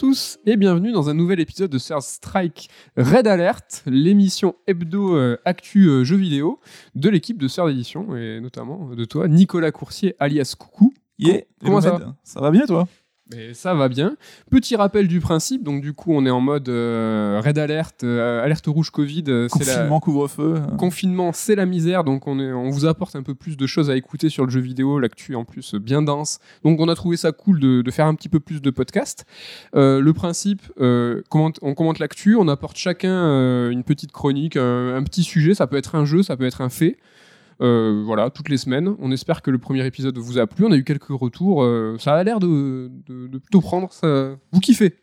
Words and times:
à 0.00 0.06
tous 0.08 0.38
et 0.46 0.56
bienvenue 0.56 0.92
dans 0.92 1.10
un 1.10 1.14
nouvel 1.14 1.40
épisode 1.40 1.70
de 1.70 1.78
Third 1.78 2.00
Strike 2.00 2.70
Red 2.96 3.26
Alert, 3.26 3.82
l'émission 3.84 4.56
hebdo 4.66 5.14
euh, 5.14 5.36
actu 5.44 5.88
euh, 5.88 6.04
jeux 6.04 6.16
vidéo 6.16 6.58
de 6.94 7.10
l'équipe 7.10 7.36
de 7.36 7.46
Third 7.46 7.68
Edition 7.68 8.16
et 8.16 8.40
notamment 8.40 8.94
de 8.94 9.04
toi, 9.04 9.28
Nicolas 9.28 9.72
Coursier 9.72 10.16
alias 10.18 10.54
Coucou. 10.58 10.94
Yeah, 11.18 11.42
Comment 11.62 11.82
ça. 11.82 12.16
Ça 12.24 12.40
va 12.40 12.50
bien 12.50 12.64
toi? 12.64 12.88
Mais 13.32 13.54
ça 13.54 13.74
va 13.74 13.88
bien. 13.88 14.16
Petit 14.50 14.74
rappel 14.76 15.06
du 15.06 15.20
principe, 15.20 15.62
donc 15.62 15.82
du 15.82 15.92
coup 15.92 16.12
on 16.14 16.26
est 16.26 16.30
en 16.30 16.40
mode 16.40 16.68
euh, 16.68 17.40
Red 17.44 17.58
Alert, 17.58 18.02
euh, 18.02 18.42
alerte 18.42 18.66
rouge 18.66 18.90
Covid, 18.90 19.24
euh, 19.28 19.42
la- 19.44 19.48
Confinement, 19.48 20.00
couvre-feu. 20.00 20.54
euh, 20.56 20.76
Confinement, 20.76 21.32
c'est 21.32 21.54
la 21.54 21.66
misère, 21.66 22.02
donc 22.04 22.26
on, 22.26 22.40
est, 22.40 22.52
on 22.52 22.70
vous 22.70 22.86
apporte 22.86 23.14
un 23.16 23.22
peu 23.22 23.34
plus 23.34 23.56
de 23.56 23.66
choses 23.66 23.88
à 23.88 23.96
écouter 23.96 24.28
sur 24.30 24.44
le 24.44 24.50
jeu 24.50 24.60
vidéo, 24.60 24.98
l'actu 24.98 25.34
en 25.36 25.44
plus 25.44 25.74
bien 25.76 26.02
dense. 26.02 26.38
Donc 26.64 26.80
on 26.80 26.88
a 26.88 26.94
trouvé 26.94 27.16
ça 27.16 27.30
cool 27.32 27.60
de, 27.60 27.82
de 27.82 27.90
faire 27.90 28.06
un 28.06 28.14
petit 28.14 28.28
peu 28.28 28.40
plus 28.40 28.60
de 28.60 28.70
podcasts. 28.70 29.24
Euh, 29.76 30.00
le 30.00 30.12
principe, 30.12 30.62
commente- 31.28 31.58
on 31.62 31.74
commente 31.74 31.98
l'actu, 32.00 32.34
on 32.36 32.48
apporte 32.48 32.76
chacun 32.76 33.68
une 33.70 33.84
petite 33.84 34.12
chronique, 34.12 34.56
un, 34.56 34.94
un 34.96 35.02
petit 35.04 35.22
sujet, 35.22 35.54
ça 35.54 35.66
peut 35.66 35.76
être 35.76 35.94
un 35.94 36.04
jeu, 36.04 36.22
ça 36.22 36.36
peut 36.36 36.46
être 36.46 36.60
un 36.62 36.68
fait. 36.68 36.96
Euh, 37.60 38.02
voilà, 38.04 38.30
toutes 38.30 38.48
les 38.48 38.56
semaines. 38.56 38.94
On 38.98 39.12
espère 39.12 39.42
que 39.42 39.50
le 39.50 39.58
premier 39.58 39.84
épisode 39.86 40.16
vous 40.18 40.38
a 40.38 40.46
plu. 40.46 40.64
On 40.64 40.72
a 40.72 40.76
eu 40.76 40.84
quelques 40.84 41.08
retours. 41.08 41.62
euh, 41.62 41.96
ça 41.98 42.14
a 42.14 42.24
l'air 42.24 42.40
de, 42.40 42.90
plutôt 43.38 43.60
prendre. 43.60 43.92
Ça... 43.92 44.36
Vous 44.52 44.60
kiffez 44.60 44.96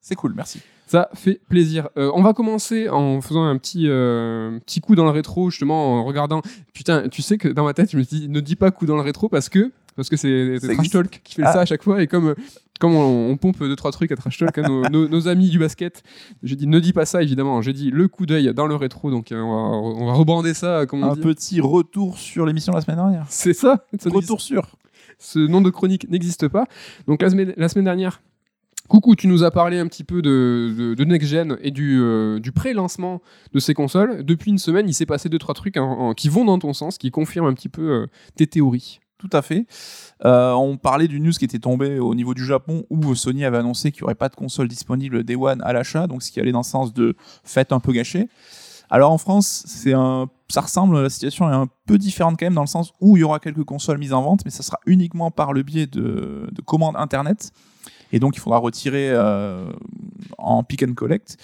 C'est 0.00 0.14
cool, 0.14 0.32
merci. 0.34 0.60
Ça 0.88 1.08
fait 1.14 1.40
plaisir. 1.48 1.88
Euh, 1.96 2.10
on 2.14 2.22
va 2.22 2.32
commencer 2.32 2.88
en 2.88 3.20
faisant 3.20 3.44
un 3.44 3.56
petit, 3.58 3.84
euh, 3.88 4.58
petit 4.60 4.80
coup 4.80 4.94
dans 4.96 5.04
le 5.04 5.10
rétro, 5.10 5.50
justement, 5.50 5.94
en 6.00 6.04
regardant. 6.04 6.42
Putain, 6.72 7.08
tu 7.08 7.22
sais 7.22 7.38
que 7.38 7.48
dans 7.48 7.64
ma 7.64 7.74
tête, 7.74 7.90
je 7.92 7.96
me 7.98 8.02
dis, 8.02 8.28
ne 8.28 8.40
dis 8.40 8.56
pas 8.56 8.70
coup 8.70 8.86
dans 8.86 8.96
le 8.96 9.02
rétro 9.02 9.28
parce 9.28 9.48
que 9.48 9.70
parce 9.96 10.08
que 10.08 10.16
c'est 10.16 10.58
Trash. 10.62 10.90
Talk 10.90 11.20
qui 11.24 11.34
fait 11.34 11.42
Ah. 11.44 11.52
ça 11.52 11.60
à 11.62 11.64
chaque 11.66 11.82
fois. 11.82 12.00
Et 12.00 12.06
comme, 12.06 12.28
euh, 12.28 12.34
comme 12.78 12.94
on, 12.94 13.30
on 13.30 13.36
pompe 13.36 13.58
deux, 13.58 13.74
trois 13.74 13.90
trucs 13.90 14.12
à 14.12 14.16
Trash 14.16 14.38
Talk, 14.38 14.56
à 14.56 14.62
nos, 14.62 14.88
nos- 14.88 15.08
nos 15.08 15.26
amis 15.26 15.50
du 15.50 15.58
basket, 15.58 16.04
j'ai 16.44 16.54
dit, 16.54 16.68
ne 16.68 16.78
dis 16.78 16.92
pas 16.92 17.04
ça, 17.04 17.20
évidemment. 17.20 17.60
J'ai 17.62 17.72
dit 17.72 17.90
le 17.90 18.06
coup 18.06 18.24
d'œil 18.24 18.54
dans 18.54 18.66
le 18.68 18.76
rétro, 18.76 19.10
donc 19.10 19.32
euh, 19.32 19.40
on, 19.40 19.50
va, 19.92 20.02
on 20.02 20.06
va 20.06 20.12
rebrander 20.12 20.54
ça, 20.54 20.86
comme 20.86 21.02
on 21.02 21.10
Un 21.10 21.14
dit. 21.14 21.20
petit 21.22 21.60
retour 21.60 22.16
sur 22.16 22.46
l'émission 22.46 22.72
la 22.72 22.80
semaine 22.80 22.98
dernière. 22.98 23.26
C'est 23.28 23.52
ça, 23.54 23.84
ça 23.98 24.08
Retour 24.10 24.40
sur. 24.40 24.76
ce 25.18 25.40
nom 25.40 25.60
de 25.60 25.70
chronique 25.70 26.08
n'existe 26.08 26.46
pas. 26.46 26.66
Donc 27.08 27.20
la 27.20 27.30
semaine, 27.30 27.52
la 27.56 27.68
semaine 27.68 27.86
dernière, 27.86 28.20
coucou, 28.88 29.14
tu 29.14 29.28
nous 29.28 29.44
as 29.44 29.50
parlé 29.50 29.78
un 29.78 29.86
petit 29.86 30.04
peu 30.04 30.22
de, 30.22 30.94
de, 30.96 31.04
Next 31.04 31.28
Gen 31.28 31.58
et 31.62 31.70
du, 31.70 32.00
euh, 32.00 32.40
du 32.40 32.52
pré-lancement 32.52 33.20
de 33.52 33.60
ces 33.60 33.74
consoles. 33.74 34.24
Depuis 34.24 34.50
une 34.50 34.58
semaine, 34.58 34.88
il 34.88 34.94
s'est 34.94 35.06
passé 35.06 35.28
deux 35.28 35.38
trois 35.38 35.54
trucs 35.54 35.76
en- 35.76 36.14
qui 36.14 36.28
vont 36.28 36.44
dans 36.44 36.58
ton 36.58 36.72
sens, 36.72 36.98
qui 36.98 37.10
confirment 37.10 37.46
un 37.46 37.54
petit 37.54 37.68
peu 37.68 37.90
euh, 37.90 38.06
tes 38.34 38.46
théories. 38.46 39.00
Tout 39.18 39.30
à 39.32 39.42
fait. 39.42 39.66
Euh, 40.24 40.52
on 40.52 40.76
parlait 40.76 41.08
du 41.08 41.20
news 41.20 41.32
qui 41.32 41.44
était 41.44 41.58
tombé 41.58 41.98
au 41.98 42.14
niveau 42.14 42.34
du 42.34 42.44
Japon 42.44 42.84
où 42.88 43.14
Sony 43.16 43.44
avait 43.44 43.58
annoncé 43.58 43.90
qu'il 43.90 44.02
n'y 44.02 44.04
aurait 44.04 44.14
pas 44.14 44.28
de 44.28 44.36
console 44.36 44.68
disponible 44.68 45.24
Day 45.24 45.34
One 45.34 45.60
à 45.62 45.72
l'achat, 45.72 46.06
donc 46.06 46.22
ce 46.22 46.30
qui 46.30 46.38
allait 46.38 46.52
dans 46.52 46.60
le 46.60 46.64
sens 46.64 46.94
de 46.94 47.16
fête 47.42 47.72
un 47.72 47.80
peu 47.80 47.92
gâchée. 47.92 48.28
Alors 48.90 49.10
en 49.10 49.18
France, 49.18 49.64
c'est 49.66 49.92
un, 49.92 50.30
ça 50.48 50.60
ressemble, 50.60 51.02
la 51.02 51.10
situation 51.10 51.50
est 51.50 51.54
un 51.54 51.66
peu 51.86 51.98
différente 51.98 52.38
quand 52.38 52.46
même 52.46 52.54
dans 52.54 52.62
le 52.62 52.68
sens 52.68 52.92
où 53.00 53.16
il 53.16 53.20
y 53.20 53.22
aura 53.24 53.40
quelques 53.40 53.64
consoles 53.64 53.98
mises 53.98 54.12
en 54.12 54.22
vente, 54.22 54.42
mais 54.44 54.52
ça 54.52 54.62
sera 54.62 54.78
uniquement 54.86 55.32
par 55.32 55.52
le 55.52 55.62
biais 55.62 55.86
de 55.86 56.48
commandes 56.64 56.94
internet. 56.96 57.50
Et 58.12 58.20
donc 58.20 58.36
il 58.36 58.40
faudra 58.40 58.58
retirer 58.58 59.10
euh, 59.10 59.70
en 60.38 60.62
pick 60.62 60.82
and 60.82 60.94
collect. 60.94 61.36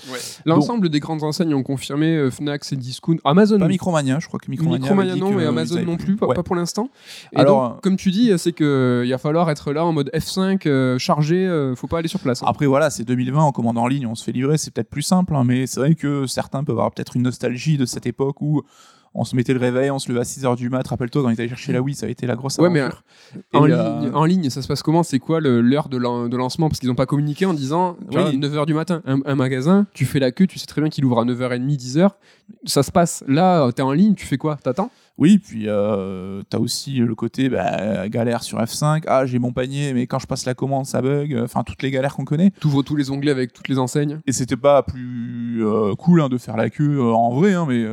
L'ensemble 0.45 0.89
des 0.89 1.01
grandes 1.01 1.23
enseignes 1.23 1.55
ont 1.55 1.63
confirmé 1.63 2.17
euh, 2.17 2.31
Fnac, 2.31 2.65
c'est 2.65 2.77
Discount, 2.77 3.17
Amazon. 3.25 3.59
Pas 3.59 3.69
Micromania, 3.69 4.19
je 4.21 4.27
crois 4.29 4.41
que 4.41 4.51
Micromania. 4.51 4.79
Micromania 4.81 5.17
non 5.17 5.35
que 5.35 5.41
et 5.41 5.47
Amazon 5.47 5.83
non 5.85 5.97
plus, 5.97 6.17
pas, 6.17 6.27
Ouais. 6.27 6.35
pas 6.35 6.43
pour 6.43 6.57
l'instant. 6.57 6.89
Et 7.33 7.37
Alors, 7.37 7.71
donc, 7.75 7.81
comme 7.83 7.97
tu 7.97 8.11
dis, 8.11 8.33
c'est 8.39 8.53
que 8.53 9.03
il 9.05 9.11
va 9.11 9.19
falloir 9.19 9.51
être 9.51 9.73
là 9.73 9.85
en 9.85 9.93
mode 9.93 10.11
F5, 10.15 10.67
euh, 10.67 10.99
chargé, 10.99 11.47
euh, 11.47 11.75
faut 11.75 11.87
pas 11.87 11.99
aller 11.99 12.09
sur 12.09 12.21
place. 12.21 12.43
hein. 12.43 12.47
Après 12.49 12.67
voilà, 12.67 12.91
c'est 12.91 13.05
2020, 13.05 13.45
on 13.45 13.53
commande 13.53 13.79
en 13.79 13.87
ligne, 13.87 14.07
on 14.07 14.15
se 14.15 14.25
fait 14.25 14.33
livrer, 14.33 14.57
c'est 14.59 14.71
peut-être 14.73 14.91
plus 14.91 15.03
simple, 15.03 15.35
hein, 15.35 15.45
mais 15.45 15.67
c'est 15.67 15.81
vrai 15.81 15.95
que 15.95 16.27
certains 16.27 16.65
peuvent 16.65 16.77
avoir 16.77 16.93
peut-être 16.93 17.17
une 17.17 17.23
nostalgie 17.23 17.77
de 17.77 17.85
cette 17.87 18.07
époque 18.07 18.41
où 18.41 18.63
on 19.15 19.25
se 19.25 19.37
mettait 19.37 19.53
le 19.55 19.61
réveil, 19.61 19.91
on 19.91 19.99
se 19.99 20.09
levait 20.09 20.21
à 20.21 20.25
6h 20.25 20.57
du 20.57 20.69
mat, 20.71 20.87
rappelle-toi 20.87 21.23
quand 21.23 21.29
on 21.29 21.31
était 21.31 21.43
allé 21.43 21.49
chercher 21.49 21.73
la 21.73 21.81
Wii, 21.81 21.95
ça 21.95 22.07
a 22.07 22.09
été 22.09 22.27
la 22.27 22.35
grosse 22.35 22.59
Ouais, 22.59 22.69
mais. 22.71 22.83
En, 23.53 23.65
ligne, 23.65 23.77
euh, 23.77 24.13
en 24.13 24.25
ligne, 24.25 24.51
ça 24.51 24.61
se 24.63 24.69
passe 24.69 24.83
comment? 24.83 25.03
C'est 25.03 25.19
quoi 25.19 25.41
l'heure 25.41 25.89
de, 25.89 25.97
lan- 25.97 26.29
de 26.29 26.37
lancement? 26.37 26.69
Parce 26.69 26.81
qu'ils 26.81 26.89
n'ont 26.89 26.95
pas 26.95 27.07
communiqué 27.07 27.47
en 27.47 27.55
disant 27.55 27.97
vois, 28.11 28.29
Oui. 28.29 28.39
9h 28.39 28.67
du 28.67 28.75
matin, 28.75 29.03
un, 29.07 29.21
un 29.25 29.35
magasin, 29.35 29.87
tu 29.95 30.05
fais 30.05 30.19
la 30.19 30.33
queue, 30.33 30.47
tu 30.47 30.59
sais 30.59 30.67
très 30.67 30.81
bien 30.81 30.91
qu'il 30.91 31.05
ouvre 31.05 31.21
à 31.21 31.25
9h30, 31.25 31.77
10h. 31.79 32.11
Ça 32.65 32.83
se 32.83 32.91
passe. 32.91 33.25
Là, 33.29 33.71
tu 33.73 33.81
es 33.81 33.85
en 33.85 33.93
ligne, 33.93 34.15
tu 34.15 34.27
fais 34.27 34.37
quoi? 34.37 34.57
T'attends? 34.57 34.91
Oui, 35.17 35.39
puis 35.39 35.69
euh, 35.69 36.43
t'as 36.51 36.59
aussi 36.59 36.95
le 36.97 37.15
côté 37.15 37.49
bah, 37.49 38.09
galère 38.09 38.43
sur 38.43 38.59
F5, 38.59 39.05
ah 39.07 39.27
j'ai 39.27 39.39
mon 39.39 39.53
panier, 39.53 39.93
mais 39.95 40.09
quand 40.09 40.19
je 40.19 40.27
passe 40.27 40.45
la 40.45 40.55
commande 40.55 40.87
ça 40.87 41.01
bug, 41.03 41.39
enfin 41.45 41.63
toutes 41.63 41.83
les 41.83 41.93
galères 41.93 42.17
qu'on 42.17 42.25
connaît. 42.25 42.51
Tu 42.61 42.67
ouvres 42.67 42.83
tous 42.83 42.97
les 42.97 43.13
onglets 43.13 43.31
avec 43.31 43.53
toutes 43.53 43.69
les 43.69 43.79
enseignes. 43.79 44.19
Et 44.27 44.33
c'était 44.33 44.57
pas 44.57 44.83
plus 44.83 45.65
euh, 45.65 45.95
cool 45.95 46.21
hein, 46.21 46.29
de 46.29 46.37
faire 46.37 46.57
la 46.57 46.69
queue 46.69 46.99
euh, 46.99 47.13
en 47.13 47.33
vrai, 47.33 47.55
hein, 47.55 47.65
mais 47.69 47.85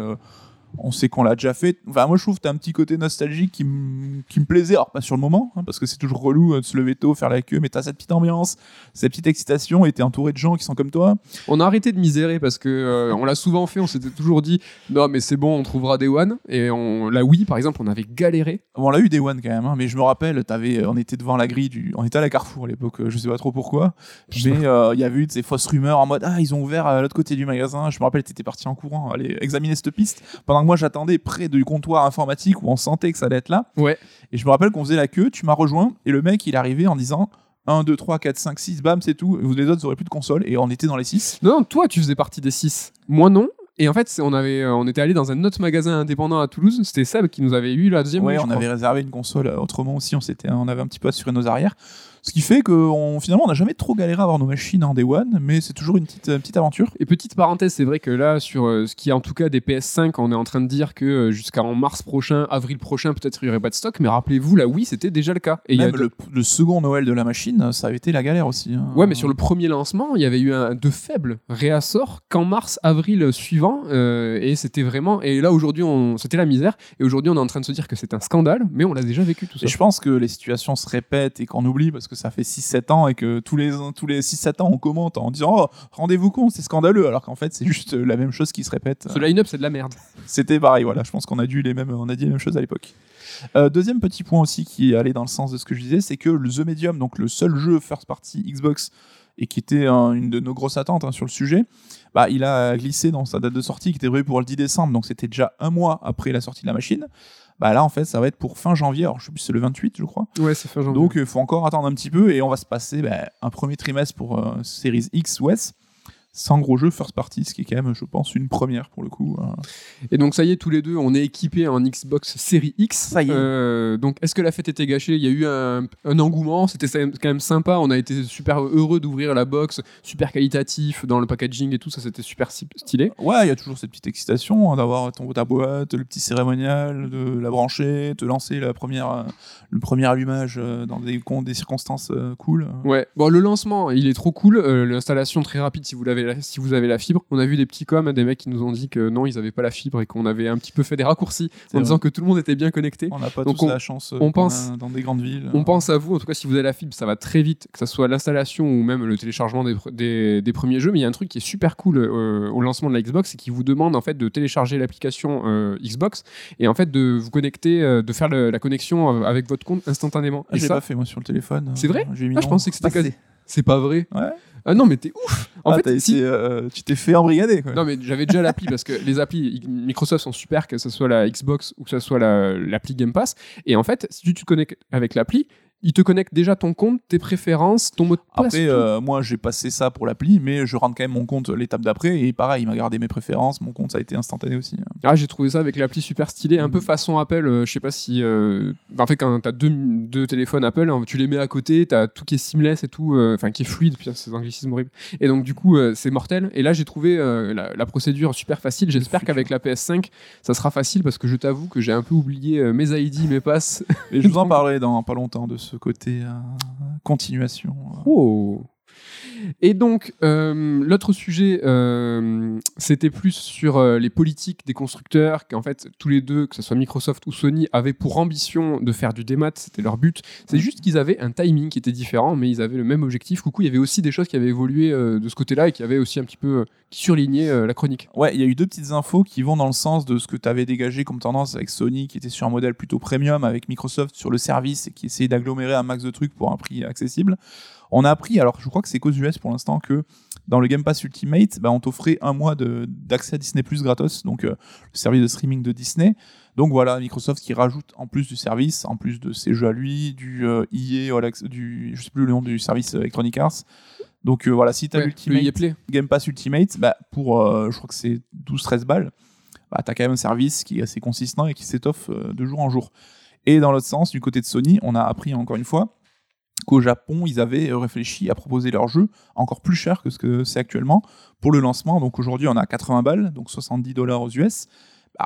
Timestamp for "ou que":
181.77-181.89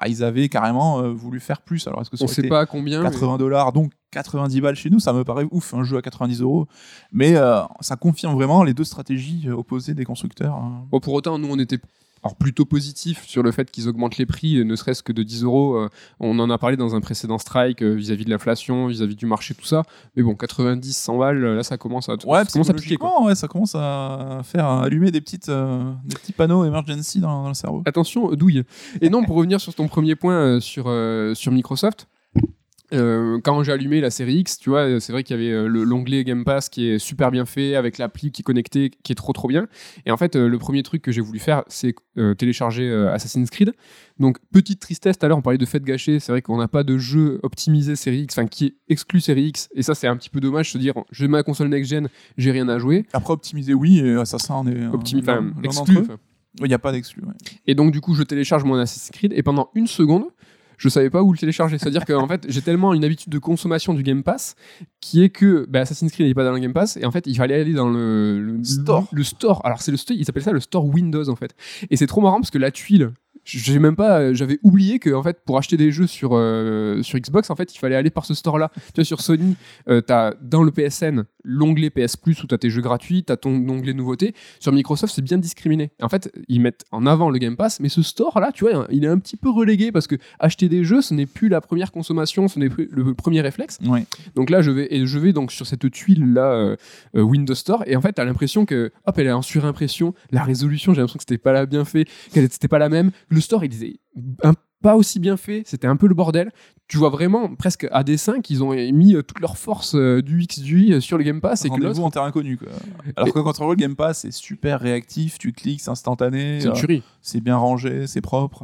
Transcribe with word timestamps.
Bah, 0.01 0.07
ils 0.09 0.23
avaient 0.23 0.49
carrément 0.49 0.99
euh, 0.99 1.11
voulu 1.13 1.39
faire 1.39 1.61
plus. 1.61 1.87
Alors 1.87 2.01
est-ce 2.01 2.09
que 2.09 2.17
ça 2.17 2.25
On 2.25 2.27
sait 2.27 2.41
été 2.41 2.49
pas 2.49 2.65
combien. 2.65 3.01
mais- 3.01 3.09
80 3.09 3.37
dollars, 3.37 3.71
donc 3.71 3.91
90 4.11 4.61
balles 4.61 4.75
chez 4.75 4.89
nous, 4.89 4.99
ça 4.99 5.13
me 5.13 5.23
paraît 5.23 5.47
ouf, 5.51 5.73
un 5.73 5.83
jeu 5.83 5.97
à 5.97 6.01
90 6.01 6.41
euros. 6.41 6.67
Mais 7.11 7.35
euh, 7.35 7.61
ça 7.79 7.95
confirme 7.95 8.33
vraiment 8.33 8.63
les 8.63 8.73
deux 8.73 8.83
stratégies 8.83 9.45
euh, 9.47 9.53
opposées 9.53 9.93
des 9.93 10.03
constructeurs. 10.05 10.55
hein. 10.55 10.85
Bon, 10.91 10.99
pour 10.99 11.13
autant, 11.13 11.37
nous, 11.37 11.47
on 11.49 11.59
était 11.59 11.79
alors, 12.25 12.35
plutôt 12.35 12.65
positif 12.65 13.23
sur 13.27 13.43
le 13.43 13.51
fait 13.51 13.69
qu'ils 13.69 13.87
augmentent 13.87 14.17
les 14.17 14.25
prix, 14.25 14.57
euh, 14.57 14.63
ne 14.63 14.75
serait-ce 14.75 15.03
que 15.03 15.13
de 15.13 15.21
10 15.21 15.43
euros. 15.43 15.75
euh, 15.75 15.89
On 16.19 16.39
en 16.39 16.49
a 16.49 16.57
parlé 16.57 16.75
dans 16.75 16.95
un 16.95 16.99
précédent 16.99 17.37
strike 17.37 17.83
euh, 17.83 17.93
vis-à-vis 17.93 18.25
de 18.25 18.31
l'inflation, 18.31 18.87
vis-à-vis 18.87 19.15
du 19.15 19.27
marché, 19.27 19.53
tout 19.53 19.65
ça. 19.65 19.83
Mais 20.15 20.23
bon, 20.23 20.33
90, 20.33 20.91
100 20.97 21.17
balles, 21.19 21.39
là, 21.39 21.61
ça 21.61 21.77
commence 21.77 22.09
à, 22.09 22.13
Ouais, 22.25 22.43
ça 22.43 22.51
commence 22.51 22.69
à 22.71 22.73
piquer. 22.73 22.97
Quoi. 22.97 23.23
ouais, 23.23 23.35
ça 23.35 23.47
commence 23.47 23.75
à 23.75 24.41
faire 24.43 24.65
allumer 24.65 25.11
des, 25.11 25.21
petites, 25.21 25.49
euh, 25.49 25.91
des 26.03 26.15
petits 26.15 26.33
panneaux 26.33 26.65
emergency 26.65 27.19
dans, 27.19 27.43
dans 27.43 27.49
le 27.49 27.53
cerveau. 27.53 27.83
Attention, 27.85 28.31
euh, 28.31 28.35
douille. 28.35 28.63
Et 29.01 29.11
non, 29.11 29.23
pour 29.23 29.35
revenir 29.35 29.61
sur 29.61 29.75
ton 29.75 29.87
premier 29.87 30.15
point 30.15 30.33
euh, 30.33 30.59
sur, 30.59 30.85
euh, 30.87 31.35
sur 31.35 31.51
Microsoft. 31.51 32.07
Euh, 32.93 33.39
quand 33.43 33.63
j'ai 33.63 33.71
allumé 33.71 33.99
la 34.01 34.09
série 34.09 34.35
X, 34.35 34.57
tu 34.59 34.69
vois, 34.69 34.81
euh, 34.81 34.99
c'est 34.99 35.11
vrai 35.11 35.23
qu'il 35.23 35.35
y 35.35 35.39
avait 35.39 35.51
euh, 35.51 35.67
le- 35.67 35.83
l'onglet 35.83 36.23
Game 36.23 36.43
Pass 36.43 36.69
qui 36.69 36.87
est 36.87 36.99
super 36.99 37.31
bien 37.31 37.45
fait, 37.45 37.75
avec 37.75 37.97
l'appli 37.97 38.31
qui 38.31 38.41
est 38.41 38.43
connectée, 38.43 38.91
qui 39.03 39.11
est 39.11 39.15
trop 39.15 39.33
trop 39.33 39.47
bien. 39.47 39.67
Et 40.05 40.11
en 40.11 40.17
fait, 40.17 40.35
euh, 40.35 40.47
le 40.47 40.57
premier 40.59 40.83
truc 40.83 41.01
que 41.01 41.11
j'ai 41.11 41.21
voulu 41.21 41.39
faire, 41.39 41.63
c'est 41.67 41.95
euh, 42.17 42.33
télécharger 42.35 42.91
Assassin's 43.11 43.49
Creed. 43.49 43.73
Donc, 44.19 44.37
petite 44.53 44.79
tristesse, 44.79 45.17
tout 45.17 45.25
à 45.25 45.29
l'heure 45.29 45.37
on 45.37 45.41
parlait 45.41 45.57
de 45.57 45.65
fête 45.65 45.83
gâchée, 45.83 46.19
c'est 46.19 46.31
vrai 46.31 46.41
qu'on 46.41 46.57
n'a 46.57 46.67
pas 46.67 46.83
de 46.83 46.97
jeu 46.97 47.39
optimisé 47.43 47.95
série 47.95 48.21
X, 48.21 48.37
enfin 48.37 48.47
qui 48.47 48.65
est 48.67 48.75
exclu 48.87 49.19
série 49.19 49.47
X, 49.47 49.67
et 49.75 49.83
ça 49.83 49.93
c'est 49.95 50.07
un 50.07 50.15
petit 50.15 50.29
peu 50.29 50.39
dommage, 50.39 50.71
se 50.71 50.77
dire, 50.77 50.93
j'ai 51.11 51.27
ma 51.27 51.43
console 51.43 51.67
next-gen, 51.69 52.07
j'ai 52.37 52.51
rien 52.51 52.69
à 52.69 52.79
jouer. 52.79 53.05
Après, 53.13 53.33
optimiser, 53.33 53.73
oui, 53.73 53.99
et 53.99 54.15
Assassin, 54.15 54.55
on 54.63 54.67
est. 54.67 54.85
Optimi- 54.87 55.21
l'un- 55.21 55.37
enfin, 55.39 55.51
l'un 55.61 55.63
exclu. 55.63 55.97
Il 56.61 56.67
n'y 56.67 56.73
a 56.73 56.79
pas 56.79 56.93
d'exclu. 56.93 57.21
ouais. 57.25 57.33
Et 57.67 57.75
donc, 57.75 57.91
du 57.91 57.99
coup, 57.99 58.15
je 58.15 58.23
télécharge 58.23 58.63
mon 58.63 58.75
Assassin's 58.75 59.11
Creed 59.11 59.33
et 59.35 59.43
pendant 59.43 59.69
une 59.75 59.87
seconde, 59.87 60.23
je 60.77 60.89
savais 60.89 61.09
pas 61.09 61.23
où 61.23 61.31
le 61.31 61.37
télécharger. 61.37 61.77
C'est-à-dire 61.77 62.05
qu'en 62.05 62.27
fait, 62.27 62.45
j'ai 62.47 62.61
tellement 62.61 62.93
une 62.93 63.03
habitude 63.03 63.31
de 63.31 63.39
consommation 63.39 63.93
du 63.93 64.03
Game 64.03 64.23
Pass 64.23 64.55
qui 64.99 65.23
est 65.23 65.29
que 65.29 65.65
bah, 65.69 65.81
Assassin's 65.81 66.11
Creed 66.11 66.27
n'est 66.27 66.33
pas 66.33 66.43
dans 66.43 66.53
le 66.53 66.59
Game 66.59 66.73
Pass 66.73 66.97
et 66.97 67.05
en 67.05 67.11
fait, 67.11 67.27
il 67.27 67.35
fallait 67.35 67.61
aller 67.61 67.73
dans 67.73 67.89
le, 67.89 68.41
le 68.41 68.63
Store. 68.63 69.07
Le, 69.11 69.23
store. 69.23 69.61
Alors, 69.65 69.81
c'est 69.81 69.91
le 69.91 69.97
store, 69.97 70.17
ils 70.17 70.29
appellent 70.29 70.43
ça 70.43 70.51
le 70.51 70.59
store 70.59 70.85
Windows 70.85 71.29
en 71.29 71.35
fait. 71.35 71.55
Et 71.89 71.97
c'est 71.97 72.07
trop 72.07 72.21
marrant 72.21 72.39
parce 72.39 72.51
que 72.51 72.57
la 72.57 72.71
tuile. 72.71 73.11
J'ai 73.45 73.79
même 73.79 73.95
pas, 73.95 74.33
j'avais 74.33 74.59
oublié 74.63 74.99
que 74.99 75.11
en 75.11 75.23
fait 75.23 75.39
pour 75.45 75.57
acheter 75.57 75.77
des 75.77 75.91
jeux 75.91 76.07
sur 76.07 76.31
euh, 76.33 77.01
sur 77.03 77.19
Xbox 77.19 77.49
en 77.49 77.55
fait 77.55 77.73
il 77.73 77.77
fallait 77.77 77.95
aller 77.95 78.09
par 78.09 78.25
ce 78.25 78.33
store 78.33 78.57
là. 78.57 78.71
Tu 78.75 78.91
vois 78.95 79.05
sur 79.05 79.21
Sony, 79.21 79.55
euh, 79.87 80.01
t'as 80.01 80.33
dans 80.41 80.63
le 80.63 80.71
PSN 80.71 81.23
l'onglet 81.43 81.91
PS 81.91 82.17
Plus 82.17 82.41
où 82.43 82.47
t'as 82.47 82.57
tes 82.57 82.69
jeux 82.69 82.81
gratuits, 82.81 83.23
t'as 83.23 83.37
ton 83.37 83.51
onglet 83.69 83.93
nouveauté. 83.93 84.33
Sur 84.59 84.71
Microsoft 84.71 85.13
c'est 85.15 85.21
bien 85.21 85.37
discriminé. 85.37 85.91
En 86.01 86.09
fait 86.09 86.31
ils 86.47 86.59
mettent 86.59 86.85
en 86.91 87.05
avant 87.05 87.29
le 87.29 87.37
Game 87.37 87.55
Pass, 87.55 87.79
mais 87.79 87.89
ce 87.89 88.01
store 88.01 88.39
là 88.39 88.51
tu 88.51 88.65
vois 88.65 88.87
il 88.91 89.05
est 89.05 89.09
un 89.09 89.19
petit 89.19 89.37
peu 89.37 89.49
relégué 89.49 89.91
parce 89.91 90.07
que 90.07 90.15
acheter 90.39 90.67
des 90.67 90.83
jeux 90.83 91.01
ce 91.01 91.13
n'est 91.13 91.25
plus 91.25 91.49
la 91.49 91.61
première 91.61 91.91
consommation, 91.91 92.47
ce 92.47 92.59
n'est 92.59 92.69
plus 92.69 92.89
le 92.91 93.13
premier 93.13 93.41
réflexe. 93.41 93.77
Ouais. 93.85 94.05
Donc 94.35 94.49
là, 94.49 94.61
je 94.61 94.71
vais, 94.71 94.87
et 94.93 95.05
je 95.05 95.19
vais 95.19 95.33
donc 95.33 95.51
sur 95.51 95.65
cette 95.65 95.89
tuile 95.91 96.33
là, 96.33 96.51
euh, 96.51 96.75
euh, 97.15 97.21
Windows 97.21 97.55
Store, 97.55 97.83
et 97.87 97.95
en 97.95 98.01
fait, 98.01 98.13
t'as 98.13 98.25
l'impression 98.25 98.65
que, 98.65 98.91
hop, 99.05 99.17
elle 99.17 99.27
est 99.27 99.31
en 99.31 99.41
surimpression. 99.41 100.13
La 100.31 100.43
résolution, 100.43 100.93
j'ai 100.93 101.01
l'impression 101.01 101.17
que 101.17 101.23
c'était 101.27 101.37
pas 101.37 101.53
là 101.53 101.65
bien 101.65 101.85
fait, 101.85 102.05
qu'elle 102.33 102.49
c'était 102.51 102.67
pas 102.67 102.79
la 102.79 102.89
même. 102.89 103.11
Le 103.35 103.41
store, 103.41 103.63
il 103.65 103.69
disait 103.69 103.99
un- 104.43 104.53
pas 104.81 104.95
aussi 104.95 105.19
bien 105.19 105.35
fait, 105.35 105.63
c'était 105.65 105.87
un 105.87 105.95
peu 105.95 106.07
le 106.07 106.13
bordel. 106.13 106.51
Tu 106.87 106.97
vois 106.97 107.09
vraiment 107.09 107.55
presque 107.55 107.87
à 107.91 108.03
dessein 108.03 108.39
qu'ils 108.41 108.63
ont 108.63 108.71
mis 108.93 109.15
euh, 109.15 109.23
toute 109.23 109.39
leur 109.39 109.57
force 109.57 109.95
euh, 109.95 110.21
du 110.21 110.43
X, 110.43 110.59
du 110.59 110.81
Y 110.83 110.93
euh, 110.93 110.99
sur 111.01 111.17
le 111.17 111.23
Game 111.23 111.41
Pass, 111.41 111.65
et 111.65 111.69
que 111.69 111.73
Rendez-vous 111.73 111.87
l'autre, 111.93 112.03
en 112.03 112.09
terrain 112.11 112.27
inconnu. 112.27 112.57
Quoi. 112.57 112.67
Alors 113.15 113.33
que 113.33 113.39
quand 113.39 113.59
on 113.61 113.69
le 113.69 113.75
Game 113.75 113.95
Pass, 113.95 114.19
c'est 114.19 114.31
super 114.31 114.79
réactif, 114.81 115.39
tu 115.39 115.53
cliques, 115.53 115.81
c'est 115.81 115.89
instantané, 115.89 116.59
c'est 117.21 117.41
bien 117.41 117.57
rangé, 117.57 118.05
c'est 118.05 118.21
propre. 118.21 118.63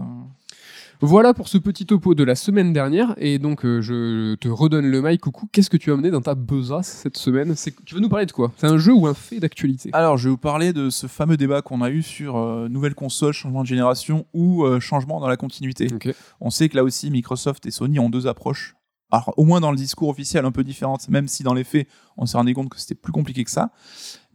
Voilà 1.04 1.34
pour 1.34 1.48
ce 1.48 1.58
petit 1.58 1.88
topo 1.88 2.14
de 2.14 2.24
la 2.24 2.36
semaine 2.36 2.74
dernière. 2.74 3.16
Et 3.18 3.40
donc, 3.40 3.66
euh, 3.66 3.82
je 3.82 4.36
te 4.36 4.48
redonne 4.48 4.86
le 4.86 5.02
mic. 5.02 5.20
Coucou, 5.22 5.48
qu'est-ce 5.52 5.70
que 5.72 5.78
tu 5.78 5.90
as 5.90 5.94
amené 5.96 6.12
dans 6.12 6.22
ta 6.22 6.36
besace 6.36 6.88
cette 6.88 7.18
semaine 7.18 7.56
C'est- 7.56 7.74
Tu 7.86 7.96
veux 7.96 8.02
nous 8.02 8.10
parler 8.10 8.28
de 8.28 8.32
quoi? 8.32 8.52
C'est 8.58 8.68
un 8.68 8.78
jeu 8.78 8.94
ou 8.94 9.08
un 9.08 9.16
fait 9.16 9.40
d'actualité? 9.40 9.90
Alors, 9.94 10.18
je 10.18 10.26
vais 10.26 10.30
vous 10.30 10.38
parler 10.38 10.74
de 10.74 10.92
ce 10.92 11.08
fameux 11.08 11.38
débat 11.38 11.64
qu'on 11.64 11.82
a 11.82 11.90
eu 11.90 12.04
sur 12.04 12.38
euh, 12.38 12.70
nouvelle 12.70 12.94
console, 12.94 13.34
changement 13.34 13.64
de 13.64 13.68
génération 13.68 14.28
ou 14.34 14.64
euh, 14.64 14.80
changement 14.80 15.20
dans 15.20 15.28
la 15.28 15.38
continuité. 15.38 15.88
Ok. 15.92 16.14
On 16.40 16.52
sait 16.52 16.70
que 16.70 16.76
là 16.76 16.84
aussi, 16.84 17.10
Microsoft 17.10 17.66
et 17.66 17.72
Sony 17.72 17.98
ont 17.98 18.12
deux 18.12 18.28
approches. 18.28 18.76
Alors, 19.10 19.34
au 19.38 19.44
moins 19.44 19.60
dans 19.60 19.72
le 19.72 19.78
discours 19.78 20.08
officiel, 20.10 20.46
un 20.46 20.52
peu 20.52 20.64
différentes, 20.64 21.10
même 21.10 21.28
si 21.28 21.42
dans 21.42 21.56
les 21.56 21.64
faits, 21.64 21.88
on 22.16 22.28
s'est 22.28 22.38
rendu 22.38 22.54
compte 22.54 22.70
que 22.70 22.80
c'était 22.80 22.96
plus 22.96 23.12
compliqué 23.12 23.44
que 23.44 23.52
ça. 23.52 23.72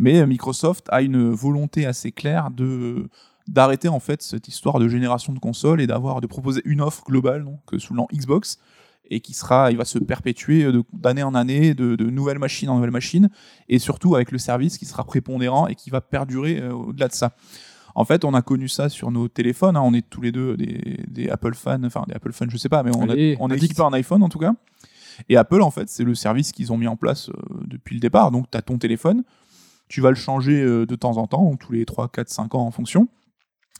Mais 0.00 0.20
euh, 0.20 0.26
Microsoft 0.26 0.86
a 0.90 1.00
une 1.02 1.30
volonté 1.30 1.86
assez 1.86 2.10
claire 2.10 2.50
de 2.50 3.08
d'arrêter 3.48 3.88
en 3.88 4.00
fait 4.00 4.22
cette 4.22 4.48
histoire 4.48 4.78
de 4.78 4.88
génération 4.88 5.32
de 5.32 5.38
consoles 5.38 5.80
et 5.80 5.86
d'avoir 5.86 6.20
de 6.20 6.26
proposer 6.26 6.62
une 6.64 6.80
offre 6.80 7.04
globale 7.04 7.44
donc 7.44 7.60
sous 7.78 7.94
nom 7.94 8.06
Xbox 8.12 8.58
et 9.08 9.20
qui 9.20 9.34
sera 9.34 9.70
il 9.70 9.76
va 9.76 9.84
se 9.84 9.98
perpétuer 10.00 10.64
de- 10.64 10.82
d'année 10.92 11.22
en 11.22 11.34
année 11.34 11.74
de, 11.74 11.94
de 11.94 12.04
nouvelles 12.10 12.38
machines 12.40 12.68
en 12.68 12.74
nouvelles 12.76 12.90
machines 12.90 13.30
et 13.68 13.78
surtout 13.78 14.16
avec 14.16 14.32
le 14.32 14.38
service 14.38 14.78
qui 14.78 14.84
sera 14.84 15.04
prépondérant 15.04 15.68
et 15.68 15.74
qui 15.76 15.90
va 15.90 16.00
perdurer 16.00 16.58
euh, 16.60 16.72
au-delà 16.72 17.06
de 17.08 17.12
ça. 17.12 17.34
En 17.94 18.04
fait, 18.04 18.24
on 18.24 18.34
a 18.34 18.42
connu 18.42 18.68
ça 18.68 18.88
sur 18.90 19.10
nos 19.10 19.26
téléphones. 19.28 19.74
hein. 19.76 19.80
On 19.82 19.94
est 19.94 20.06
tous 20.10 20.20
les 20.20 20.30
deux 20.32 20.56
des, 20.56 20.98
des 21.08 21.30
Apple 21.30 21.54
fans, 21.54 21.82
enfin 21.84 22.04
des 22.08 22.14
Apple 22.14 22.32
fans, 22.32 22.44
je 22.48 22.56
sais 22.58 22.68
pas, 22.68 22.82
mais 22.82 22.90
on, 22.94 23.02
a- 23.08 23.12
Allez, 23.12 23.36
on 23.40 23.48
est 23.48 23.54
équipé 23.66 23.80
en 23.82 23.92
iPhone 23.94 24.22
en 24.22 24.28
tout 24.28 24.38
cas. 24.40 24.52
Et 25.30 25.36
Apple, 25.38 25.62
en 25.62 25.70
fait, 25.70 25.88
c'est 25.88 26.04
le 26.04 26.14
service 26.14 26.52
qu'ils 26.52 26.72
ont 26.74 26.76
mis 26.76 26.88
en 26.88 26.96
place 26.96 27.30
euh, 27.30 27.32
depuis 27.66 27.94
le 27.94 28.00
départ. 28.00 28.30
Donc, 28.32 28.50
tu 28.50 28.58
as 28.58 28.60
ton 28.60 28.76
téléphone, 28.76 29.22
tu 29.88 30.02
vas 30.02 30.10
le 30.10 30.16
changer 30.16 30.60
euh, 30.62 30.84
de 30.84 30.94
temps 30.94 31.16
en 31.16 31.26
temps, 31.26 31.56
tous 31.56 31.72
les 31.72 31.86
3, 31.86 32.08
4, 32.08 32.28
5 32.28 32.54
ans 32.54 32.66
en 32.66 32.70
fonction. 32.70 33.08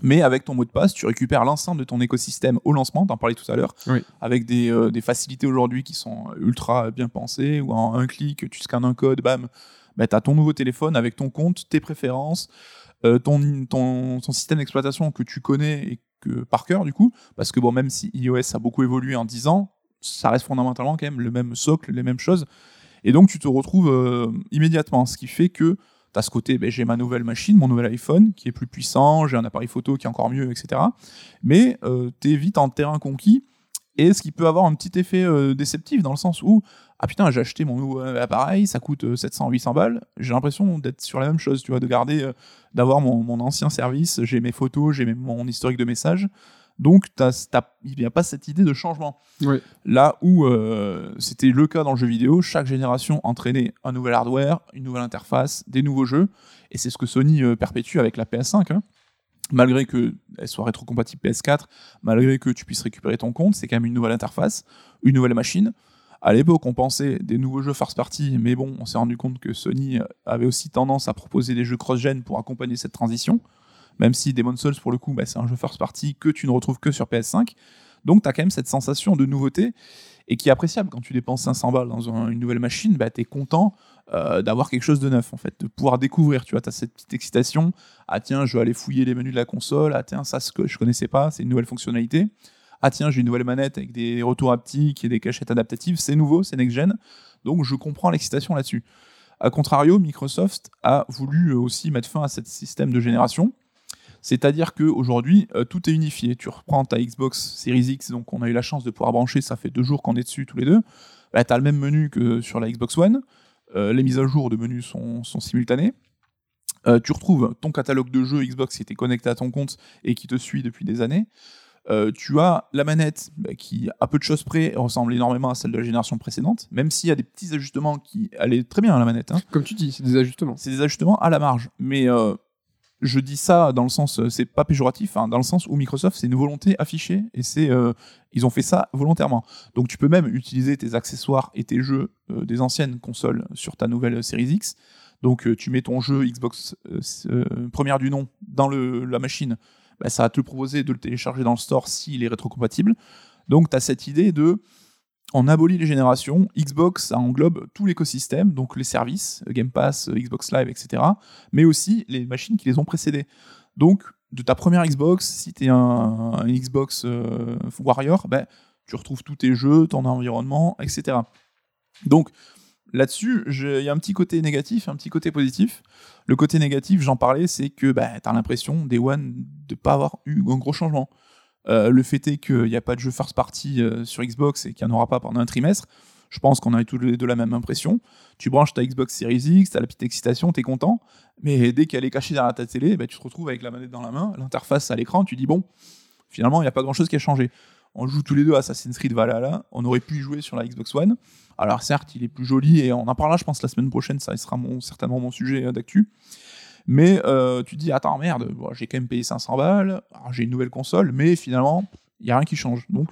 Mais 0.03 0.21
avec 0.23 0.45
ton 0.45 0.55
mot 0.55 0.65
de 0.65 0.71
passe, 0.71 0.93
tu 0.93 1.07
récupères 1.07 1.45
l'ensemble 1.45 1.79
de 1.81 1.85
ton 1.85 2.01
écosystème 2.01 2.59
au 2.65 2.73
lancement, 2.73 3.07
t'en 3.07 3.17
parlais 3.17 3.35
tout 3.35 3.51
à 3.51 3.57
l'heure, 3.57 3.75
Oui. 3.87 4.05
avec 4.21 4.45
des, 4.45 4.71
euh, 4.71 4.91
des 4.91 5.01
facilités 5.01 5.47
aujourd'hui 5.47 5.83
qui 5.85 5.95
sont 5.95 6.27
ultra 6.39 6.91
bien 6.91 7.09
pensées, 7.09 7.61
où 7.63 7.73
en 7.73 7.95
un 7.95 8.07
clic, 8.07 8.49
tu 8.51 8.61
scannes 8.61 8.85
un 8.85 8.93
code, 8.95 9.23
bam, 9.23 9.49
bah, 9.97 10.07
tu 10.07 10.15
as 10.15 10.21
ton 10.21 10.35
nouveau 10.35 10.53
téléphone 10.53 10.97
avec 10.97 11.17
ton 11.17 11.31
compte, 11.31 11.67
tes 11.71 11.81
préférences, 11.81 12.49
euh, 13.05 13.19
ton, 13.19 13.65
ton, 13.65 14.21
ton 14.21 14.33
système 14.33 14.59
d'exploitation 14.59 15.11
que 15.13 15.23
tu 15.23 15.41
connais 15.41 15.83
et 15.85 16.01
que, 16.21 16.45
par 16.45 16.67
cœur 16.67 16.85
du 16.85 16.93
coup, 16.93 17.13
parce 17.35 17.51
que 17.51 17.61
bon, 17.61 17.73
même 17.73 17.89
si 17.89 18.11
iOS 18.13 18.55
a 18.55 18.59
beaucoup 18.59 18.83
évolué 18.83 19.17
en 19.17 19.25
10 19.25 19.47
ans, 19.47 19.73
ça 20.03 20.29
reste 20.31 20.47
fondamentalement 20.47 20.97
quand 20.99 21.07
même 21.07 21.21
le 21.21 21.31
même 21.31 21.55
socle, 21.57 21.91
les 21.93 22.03
mêmes 22.03 22.19
choses. 22.19 22.45
Et 23.03 23.13
donc 23.13 23.29
tu 23.31 23.39
te 23.39 23.49
retrouves 23.49 23.89
euh, 23.91 24.31
immédiatement, 24.51 25.07
ce 25.07 25.17
qui 25.17 25.27
fait 25.27 25.49
que 25.49 25.77
tu 26.17 26.21
as 26.21 26.23
ce 26.23 26.31
côté, 26.31 26.59
ben, 26.59 26.71
j'ai 26.71 26.85
ma 26.85 26.97
nouvelle 26.97 27.25
machine, 27.25 27.57
mon 27.57 27.69
nouvel 27.69 27.87
iPhone 27.87 28.33
qui 28.35 28.49
est 28.49 28.53
plus 28.53 28.67
puissant, 28.67 29.27
j'ai 29.27 29.37
un 29.37 29.45
appareil 29.45 29.69
photo 29.69 29.97
qui 29.97 30.07
est 30.07 30.11
encore 30.11 30.31
mieux, 30.31 30.51
etc. 30.51 30.81
Mais 31.43 31.79
tu 32.21 32.33
es 32.33 32.37
vite 32.37 32.59
en 32.59 32.69
terrain 32.69 32.99
conquis, 32.99 33.45
et 33.99 34.13
ce 34.13 34.23
qui 34.23 34.31
peut 34.31 34.47
avoir 34.47 34.67
un 34.67 34.75
petit 34.75 34.99
effet 34.99 35.23
euh, 35.23 35.55
déceptif 35.55 36.03
dans 36.03 36.11
le 36.11 36.17
sens 36.17 36.43
où, 36.43 36.63
ah 36.99 37.07
putain, 37.07 37.31
j'ai 37.31 37.41
acheté 37.41 37.65
mon 37.65 37.77
nouveau 37.77 38.01
euh, 38.01 38.23
appareil, 38.23 38.67
ça 38.67 38.79
coûte 38.79 39.05
700-800 39.05 39.75
balles, 39.75 40.01
j'ai 40.19 40.35
l'impression 40.35 40.79
d'être 40.79 41.01
sur 41.01 41.19
la 41.19 41.29
même 41.29 41.39
chose, 41.39 41.63
tu 41.63 41.71
vois, 41.71 41.81
de 41.81 41.87
garder, 41.87 42.23
euh, 42.23 42.33
d'avoir 42.75 43.01
mon, 43.01 43.41
ancien 43.41 43.71
service, 43.71 44.23
j'ai 44.25 44.41
mes 44.41 44.53
photos, 44.53 44.95
j'ai 44.95 45.07
mon 45.07 45.47
historique 45.47 45.79
de 45.79 45.85
messages. 45.85 46.29
Donc, 46.79 47.07
t'as- 47.15 47.47
t'as- 47.51 47.71
il 47.85 47.97
n'y 47.99 48.05
a 48.05 48.11
pas 48.11 48.23
cette 48.23 48.49
idée 48.49 48.63
de 48.65 48.73
changement. 48.75 49.19
Oui. 49.43 49.59
Là 49.87 50.17
où 50.21 50.45
euh, 50.45 51.15
c'était 51.19 51.49
le 51.49 51.67
cas 51.67 51.85
dans 51.85 51.93
le 51.93 51.97
jeu 51.97 52.07
vidéo, 52.07 52.43
chaque 52.43 52.67
génération 52.67 53.21
entraînait 53.25 53.73
un 53.85 53.93
nouvel 53.93 54.13
hardware, 54.15 54.61
une 54.75 54.85
nouvelle 54.85 55.03
interface, 55.03 55.65
des 55.69 55.83
nouveaux 55.83 56.05
jeux, 56.05 56.29
et 56.71 56.79
c'est 56.79 56.91
ce 56.91 56.99
que 56.99 57.07
Sony 57.07 57.43
euh, 57.43 57.57
perpétue 57.57 57.99
avec 57.99 58.17
la 58.19 58.25
PS5. 58.27 58.73
hein. 58.73 58.83
Malgré 59.53 59.87
qu'elle 59.87 60.13
soit 60.47 60.65
rétrocompatible 60.65 61.21
PS4, 61.25 61.67
malgré 62.03 62.39
que 62.41 62.51
tu 62.51 62.65
puisses 62.65 62.83
récupérer 62.83 63.17
ton 63.17 63.33
compte, 63.33 63.55
c'est 63.55 63.69
quand 63.69 63.77
même 63.77 63.87
une 63.87 63.95
nouvelle 63.95 64.11
interface, 64.13 64.65
une 65.03 65.15
nouvelle 65.15 65.35
machine. 65.35 65.73
À 66.21 66.33
l'époque, 66.33 66.67
on 66.67 66.75
pensait 66.75 67.19
des 67.21 67.39
nouveaux 67.39 67.63
jeux 67.63 67.73
first 67.75 67.97
party, 67.97 68.39
mais 68.41 68.57
bon, 68.57 68.75
on 68.81 68.87
s'est 68.87 68.99
rendu 68.99 69.17
compte 69.17 69.39
que 69.39 69.53
Sony 69.53 70.01
avait 70.25 70.47
aussi 70.47 70.69
tendance 70.69 71.07
à 71.07 71.15
proposer 71.15 71.55
des 71.55 71.65
jeux 71.65 71.77
cross-gen 71.77 72.25
pour 72.25 72.39
accompagner 72.41 72.75
cette 72.75 72.91
transition. 72.93 73.41
Même 73.99 74.15
si 74.15 74.33
Demon's 74.35 74.61
Souls, 74.61 74.75
pour 74.81 74.93
le 74.93 74.99
coup, 74.99 75.13
bah, 75.15 75.25
c'est 75.27 75.39
un 75.39 75.47
jeu 75.47 75.57
first 75.57 75.79
party 75.79 76.15
que 76.19 76.29
tu 76.29 76.47
ne 76.47 76.53
retrouves 76.53 76.79
que 76.79 76.91
sur 76.93 77.07
PS5. 77.07 77.55
Donc, 78.05 78.23
tu 78.23 78.29
as 78.29 78.33
quand 78.33 78.43
même 78.43 78.51
cette 78.51 78.69
sensation 78.69 79.17
de 79.17 79.27
nouveauté 79.27 79.73
et 80.29 80.37
qui 80.37 80.49
est 80.49 80.53
appréciable. 80.53 80.91
Quand 80.91 81.01
tu 81.01 81.13
dépenses 81.13 81.43
500 81.43 81.73
balles 81.73 81.89
dans 81.89 82.09
un- 82.13 82.29
une 82.29 82.39
nouvelle 82.39 82.59
machine, 82.59 82.95
bah, 82.97 83.11
tu 83.11 83.21
es 83.23 83.25
content 83.25 83.75
euh, 84.15 84.41
d'avoir 84.41 84.71
quelque 84.71 84.85
chose 84.85 85.01
de 85.01 85.09
neuf, 85.09 85.35
en 85.35 85.37
fait, 85.37 85.55
de 85.59 85.67
pouvoir 85.67 85.99
découvrir. 85.99 86.45
Tu 86.45 86.55
as 86.57 86.61
cette 86.71 86.93
petite 86.95 87.13
excitation. 87.13 87.73
Ah, 88.07 88.21
tiens, 88.21 88.47
je 88.47 88.57
vais 88.57 88.61
aller 88.63 88.73
fouiller 88.75 89.05
les 89.05 89.17
menus 89.17 89.33
de 89.33 89.37
la 89.37 89.45
console. 89.45 89.95
Ah, 89.97 90.05
tiens, 90.05 90.23
ça, 90.23 90.39
ce 90.39 90.53
que 90.53 90.69
je 90.69 90.79
connaissais 90.79 91.09
pas, 91.09 91.33
c'est 91.33 91.43
une 91.43 91.49
nouvelle 91.49 91.67
fonctionnalité. 91.67 92.29
Ah, 92.83 92.91
tiens, 92.91 93.11
j'ai 93.11 93.21
une 93.23 93.27
nouvelle 93.27 93.43
manette 93.43 93.79
avec 93.79 93.91
des 93.91 94.23
retours 94.23 94.53
haptiques 94.53 95.05
et 95.05 95.09
des 95.09 95.19
cachettes 95.19 95.51
adaptatives. 95.51 95.97
C'est 95.99 96.15
nouveau, 96.15 96.45
c'est 96.45 96.55
next-gen. 96.55 96.95
Donc, 97.45 97.65
je 97.65 97.75
comprends 97.75 98.11
l'excitation 98.11 98.55
là-dessus. 98.55 98.85
A 99.41 99.51
contrario, 99.51 99.99
Microsoft 99.99 100.71
a 100.85 101.05
voulu 101.09 101.53
aussi 101.53 101.91
mettre 101.91 102.09
fin 102.09 102.23
à 102.23 102.29
ce 102.29 102.41
système 102.45 102.93
de 102.93 103.01
génération. 103.01 103.53
C'est-à-dire 104.27 104.75
qu'aujourd'hui, 104.75 105.47
euh, 105.55 105.65
tout 105.65 105.89
est 105.89 105.93
unifié. 105.93 106.35
Tu 106.35 106.49
reprends 106.49 106.85
ta 106.85 106.99
Xbox 106.99 107.39
Series 107.39 107.93
X, 107.93 108.11
donc 108.11 108.33
on 108.33 108.43
a 108.43 108.49
eu 108.49 108.53
la 108.53 108.61
chance 108.61 108.83
de 108.83 108.91
pouvoir 108.91 109.13
brancher, 109.13 109.41
ça 109.41 109.55
fait 109.55 109.71
deux 109.71 109.85
jours 109.85 110.03
qu'on 110.03 110.17
est 110.17 110.25
dessus 110.25 110.47
tous 110.47 110.57
les 110.57 110.65
deux. 110.65 110.81
Bah, 111.33 111.45
tu 111.45 111.53
as 111.53 111.57
le 111.57 111.63
même 111.63 111.79
menu 111.79 112.11
que 112.11 112.41
sur 112.41 112.59
la 112.59 112.69
Xbox 112.69 112.99
One. 112.99 113.21
Euh, 113.77 113.93
les 113.93 114.03
mises 114.03 114.19
à 114.19 114.27
jour 114.27 114.51
de 114.51 114.57
menus 114.57 114.85
sont, 114.85 115.23
sont 115.23 115.39
simultanées. 115.39 115.93
Euh, 116.89 116.99
tu 116.99 117.13
retrouves 117.13 117.55
ton 117.61 117.71
catalogue 117.71 118.11
de 118.11 118.25
jeux 118.25 118.43
Xbox 118.43 118.75
qui 118.75 118.83
était 118.83 118.97
connecté 118.97 119.29
à 119.29 119.37
ton 119.37 119.53
compte 119.53 119.77
et 120.03 120.17
qui 120.17 120.27
te 120.27 120.37
suit 120.37 120.65
depuis 120.65 120.85
des 120.85 121.03
années. 121.03 121.27
Euh, 121.89 122.11
tu 122.13 122.41
as 122.41 122.65
la 122.73 122.83
manette 122.83 123.31
bah, 123.37 123.55
qui, 123.55 123.91
à 124.01 124.09
peu 124.09 124.19
de 124.19 124.25
choses 124.25 124.43
près, 124.43 124.73
ressemble 124.75 125.15
énormément 125.15 125.51
à 125.51 125.55
celle 125.55 125.71
de 125.71 125.79
la 125.79 125.85
génération 125.85 126.19
précédente, 126.19 126.67
même 126.73 126.91
s'il 126.91 127.11
y 127.11 127.13
a 127.13 127.15
des 127.15 127.23
petits 127.23 127.55
ajustements 127.55 127.99
qui 127.99 128.29
allaient 128.41 128.65
très 128.65 128.83
bien 128.83 128.97
à 128.97 128.99
la 128.99 129.05
manette. 129.05 129.31
hein. 129.31 129.41
Comme 129.53 129.63
tu 129.63 129.75
dis, 129.75 129.93
c'est 129.93 130.03
des 130.03 130.17
ajustements. 130.17 130.57
C'est 130.57 130.71
des 130.71 130.81
ajustements 130.81 131.17
à 131.21 131.31
la 131.31 131.39
marge. 131.39 131.71
Mais 131.79 132.09
euh, 132.09 132.35
je 133.03 133.21
dis 133.21 133.37
ça 133.37 133.73
dans 133.73 133.83
le 133.83 133.89
sens, 133.89 134.21
euh, 134.21 134.31
c'est 134.31 134.47
pas 134.47 134.65
péjoratif, 134.65 135.17
hein, 135.17 135.29
dans 135.29 135.37
le 135.37 135.43
sens 135.43 135.67
où 135.67 135.77
Microsoft, 135.77 136.17
c'est 136.19 136.27
une 136.27 136.35
volonté 136.35 136.77
affichée 136.79 137.25
et 137.35 137.43
c'est, 137.43 137.71
euh, 137.71 137.93
ils 138.33 138.47
ont 138.47 138.51
fait 138.51 138.63
ça 138.63 138.89
volontairement. 138.93 139.45
Donc 139.75 139.89
tu 139.89 139.99
peux 139.99 140.09
même 140.09 140.27
utiliser 140.27 140.77
tes 140.77 140.95
accessoires 140.95 141.51
et 141.55 141.65
tes 141.65 141.83
jeux 141.83 142.11
euh, 142.31 142.45
des 142.45 142.61
anciennes 142.61 142.99
consoles 142.99 143.47
sur 143.55 143.77
ta 143.77 143.87
nouvelle 143.87 144.23
Series 144.25 144.45
X. 144.45 144.77
Donc 145.23 145.49
tu 145.57 145.71
mets 145.71 145.83
ton 145.83 146.01
jeu 146.01 146.27
Xbox 146.27 146.77
première 147.73 147.99
du 147.99 148.11
nom 148.11 148.29
dans 148.47 148.69
le, 148.69 149.07
la 149.07 149.19
machine, 149.19 149.57
bah, 149.99 150.11
ça 150.11 150.25
va 150.25 150.29
te 150.29 150.43
proposer 150.43 150.85
de 150.85 150.93
le 150.93 150.99
télécharger 150.99 151.43
dans 151.43 151.53
le 151.53 151.57
store 151.59 151.89
s'il 151.89 152.23
est 152.23 152.29
rétrocompatible. 152.29 152.95
Donc 153.49 153.71
tu 153.71 153.77
as 153.77 153.81
cette 153.81 154.07
idée 154.07 154.31
de 154.33 154.61
on 155.37 155.49
abolit 155.49 155.77
les 155.77 155.87
générations, 155.87 156.49
Xbox 156.57 157.13
englobe 157.13 157.67
tout 157.75 157.85
l'écosystème, 157.85 158.53
donc 158.53 158.75
les 158.75 158.85
services, 158.85 159.45
Game 159.49 159.71
Pass, 159.71 160.09
Xbox 160.09 160.51
Live, 160.51 160.71
etc., 160.71 161.03
mais 161.53 161.67
aussi 161.67 162.07
les 162.09 162.25
machines 162.25 162.57
qui 162.57 162.71
les 162.71 162.79
ont 162.79 162.87
précédées. 162.87 163.27
Donc, 163.77 164.03
de 164.33 164.43
ta 164.43 164.55
première 164.55 164.83
Xbox, 164.87 165.29
si 165.29 165.53
tu 165.53 165.67
es 165.67 165.69
un, 165.69 166.43
Xbox 166.47 167.03
euh, 167.05 167.59
Warrior, 167.79 168.29
ben, 168.29 168.47
tu 168.87 168.97
retrouves 168.97 169.23
tous 169.23 169.37
tes 169.37 169.55
jeux, 169.55 169.87
ton 169.87 170.07
environnement, 170.07 170.75
etc. 170.81 171.19
Donc, 172.07 172.31
là-dessus, 172.95 173.45
il 173.47 173.83
y 173.83 173.91
a 173.91 173.93
un 173.93 173.99
petit 173.99 174.15
côté 174.15 174.41
négatif, 174.41 174.89
un 174.89 174.97
petit 174.97 175.11
côté 175.11 175.31
positif. 175.33 175.83
Le 176.25 176.35
côté 176.37 176.59
négatif, 176.59 177.03
j'en 177.03 177.17
parlais, 177.17 177.47
c'est 177.47 177.69
que 177.69 177.93
ben, 177.93 178.19
tu 178.23 178.29
as 178.29 178.33
l'impression, 178.33 178.87
Day 178.87 178.99
One, 178.99 179.35
de 179.69 179.75
pas 179.75 179.93
avoir 179.93 180.17
eu 180.25 180.43
un 180.51 180.57
gros 180.57 180.73
changement. 180.73 181.11
Euh, 181.69 181.91
le 181.91 182.03
fait 182.03 182.27
est 182.29 182.39
qu'il 182.39 182.65
n'y 182.65 182.77
a 182.77 182.81
pas 182.81 182.95
de 182.95 183.01
jeu 183.01 183.11
first 183.11 183.35
party 183.35 183.83
euh, 183.83 184.05
sur 184.05 184.23
Xbox 184.23 184.67
et 184.67 184.73
qu'il 184.73 184.87
n'y 184.87 184.93
en 184.93 184.97
aura 184.97 185.07
pas 185.07 185.21
pendant 185.21 185.41
un 185.41 185.47
trimestre. 185.47 185.87
Je 186.31 186.39
pense 186.39 186.61
qu'on 186.61 186.75
a 186.75 186.85
tous 186.85 186.99
les 186.99 187.17
deux 187.17 187.27
la 187.27 187.37
même 187.37 187.55
impression. 187.55 188.01
Tu 188.39 188.51
branches 188.51 188.75
ta 188.75 188.85
Xbox 188.85 189.15
Series 189.15 189.37
X, 189.37 189.71
tu 189.71 189.77
as 189.77 189.81
la 189.81 189.87
petite 189.87 190.03
excitation, 190.03 190.53
tu 190.53 190.61
es 190.61 190.63
content. 190.63 191.01
Mais 191.43 191.73
dès 191.73 191.87
qu'elle 191.87 192.05
est 192.05 192.11
cachée 192.11 192.35
derrière 192.35 192.55
ta 192.55 192.67
télé, 192.67 192.97
bah, 192.97 193.07
tu 193.07 193.17
te 193.17 193.23
retrouves 193.23 193.49
avec 193.49 193.63
la 193.63 193.71
manette 193.71 193.91
dans 193.91 194.03
la 194.03 194.11
main, 194.11 194.33
l'interface 194.37 194.91
à 194.91 194.97
l'écran, 194.97 195.25
tu 195.25 195.37
dis 195.37 195.47
bon, 195.47 195.63
finalement, 196.29 196.61
il 196.63 196.65
n'y 196.65 196.69
a 196.69 196.73
pas 196.73 196.83
grand 196.83 196.93
chose 196.93 197.09
qui 197.09 197.17
a 197.17 197.21
changé. 197.21 197.51
On 197.95 198.07
joue 198.07 198.23
tous 198.23 198.35
les 198.35 198.45
deux 198.45 198.55
à 198.55 198.59
Assassin's 198.59 198.99
Creed 198.99 199.15
Valhalla, 199.15 199.65
on 199.73 199.85
aurait 199.85 200.01
pu 200.01 200.21
jouer 200.21 200.43
sur 200.43 200.57
la 200.57 200.67
Xbox 200.67 200.95
One. 200.95 201.17
Alors 201.57 201.83
certes, 201.83 202.15
il 202.15 202.23
est 202.23 202.29
plus 202.29 202.45
joli 202.45 202.81
et 202.81 202.93
on 202.93 203.09
en 203.09 203.15
parlera, 203.15 203.39
je 203.39 203.45
pense, 203.45 203.63
la 203.63 203.69
semaine 203.69 203.89
prochaine, 203.89 204.21
ça 204.21 204.37
sera 204.37 204.57
mon, 204.57 204.81
certainement 204.81 205.19
mon 205.21 205.31
sujet 205.31 205.65
euh, 205.65 205.73
d'actu. 205.73 206.11
Mais 206.87 207.21
euh, 207.25 207.63
tu 207.63 207.77
te 207.77 207.81
dis, 207.81 207.93
attends, 207.93 208.17
merde, 208.19 208.55
j'ai 208.73 208.87
quand 208.87 208.97
même 208.99 209.09
payé 209.09 209.23
500 209.23 209.57
balles, 209.57 210.03
j'ai 210.31 210.45
une 210.45 210.51
nouvelle 210.51 210.71
console, 210.71 211.11
mais 211.13 211.35
finalement, 211.35 211.85
il 212.21 212.27
n'y 212.27 212.33
a 212.33 212.39
rien 212.39 212.45
qui 212.45 212.57
change. 212.57 212.87
Donc, 212.91 213.09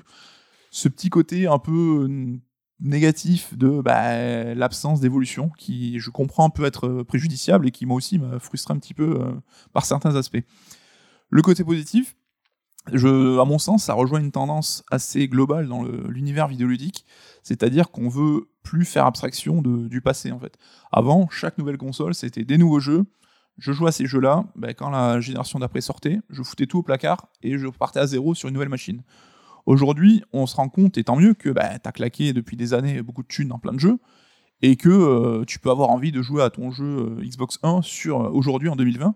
ce 0.70 0.88
petit 0.88 1.10
côté 1.10 1.46
un 1.46 1.58
peu 1.58 2.06
euh, 2.08 2.38
négatif 2.80 3.56
de 3.56 3.80
bah, 3.80 4.54
l'absence 4.54 5.00
d'évolution, 5.00 5.50
qui, 5.58 5.98
je 5.98 6.10
comprends, 6.10 6.50
peut 6.50 6.64
être 6.64 6.86
euh, 6.86 7.04
préjudiciable 7.04 7.66
et 7.66 7.70
qui, 7.72 7.84
moi 7.84 7.96
aussi, 7.96 8.18
m'a 8.18 8.38
frustré 8.38 8.72
un 8.74 8.78
petit 8.78 8.94
peu 8.94 9.20
par 9.72 9.84
certains 9.84 10.14
aspects. 10.14 10.42
Le 11.30 11.42
côté 11.42 11.64
positif, 11.64 12.14
à 12.92 13.44
mon 13.44 13.58
sens, 13.58 13.84
ça 13.84 13.94
rejoint 13.94 14.20
une 14.20 14.30
tendance 14.30 14.84
assez 14.90 15.26
globale 15.26 15.66
dans 15.66 15.82
l'univers 15.82 16.46
vidéoludique, 16.46 17.04
c'est-à-dire 17.42 17.90
qu'on 17.90 18.08
veut 18.08 18.48
plus 18.62 18.84
faire 18.84 19.06
abstraction 19.06 19.62
du 19.62 20.00
passé, 20.00 20.30
en 20.30 20.38
fait. 20.38 20.56
Avant, 20.92 21.28
chaque 21.30 21.58
nouvelle 21.58 21.78
console, 21.78 22.14
c'était 22.14 22.44
des 22.44 22.58
nouveaux 22.58 22.80
jeux, 22.80 23.04
je 23.58 23.72
jouais 23.72 23.88
à 23.88 23.92
ces 23.92 24.06
jeux-là, 24.06 24.44
ben, 24.56 24.74
quand 24.74 24.90
la 24.90 25.20
génération 25.20 25.58
d'après 25.58 25.80
sortait, 25.80 26.20
je 26.30 26.42
foutais 26.42 26.66
tout 26.66 26.78
au 26.78 26.82
placard 26.82 27.28
et 27.42 27.58
je 27.58 27.66
repartais 27.66 28.00
à 28.00 28.06
zéro 28.06 28.34
sur 28.34 28.48
une 28.48 28.54
nouvelle 28.54 28.68
machine. 28.68 29.02
Aujourd'hui, 29.66 30.22
on 30.32 30.46
se 30.46 30.56
rend 30.56 30.68
compte, 30.68 30.98
et 30.98 31.04
tant 31.04 31.16
mieux, 31.16 31.34
que 31.34 31.48
bah, 31.48 31.78
tu 31.78 31.88
as 31.88 31.92
claqué 31.92 32.32
depuis 32.32 32.56
des 32.56 32.74
années 32.74 33.00
beaucoup 33.00 33.22
de 33.22 33.28
thunes 33.28 33.48
dans 33.48 33.58
plein 33.58 33.72
de 33.72 33.80
jeux, 33.80 33.98
et 34.60 34.76
que 34.76 34.88
euh, 34.88 35.44
tu 35.46 35.58
peux 35.58 35.70
avoir 35.70 35.90
envie 35.90 36.12
de 36.12 36.20
jouer 36.20 36.42
à 36.42 36.50
ton 36.50 36.70
jeu 36.70 36.84
euh, 36.84 37.24
Xbox 37.24 37.58
1 37.62 37.82
sur 37.82 38.20
euh, 38.20 38.30
aujourd'hui 38.30 38.68
en 38.68 38.76
2020, 38.76 39.14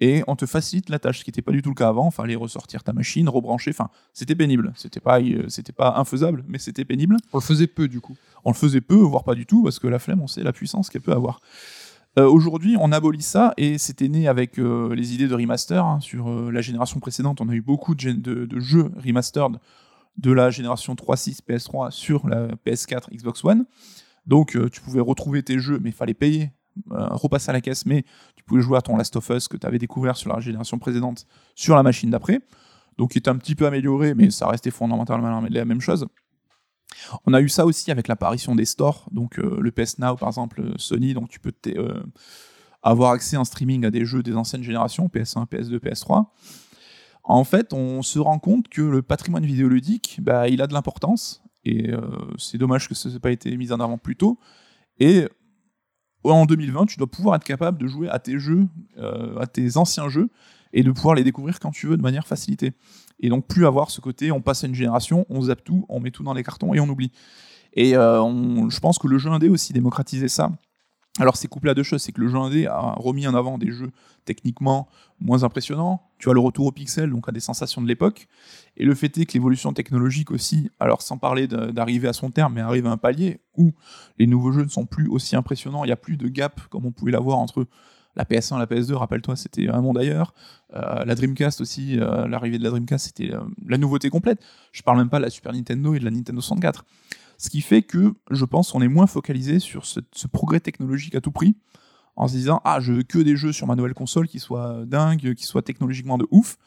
et 0.00 0.22
on 0.28 0.36
te 0.36 0.46
facilite 0.46 0.90
la 0.90 1.00
tâche, 1.00 1.18
ce 1.18 1.24
qui 1.24 1.30
n'était 1.30 1.42
pas 1.42 1.50
du 1.50 1.60
tout 1.60 1.70
le 1.70 1.74
cas 1.74 1.88
avant. 1.88 2.12
Fallait 2.12 2.36
ressortir 2.36 2.84
ta 2.84 2.92
machine, 2.92 3.28
rebrancher. 3.28 3.72
Enfin, 3.72 3.90
c'était 4.12 4.36
pénible. 4.36 4.72
C'était 4.76 5.00
pas, 5.00 5.18
c'était 5.48 5.72
pas 5.72 5.94
infaisable, 5.96 6.44
mais 6.46 6.58
c'était 6.58 6.84
pénible. 6.84 7.16
On 7.32 7.38
le 7.38 7.42
faisait 7.42 7.66
peu 7.66 7.88
du 7.88 8.00
coup. 8.00 8.16
On 8.44 8.50
le 8.50 8.54
faisait 8.54 8.80
peu, 8.80 8.94
voire 8.94 9.24
pas 9.24 9.34
du 9.34 9.44
tout, 9.44 9.64
parce 9.64 9.80
que 9.80 9.88
la 9.88 9.98
flemme, 9.98 10.20
on 10.20 10.28
sait 10.28 10.44
la 10.44 10.52
puissance 10.52 10.88
qu'elle 10.88 11.02
peut 11.02 11.12
avoir. 11.12 11.40
Aujourd'hui, 12.26 12.76
on 12.80 12.90
abolit 12.90 13.22
ça 13.22 13.54
et 13.56 13.78
c'était 13.78 14.08
né 14.08 14.28
avec 14.28 14.56
les 14.56 15.14
idées 15.14 15.28
de 15.28 15.34
remaster. 15.34 15.84
Hein. 15.84 16.00
Sur 16.00 16.50
la 16.50 16.60
génération 16.60 17.00
précédente, 17.00 17.40
on 17.40 17.48
a 17.48 17.54
eu 17.54 17.60
beaucoup 17.60 17.94
de, 17.94 18.48
jeux 18.58 18.90
remastered 19.04 19.58
de 20.16 20.32
la 20.32 20.50
génération 20.50 20.94
3.6 20.94 21.40
PS3 21.48 21.90
sur 21.90 22.28
la 22.28 22.48
PS4 22.66 23.14
Xbox 23.14 23.44
One. 23.44 23.64
Donc 24.26 24.56
euh, 24.56 24.68
tu 24.68 24.80
pouvais 24.80 25.00
retrouver 25.00 25.42
tes 25.42 25.58
jeux, 25.58 25.80
mais 25.82 25.88
il 25.88 25.94
fallait 25.94 26.14
payer, 26.14 26.52
euh, 26.92 27.08
repasser 27.10 27.50
à 27.50 27.52
la 27.52 27.60
caisse, 27.60 27.86
mais 27.86 28.04
tu 28.36 28.44
pouvais 28.44 28.60
jouer 28.60 28.76
à 28.76 28.82
ton 28.82 28.96
Last 28.96 29.16
of 29.16 29.28
Us 29.30 29.48
que 29.48 29.56
tu 29.56 29.66
avais 29.66 29.78
découvert 29.78 30.16
sur 30.16 30.32
la 30.32 30.40
génération 30.40 30.78
précédente 30.78 31.26
sur 31.54 31.74
la 31.74 31.82
machine 31.82 32.10
d'après. 32.10 32.40
Donc 32.98 33.14
il 33.14 33.18
était 33.18 33.30
un 33.30 33.36
petit 33.36 33.54
peu 33.54 33.66
amélioré, 33.66 34.14
mais 34.14 34.30
ça 34.30 34.48
restait 34.48 34.70
fondamentalement 34.70 35.40
la 35.48 35.64
même 35.64 35.80
chose. 35.80 36.06
On 37.26 37.34
a 37.34 37.40
eu 37.40 37.48
ça 37.48 37.66
aussi 37.66 37.90
avec 37.90 38.08
l'apparition 38.08 38.54
des 38.54 38.64
stores, 38.64 39.06
donc 39.12 39.38
euh, 39.38 39.58
le 39.60 39.70
PS 39.70 39.98
Now 39.98 40.16
par 40.16 40.28
exemple, 40.28 40.62
Sony, 40.76 41.14
donc 41.14 41.28
tu 41.28 41.40
peux 41.40 41.52
avoir 42.82 43.12
accès 43.12 43.36
en 43.36 43.44
streaming 43.44 43.84
à 43.84 43.90
des 43.90 44.04
jeux 44.04 44.22
des 44.22 44.34
anciennes 44.34 44.62
générations, 44.62 45.08
PS1, 45.08 45.46
PS2, 45.48 45.78
PS3 45.78 46.26
en 47.28 47.44
fait, 47.44 47.74
on 47.74 48.00
se 48.02 48.18
rend 48.18 48.38
compte 48.38 48.68
que 48.68 48.80
le 48.80 49.02
patrimoine 49.02 49.44
vidéoludique, 49.44 50.18
bah, 50.22 50.48
il 50.48 50.62
a 50.62 50.66
de 50.66 50.72
l'importance, 50.72 51.42
et 51.62 51.92
euh, 51.92 52.00
c'est 52.38 52.56
dommage 52.56 52.88
que 52.88 52.94
ça 52.94 53.10
n'ait 53.10 53.18
pas 53.18 53.30
été 53.30 53.54
mis 53.56 53.70
en 53.70 53.80
avant 53.80 53.98
plus 53.98 54.16
tôt. 54.16 54.38
Et 54.98 55.28
en 56.24 56.46
2020, 56.46 56.86
tu 56.86 56.96
dois 56.96 57.06
pouvoir 57.06 57.36
être 57.36 57.44
capable 57.44 57.78
de 57.78 57.86
jouer 57.86 58.08
à 58.08 58.18
tes 58.18 58.38
jeux, 58.38 58.66
euh, 58.96 59.38
à 59.38 59.46
tes 59.46 59.76
anciens 59.76 60.08
jeux, 60.08 60.30
et 60.72 60.82
de 60.82 60.90
pouvoir 60.90 61.14
les 61.14 61.24
découvrir 61.24 61.60
quand 61.60 61.70
tu 61.70 61.86
veux 61.86 61.96
de 61.96 62.02
manière 62.02 62.26
facilitée. 62.26 62.72
Et 63.20 63.28
donc 63.28 63.46
plus 63.46 63.66
avoir 63.66 63.90
ce 63.90 64.00
côté, 64.00 64.30
on 64.32 64.40
passe 64.40 64.64
à 64.64 64.66
une 64.66 64.74
génération, 64.74 65.26
on 65.28 65.42
zappe 65.42 65.64
tout, 65.64 65.84
on 65.88 66.00
met 66.00 66.10
tout 66.10 66.22
dans 66.22 66.34
les 66.34 66.42
cartons 66.42 66.74
et 66.74 66.80
on 66.80 66.88
oublie. 66.88 67.12
Et 67.72 67.96
euh, 67.96 68.68
je 68.68 68.80
pense 68.80 68.98
que 68.98 69.06
le 69.06 69.18
jeu 69.18 69.30
indé 69.30 69.48
aussi 69.48 69.72
démocratisé 69.72 70.28
ça. 70.28 70.50
Alors 71.20 71.36
c'est 71.36 71.48
couplé 71.48 71.70
à 71.70 71.74
deux 71.74 71.82
choses, 71.82 72.02
c'est 72.02 72.12
que 72.12 72.20
le 72.20 72.28
jeu 72.28 72.38
indé 72.38 72.66
a 72.66 72.94
remis 72.96 73.26
en 73.26 73.34
avant 73.34 73.58
des 73.58 73.72
jeux 73.72 73.90
techniquement 74.24 74.88
moins 75.20 75.42
impressionnants, 75.42 76.00
tu 76.18 76.30
as 76.30 76.32
le 76.32 76.38
retour 76.38 76.66
au 76.66 76.72
pixel, 76.72 77.10
donc 77.10 77.28
à 77.28 77.32
des 77.32 77.40
sensations 77.40 77.82
de 77.82 77.88
l'époque, 77.88 78.28
et 78.76 78.84
le 78.84 78.94
fait 78.94 79.18
est 79.18 79.26
que 79.26 79.32
l'évolution 79.32 79.72
technologique 79.72 80.30
aussi, 80.30 80.70
alors 80.78 81.02
sans 81.02 81.18
parler 81.18 81.48
d'arriver 81.48 82.06
à 82.06 82.12
son 82.12 82.30
terme, 82.30 82.54
mais 82.54 82.60
arrive 82.60 82.86
à 82.86 82.92
un 82.92 82.96
palier 82.96 83.40
où 83.56 83.72
les 84.18 84.28
nouveaux 84.28 84.52
jeux 84.52 84.62
ne 84.62 84.68
sont 84.68 84.86
plus 84.86 85.08
aussi 85.08 85.34
impressionnants, 85.34 85.82
il 85.82 85.88
n'y 85.88 85.92
a 85.92 85.96
plus 85.96 86.16
de 86.16 86.28
gap 86.28 86.60
comme 86.68 86.86
on 86.86 86.92
pouvait 86.92 87.12
l'avoir 87.12 87.38
entre 87.38 87.66
la 88.18 88.24
PS1 88.24 88.56
et 88.56 88.58
la 88.58 88.66
PS2, 88.66 88.94
rappelle-toi, 88.94 89.36
c'était 89.36 89.68
un 89.68 89.80
monde 89.80 89.96
ailleurs. 89.96 90.34
Euh, 90.74 91.04
la 91.04 91.14
Dreamcast 91.14 91.60
aussi, 91.60 91.98
euh, 91.98 92.26
l'arrivée 92.26 92.58
de 92.58 92.64
la 92.64 92.70
Dreamcast, 92.70 93.06
c'était 93.06 93.32
euh, 93.32 93.40
la 93.66 93.78
nouveauté 93.78 94.10
complète. 94.10 94.40
Je 94.72 94.82
parle 94.82 94.98
même 94.98 95.08
pas 95.08 95.18
de 95.18 95.24
la 95.24 95.30
Super 95.30 95.52
Nintendo 95.52 95.94
et 95.94 96.00
de 96.00 96.04
la 96.04 96.10
Nintendo 96.10 96.40
64. 96.40 96.84
Ce 97.38 97.48
qui 97.48 97.60
fait 97.60 97.82
que 97.82 98.14
je 98.30 98.44
pense 98.44 98.72
qu'on 98.72 98.82
est 98.82 98.88
moins 98.88 99.06
focalisé 99.06 99.60
sur 99.60 99.86
ce, 99.86 100.00
progrès 100.32 100.58
technologique 100.58 101.14
à 101.14 101.20
tout 101.20 101.30
prix, 101.30 101.54
en 102.16 102.26
se 102.26 102.32
disant 102.32 102.60
ah 102.64 102.80
je 102.80 102.92
veux 102.92 103.04
que 103.04 103.20
des 103.20 103.36
jeux 103.36 103.52
sur 103.52 103.68
ma 103.68 103.76
nouvelle 103.76 103.94
console 103.94 104.26
qui 104.26 104.40
soient 104.40 104.84
dingues, 104.84 105.34
qui 105.34 105.44
soient 105.44 105.62
technologiquement 105.62 106.18
de 106.18 106.26
ouf. 106.32 106.58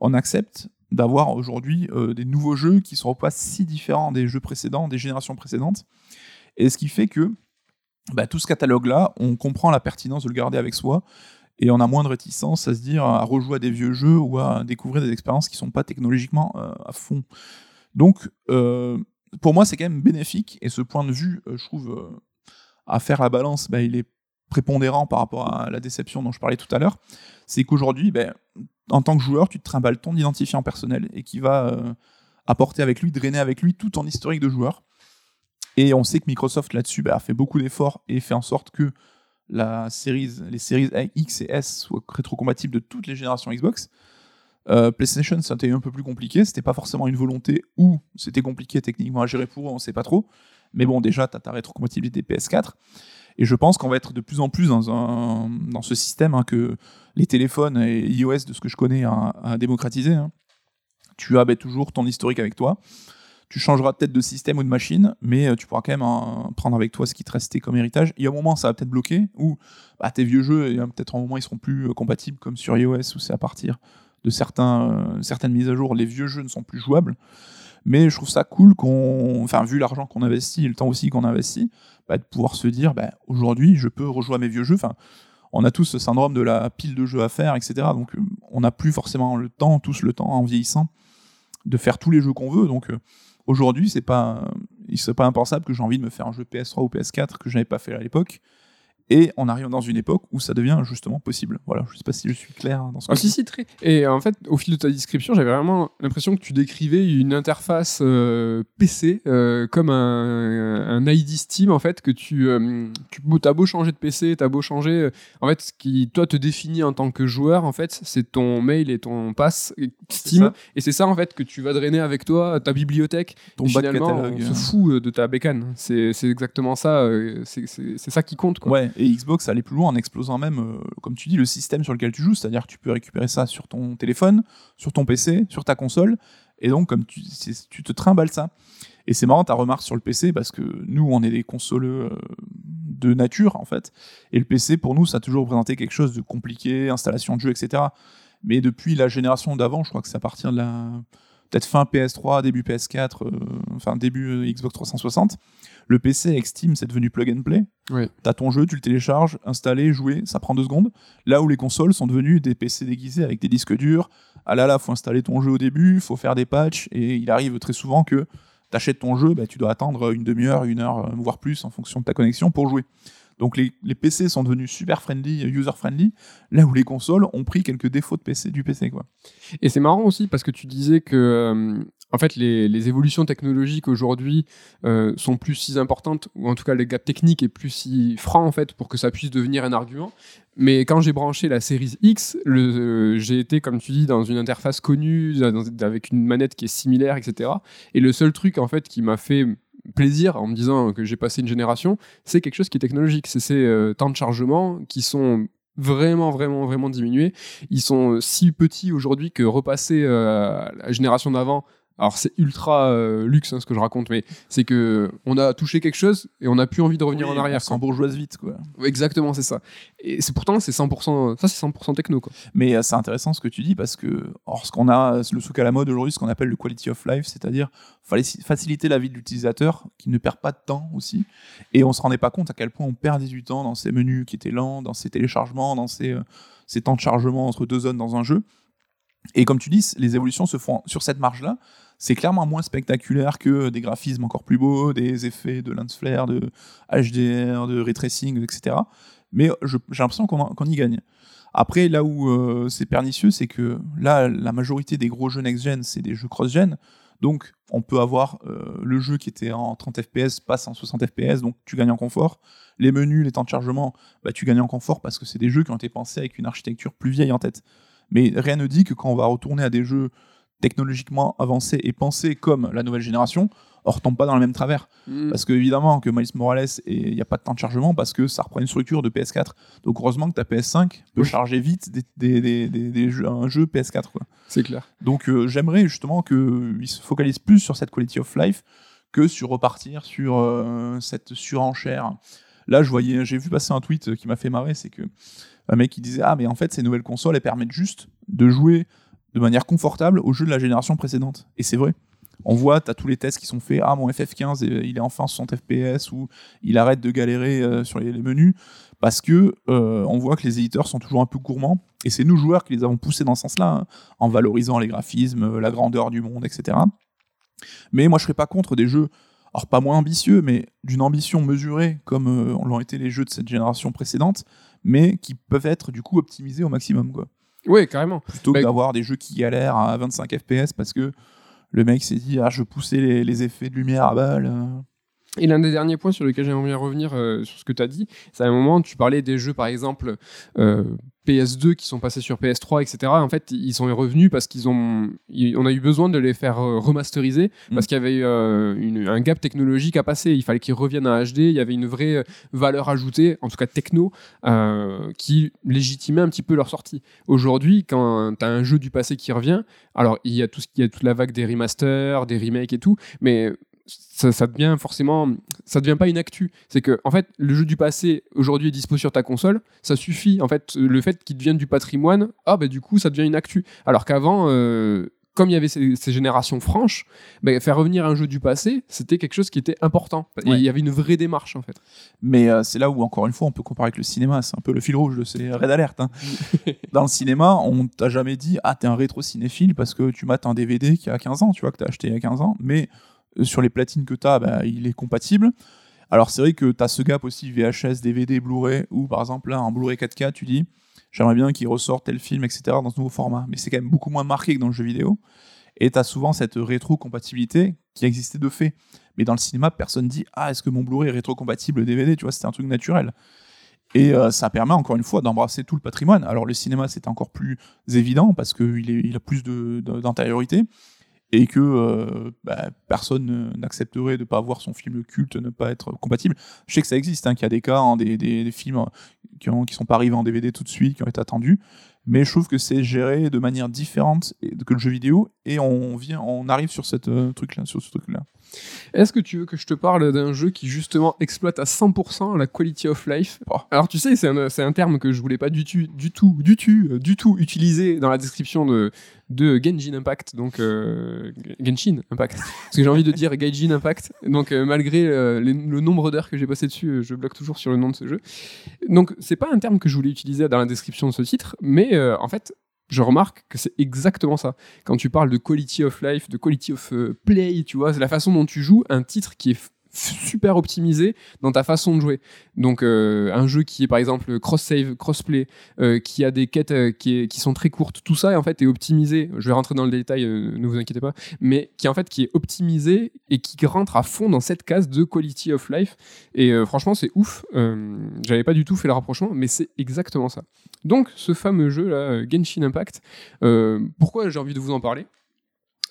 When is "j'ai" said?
95.72-95.82, 191.02-191.12, 193.18-193.38, 201.04-201.16, 249.62-249.78, 293.24-293.38, 452.82-452.88, 456.36-456.46, 494.30-494.38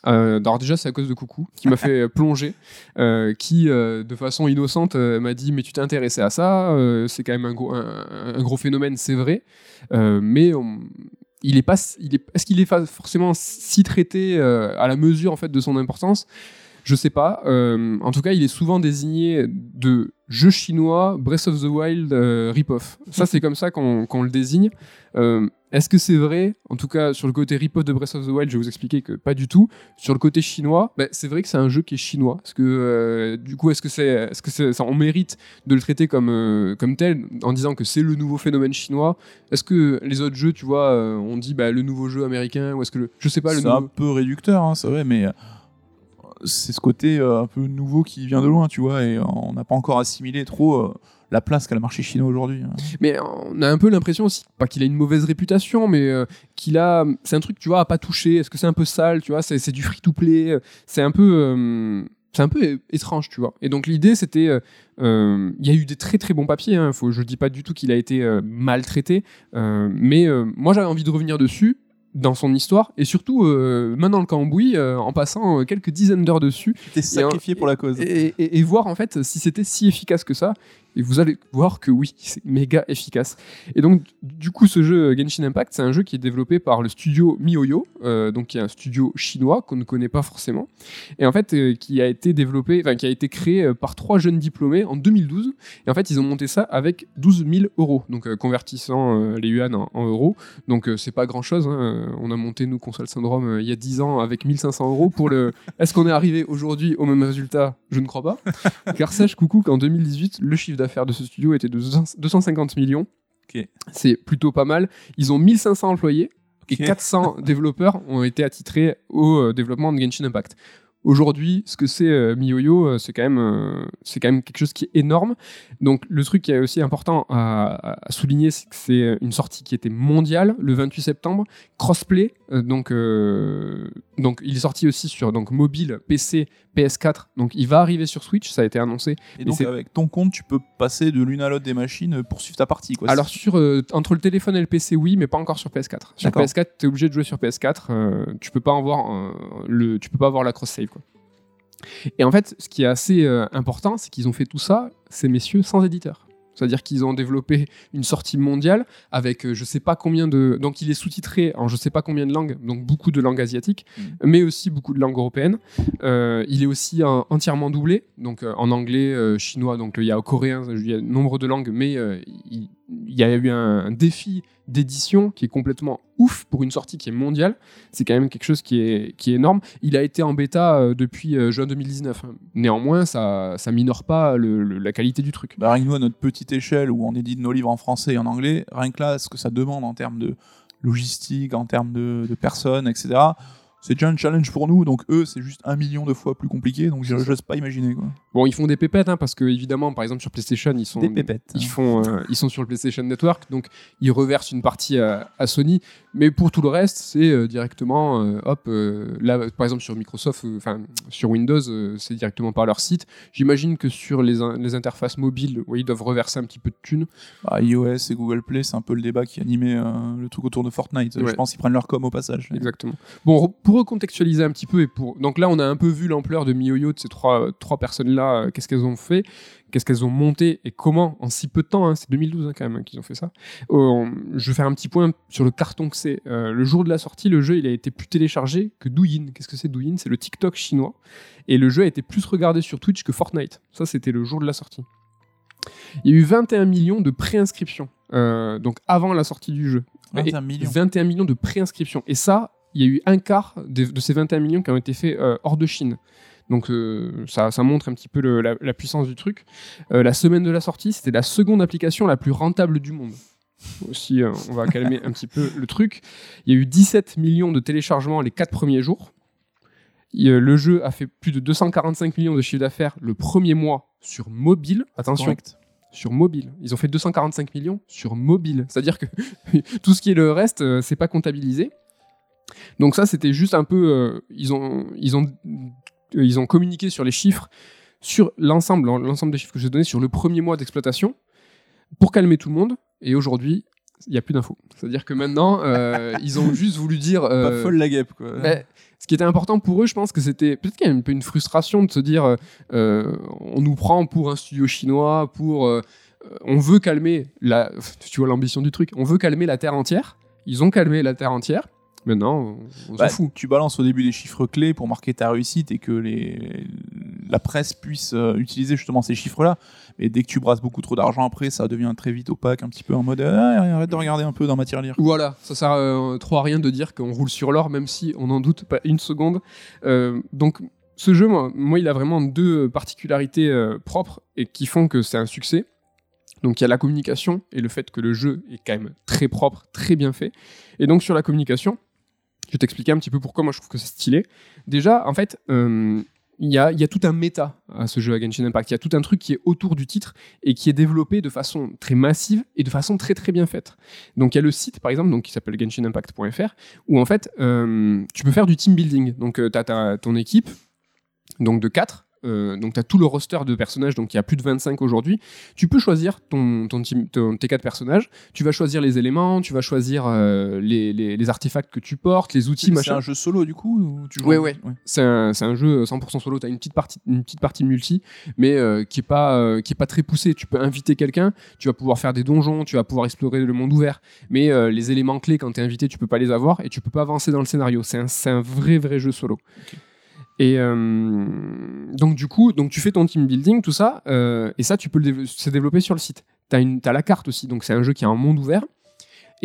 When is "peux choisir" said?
365.67-366.19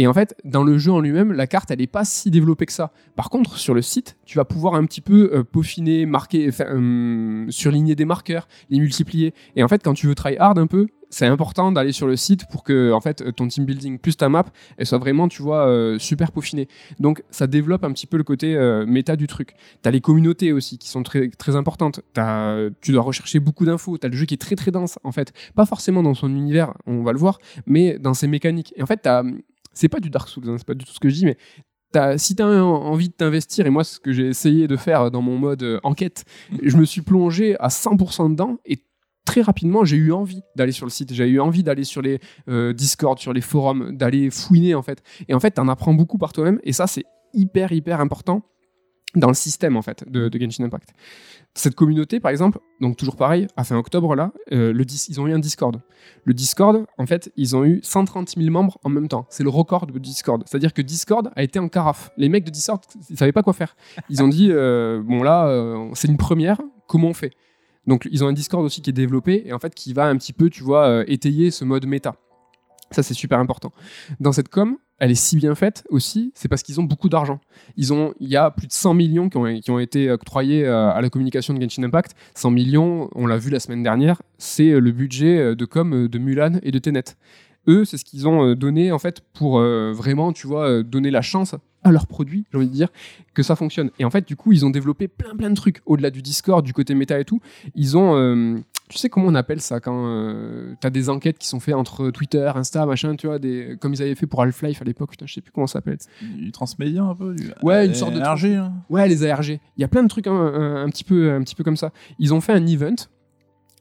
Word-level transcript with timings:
Et 0.00 0.06
en 0.06 0.14
fait, 0.14 0.34
dans 0.44 0.64
le 0.64 0.78
jeu 0.78 0.90
en 0.90 1.00
lui-même, 1.00 1.30
la 1.30 1.46
carte, 1.46 1.70
elle 1.70 1.80
n'est 1.80 1.86
pas 1.86 2.06
si 2.06 2.30
développée 2.30 2.64
que 2.64 2.72
ça. 2.72 2.90
Par 3.16 3.28
contre, 3.28 3.58
sur 3.58 3.74
le 3.74 3.82
site, 3.82 4.16
tu 4.24 4.38
vas 4.38 4.46
pouvoir 4.46 4.74
un 4.74 4.86
petit 4.86 5.02
peu 5.02 5.30
euh, 5.34 5.44
peaufiner, 5.44 6.06
marquer, 6.06 6.48
euh, 6.58 7.44
surligner 7.50 7.94
des 7.96 8.06
marqueurs, 8.06 8.48
les 8.70 8.78
multiplier. 8.80 9.34
Et 9.56 9.62
en 9.62 9.68
fait, 9.68 9.82
quand 9.84 9.92
tu 9.92 10.06
veux 10.06 10.14
try 10.14 10.38
hard 10.38 10.58
un 10.58 10.66
peu, 10.66 10.86
c'est 11.10 11.26
important 11.26 11.70
d'aller 11.70 11.92
sur 11.92 12.06
le 12.06 12.16
site 12.16 12.46
pour 12.50 12.62
que 12.64 12.92
en 12.92 13.00
fait, 13.02 13.34
ton 13.36 13.46
team 13.46 13.66
building 13.66 13.98
plus 13.98 14.16
ta 14.16 14.30
map, 14.30 14.46
elle 14.78 14.86
soit 14.86 14.96
vraiment, 14.96 15.28
tu 15.28 15.42
vois, 15.42 15.66
euh, 15.66 15.98
super 15.98 16.32
peaufinée. 16.32 16.66
Donc, 16.98 17.22
ça 17.30 17.46
développe 17.46 17.84
un 17.84 17.92
petit 17.92 18.06
peu 18.06 18.16
le 18.16 18.24
côté 18.24 18.56
euh, 18.56 18.86
méta 18.86 19.16
du 19.16 19.26
truc. 19.26 19.52
T'as 19.82 19.90
les 19.90 20.00
communautés 20.00 20.52
aussi 20.54 20.78
qui 20.78 20.88
sont 20.88 21.02
très, 21.02 21.28
très 21.28 21.56
importantes. 21.56 22.00
Tu 22.80 22.92
dois 22.92 23.02
rechercher 23.02 23.38
beaucoup 23.38 23.66
d'infos. 23.66 23.98
T'as 23.98 24.08
le 24.08 24.16
jeu 24.16 24.24
qui 24.24 24.32
est 24.32 24.38
très 24.38 24.56
très 24.56 24.70
dense 24.70 24.98
en 25.04 25.12
fait. 25.12 25.34
Pas 25.54 25.66
forcément 25.66 26.02
dans 26.02 26.14
son 26.14 26.30
univers, 26.30 26.72
on 26.86 27.02
va 27.02 27.12
le 27.12 27.18
voir, 27.18 27.38
mais 27.66 27.98
dans 27.98 28.14
ses 28.14 28.28
mécaniques. 28.28 28.72
Et 28.76 28.82
en 28.82 28.86
fait, 28.86 29.02
t'as- 29.02 29.24
c'est 29.72 29.88
pas 29.88 30.00
du 30.00 30.10
Dark 30.10 30.28
Souls, 30.28 30.48
hein, 30.48 30.56
c'est 30.58 30.66
pas 30.66 30.74
du 30.74 30.84
tout 30.84 30.92
ce 30.92 31.00
que 31.00 31.08
je 31.08 31.14
dis, 31.14 31.24
mais 31.24 31.36
si 32.16 32.36
tu 32.36 32.42
as 32.42 32.64
envie 32.64 33.08
de 33.08 33.14
t'investir, 33.14 33.66
et 33.66 33.70
moi, 33.70 33.84
ce 33.84 33.98
que 33.98 34.12
j'ai 34.12 34.28
essayé 34.28 34.68
de 34.68 34.76
faire 34.76 35.10
dans 35.10 35.22
mon 35.22 35.38
mode 35.38 35.62
euh, 35.62 35.80
enquête, 35.82 36.24
je 36.62 36.76
me 36.76 36.84
suis 36.84 37.02
plongé 37.02 37.56
à 37.58 37.68
100% 37.68 38.30
dedans 38.30 38.58
et 38.64 38.78
très 39.26 39.42
rapidement, 39.42 39.84
j'ai 39.84 39.96
eu 39.96 40.12
envie 40.12 40.42
d'aller 40.56 40.72
sur 40.72 40.86
le 40.86 40.90
site, 40.90 41.12
j'ai 41.12 41.28
eu 41.28 41.40
envie 41.40 41.62
d'aller 41.62 41.84
sur 41.84 42.02
les 42.02 42.18
euh, 42.48 42.72
Discord, 42.72 43.18
sur 43.18 43.32
les 43.32 43.40
forums, 43.40 43.96
d'aller 43.96 44.30
fouiner 44.30 44.74
en 44.74 44.82
fait. 44.82 45.02
Et 45.28 45.34
en 45.34 45.40
fait, 45.40 45.52
t'en 45.52 45.68
apprends 45.68 45.94
beaucoup 45.94 46.18
par 46.18 46.32
toi-même, 46.32 46.60
et 46.64 46.72
ça, 46.72 46.86
c'est 46.86 47.04
hyper, 47.32 47.72
hyper 47.72 48.00
important 48.00 48.42
dans 49.14 49.28
le 49.28 49.34
système 49.34 49.76
en 49.76 49.82
fait 49.82 50.04
de, 50.10 50.30
Genshin 50.32 50.64
Impact. 50.64 50.90
Cette 51.54 51.74
communauté, 51.74 52.20
par 52.20 52.30
exemple, 52.30 52.60
donc 52.80 52.96
toujours 52.96 53.16
pareil, 53.16 53.48
à 53.56 53.64
fin 53.64 53.76
octobre 53.76 54.14
là, 54.14 54.32
euh, 54.52 54.72
ils 55.08 55.20
ont 55.20 55.26
eu 55.26 55.32
un 55.32 55.38
Discord. 55.38 55.80
Le 56.24 56.32
Discord, 56.32 56.86
en 56.96 57.06
fait, 57.06 57.32
ils 57.36 57.56
ont 57.56 57.64
eu 57.64 57.80
130 57.82 58.34
000 58.36 58.50
membres 58.50 58.78
en 58.84 58.88
même 58.88 59.08
temps. 59.08 59.26
C'est 59.30 59.42
le 59.42 59.48
record 59.48 59.86
de 59.86 59.98
Discord. 59.98 60.42
C'est-à-dire 60.46 60.72
que 60.72 60.82
Discord 60.82 61.30
a 61.34 61.42
été 61.42 61.58
en 61.58 61.68
carafe. 61.68 62.10
Les 62.16 62.28
mecs 62.28 62.44
de 62.44 62.50
Discord, 62.50 62.80
ils 63.08 63.18
savaient 63.18 63.32
pas 63.32 63.42
quoi 63.42 63.52
faire. 63.52 63.76
Ils 64.08 64.22
ont 64.22 64.28
dit, 64.28 64.50
euh, 64.50 65.02
bon 65.02 65.22
là, 65.22 65.48
euh, 65.48 65.88
c'est 65.94 66.08
une 66.08 66.16
première, 66.16 66.60
comment 66.86 67.08
on 67.08 67.14
fait? 67.14 67.32
Donc 67.86 68.06
ils 68.12 68.22
ont 68.22 68.28
un 68.28 68.32
Discord 68.32 68.64
aussi 68.64 68.80
qui 68.82 68.90
est 68.90 68.94
développé 68.94 69.42
et 69.46 69.52
en 69.52 69.58
fait 69.58 69.74
qui 69.74 69.92
va 69.92 70.06
un 70.06 70.16
petit 70.16 70.32
peu, 70.32 70.50
tu 70.50 70.62
vois, 70.62 71.02
étayer 71.08 71.50
ce 71.50 71.64
mode 71.64 71.86
méta. 71.86 72.14
Ça, 72.90 73.02
c'est 73.02 73.14
super 73.14 73.38
important. 73.38 73.72
Dans 74.18 74.32
cette 74.32 74.48
com, 74.48 74.76
elle 74.98 75.10
est 75.10 75.16
si 75.16 75.36
bien 75.36 75.54
faite 75.54 75.84
aussi, 75.88 76.32
c'est 76.34 76.48
parce 76.48 76.62
qu'ils 76.62 76.80
ont 76.80 76.84
beaucoup 76.84 77.08
d'argent. 77.08 77.40
Ils 77.76 77.92
ont, 77.92 78.14
il 78.20 78.28
y 78.28 78.36
a 78.36 78.50
plus 78.50 78.66
de 78.66 78.72
100 78.72 78.94
millions 78.94 79.28
qui 79.28 79.70
ont, 79.70 79.78
été 79.78 80.10
octroyés 80.10 80.66
euh, 80.66 80.90
à 80.90 81.00
la 81.00 81.08
communication 81.08 81.54
de 81.54 81.60
Genshin 81.60 81.84
Impact. 81.84 82.14
100 82.34 82.50
millions, 82.50 83.08
on 83.14 83.26
l'a 83.26 83.38
vu 83.38 83.50
la 83.50 83.60
semaine 83.60 83.82
dernière, 83.82 84.20
c'est 84.38 84.70
euh, 84.70 84.78
le 84.78 84.92
budget 84.92 85.38
euh, 85.38 85.54
de 85.54 85.64
com 85.64 86.08
de 86.08 86.18
Mulan 86.18 86.58
et 86.62 86.70
de 86.70 86.78
Tenet. 86.78 87.16
Eux, 87.68 87.84
c'est 87.84 87.96
ce 87.96 88.04
qu'ils 88.04 88.26
ont 88.26 88.54
donné 88.54 88.90
en 88.90 88.98
fait 88.98 89.20
pour 89.34 89.60
vraiment, 89.60 90.32
tu 90.32 90.46
vois, 90.46 90.82
donner 90.82 91.10
la 91.10 91.20
chance 91.20 91.54
à 91.82 91.90
leurs 91.92 92.06
produits, 92.06 92.44
j'ai 92.52 92.58
envie 92.58 92.68
de 92.68 92.72
dire, 92.72 92.88
que 93.34 93.42
ça 93.42 93.56
fonctionne. 93.56 93.90
Et 93.98 94.04
en 94.04 94.10
fait, 94.10 94.26
du 94.28 94.36
coup, 94.36 94.52
ils 94.52 94.66
ont 94.66 94.70
développé 94.70 95.08
plein 95.08 95.34
plein 95.36 95.50
de 95.50 95.54
trucs 95.54 95.80
au-delà 95.86 96.10
du 96.10 96.20
Discord, 96.22 96.64
du 96.64 96.72
côté 96.72 96.94
méta 96.94 97.18
et 97.18 97.24
tout. 97.24 97.40
Ils 97.74 97.96
ont, 97.96 98.14
euh, 98.16 98.58
tu 98.88 98.98
sais 98.98 99.08
comment 99.08 99.26
on 99.28 99.34
appelle 99.34 99.60
ça 99.60 99.80
quand 99.80 100.06
euh, 100.06 100.74
t'as 100.80 100.90
des 100.90 101.08
enquêtes 101.08 101.38
qui 101.38 101.48
sont 101.48 101.60
faites 101.60 101.74
entre 101.74 102.10
Twitter, 102.10 102.50
Insta, 102.54 102.84
machin, 102.86 103.16
tu 103.16 103.26
vois, 103.28 103.38
des, 103.38 103.76
comme 103.80 103.94
ils 103.94 104.02
avaient 104.02 104.14
fait 104.14 104.26
pour 104.26 104.42
Half-Life 104.42 104.82
à 104.82 104.84
l'époque, 104.84 105.10
putain, 105.10 105.26
je 105.26 105.34
sais 105.34 105.40
plus 105.40 105.52
comment 105.52 105.66
ça 105.66 105.74
s'appelle. 105.74 105.98
Du 106.36 106.52
transmédia 106.52 107.02
un 107.02 107.14
peu 107.14 107.34
du... 107.34 107.50
Ouais, 107.62 107.86
une 107.86 107.94
sorte 107.94 108.14
de 108.14 108.20
RG. 108.20 108.56
hein. 108.56 108.72
Ouais, 108.90 109.08
les 109.08 109.24
ARG. 109.24 109.48
Il 109.48 109.80
y 109.80 109.84
a 109.84 109.88
plein 109.88 110.02
de 110.02 110.08
trucs 110.08 110.26
hein, 110.26 110.32
un, 110.34 110.84
un 110.84 110.88
petit 110.90 111.04
peu, 111.04 111.32
un 111.32 111.40
petit 111.42 111.54
peu 111.54 111.64
comme 111.64 111.76
ça. 111.76 111.92
Ils 112.18 112.34
ont 112.34 112.40
fait 112.40 112.52
un 112.52 112.66
event, 112.66 112.94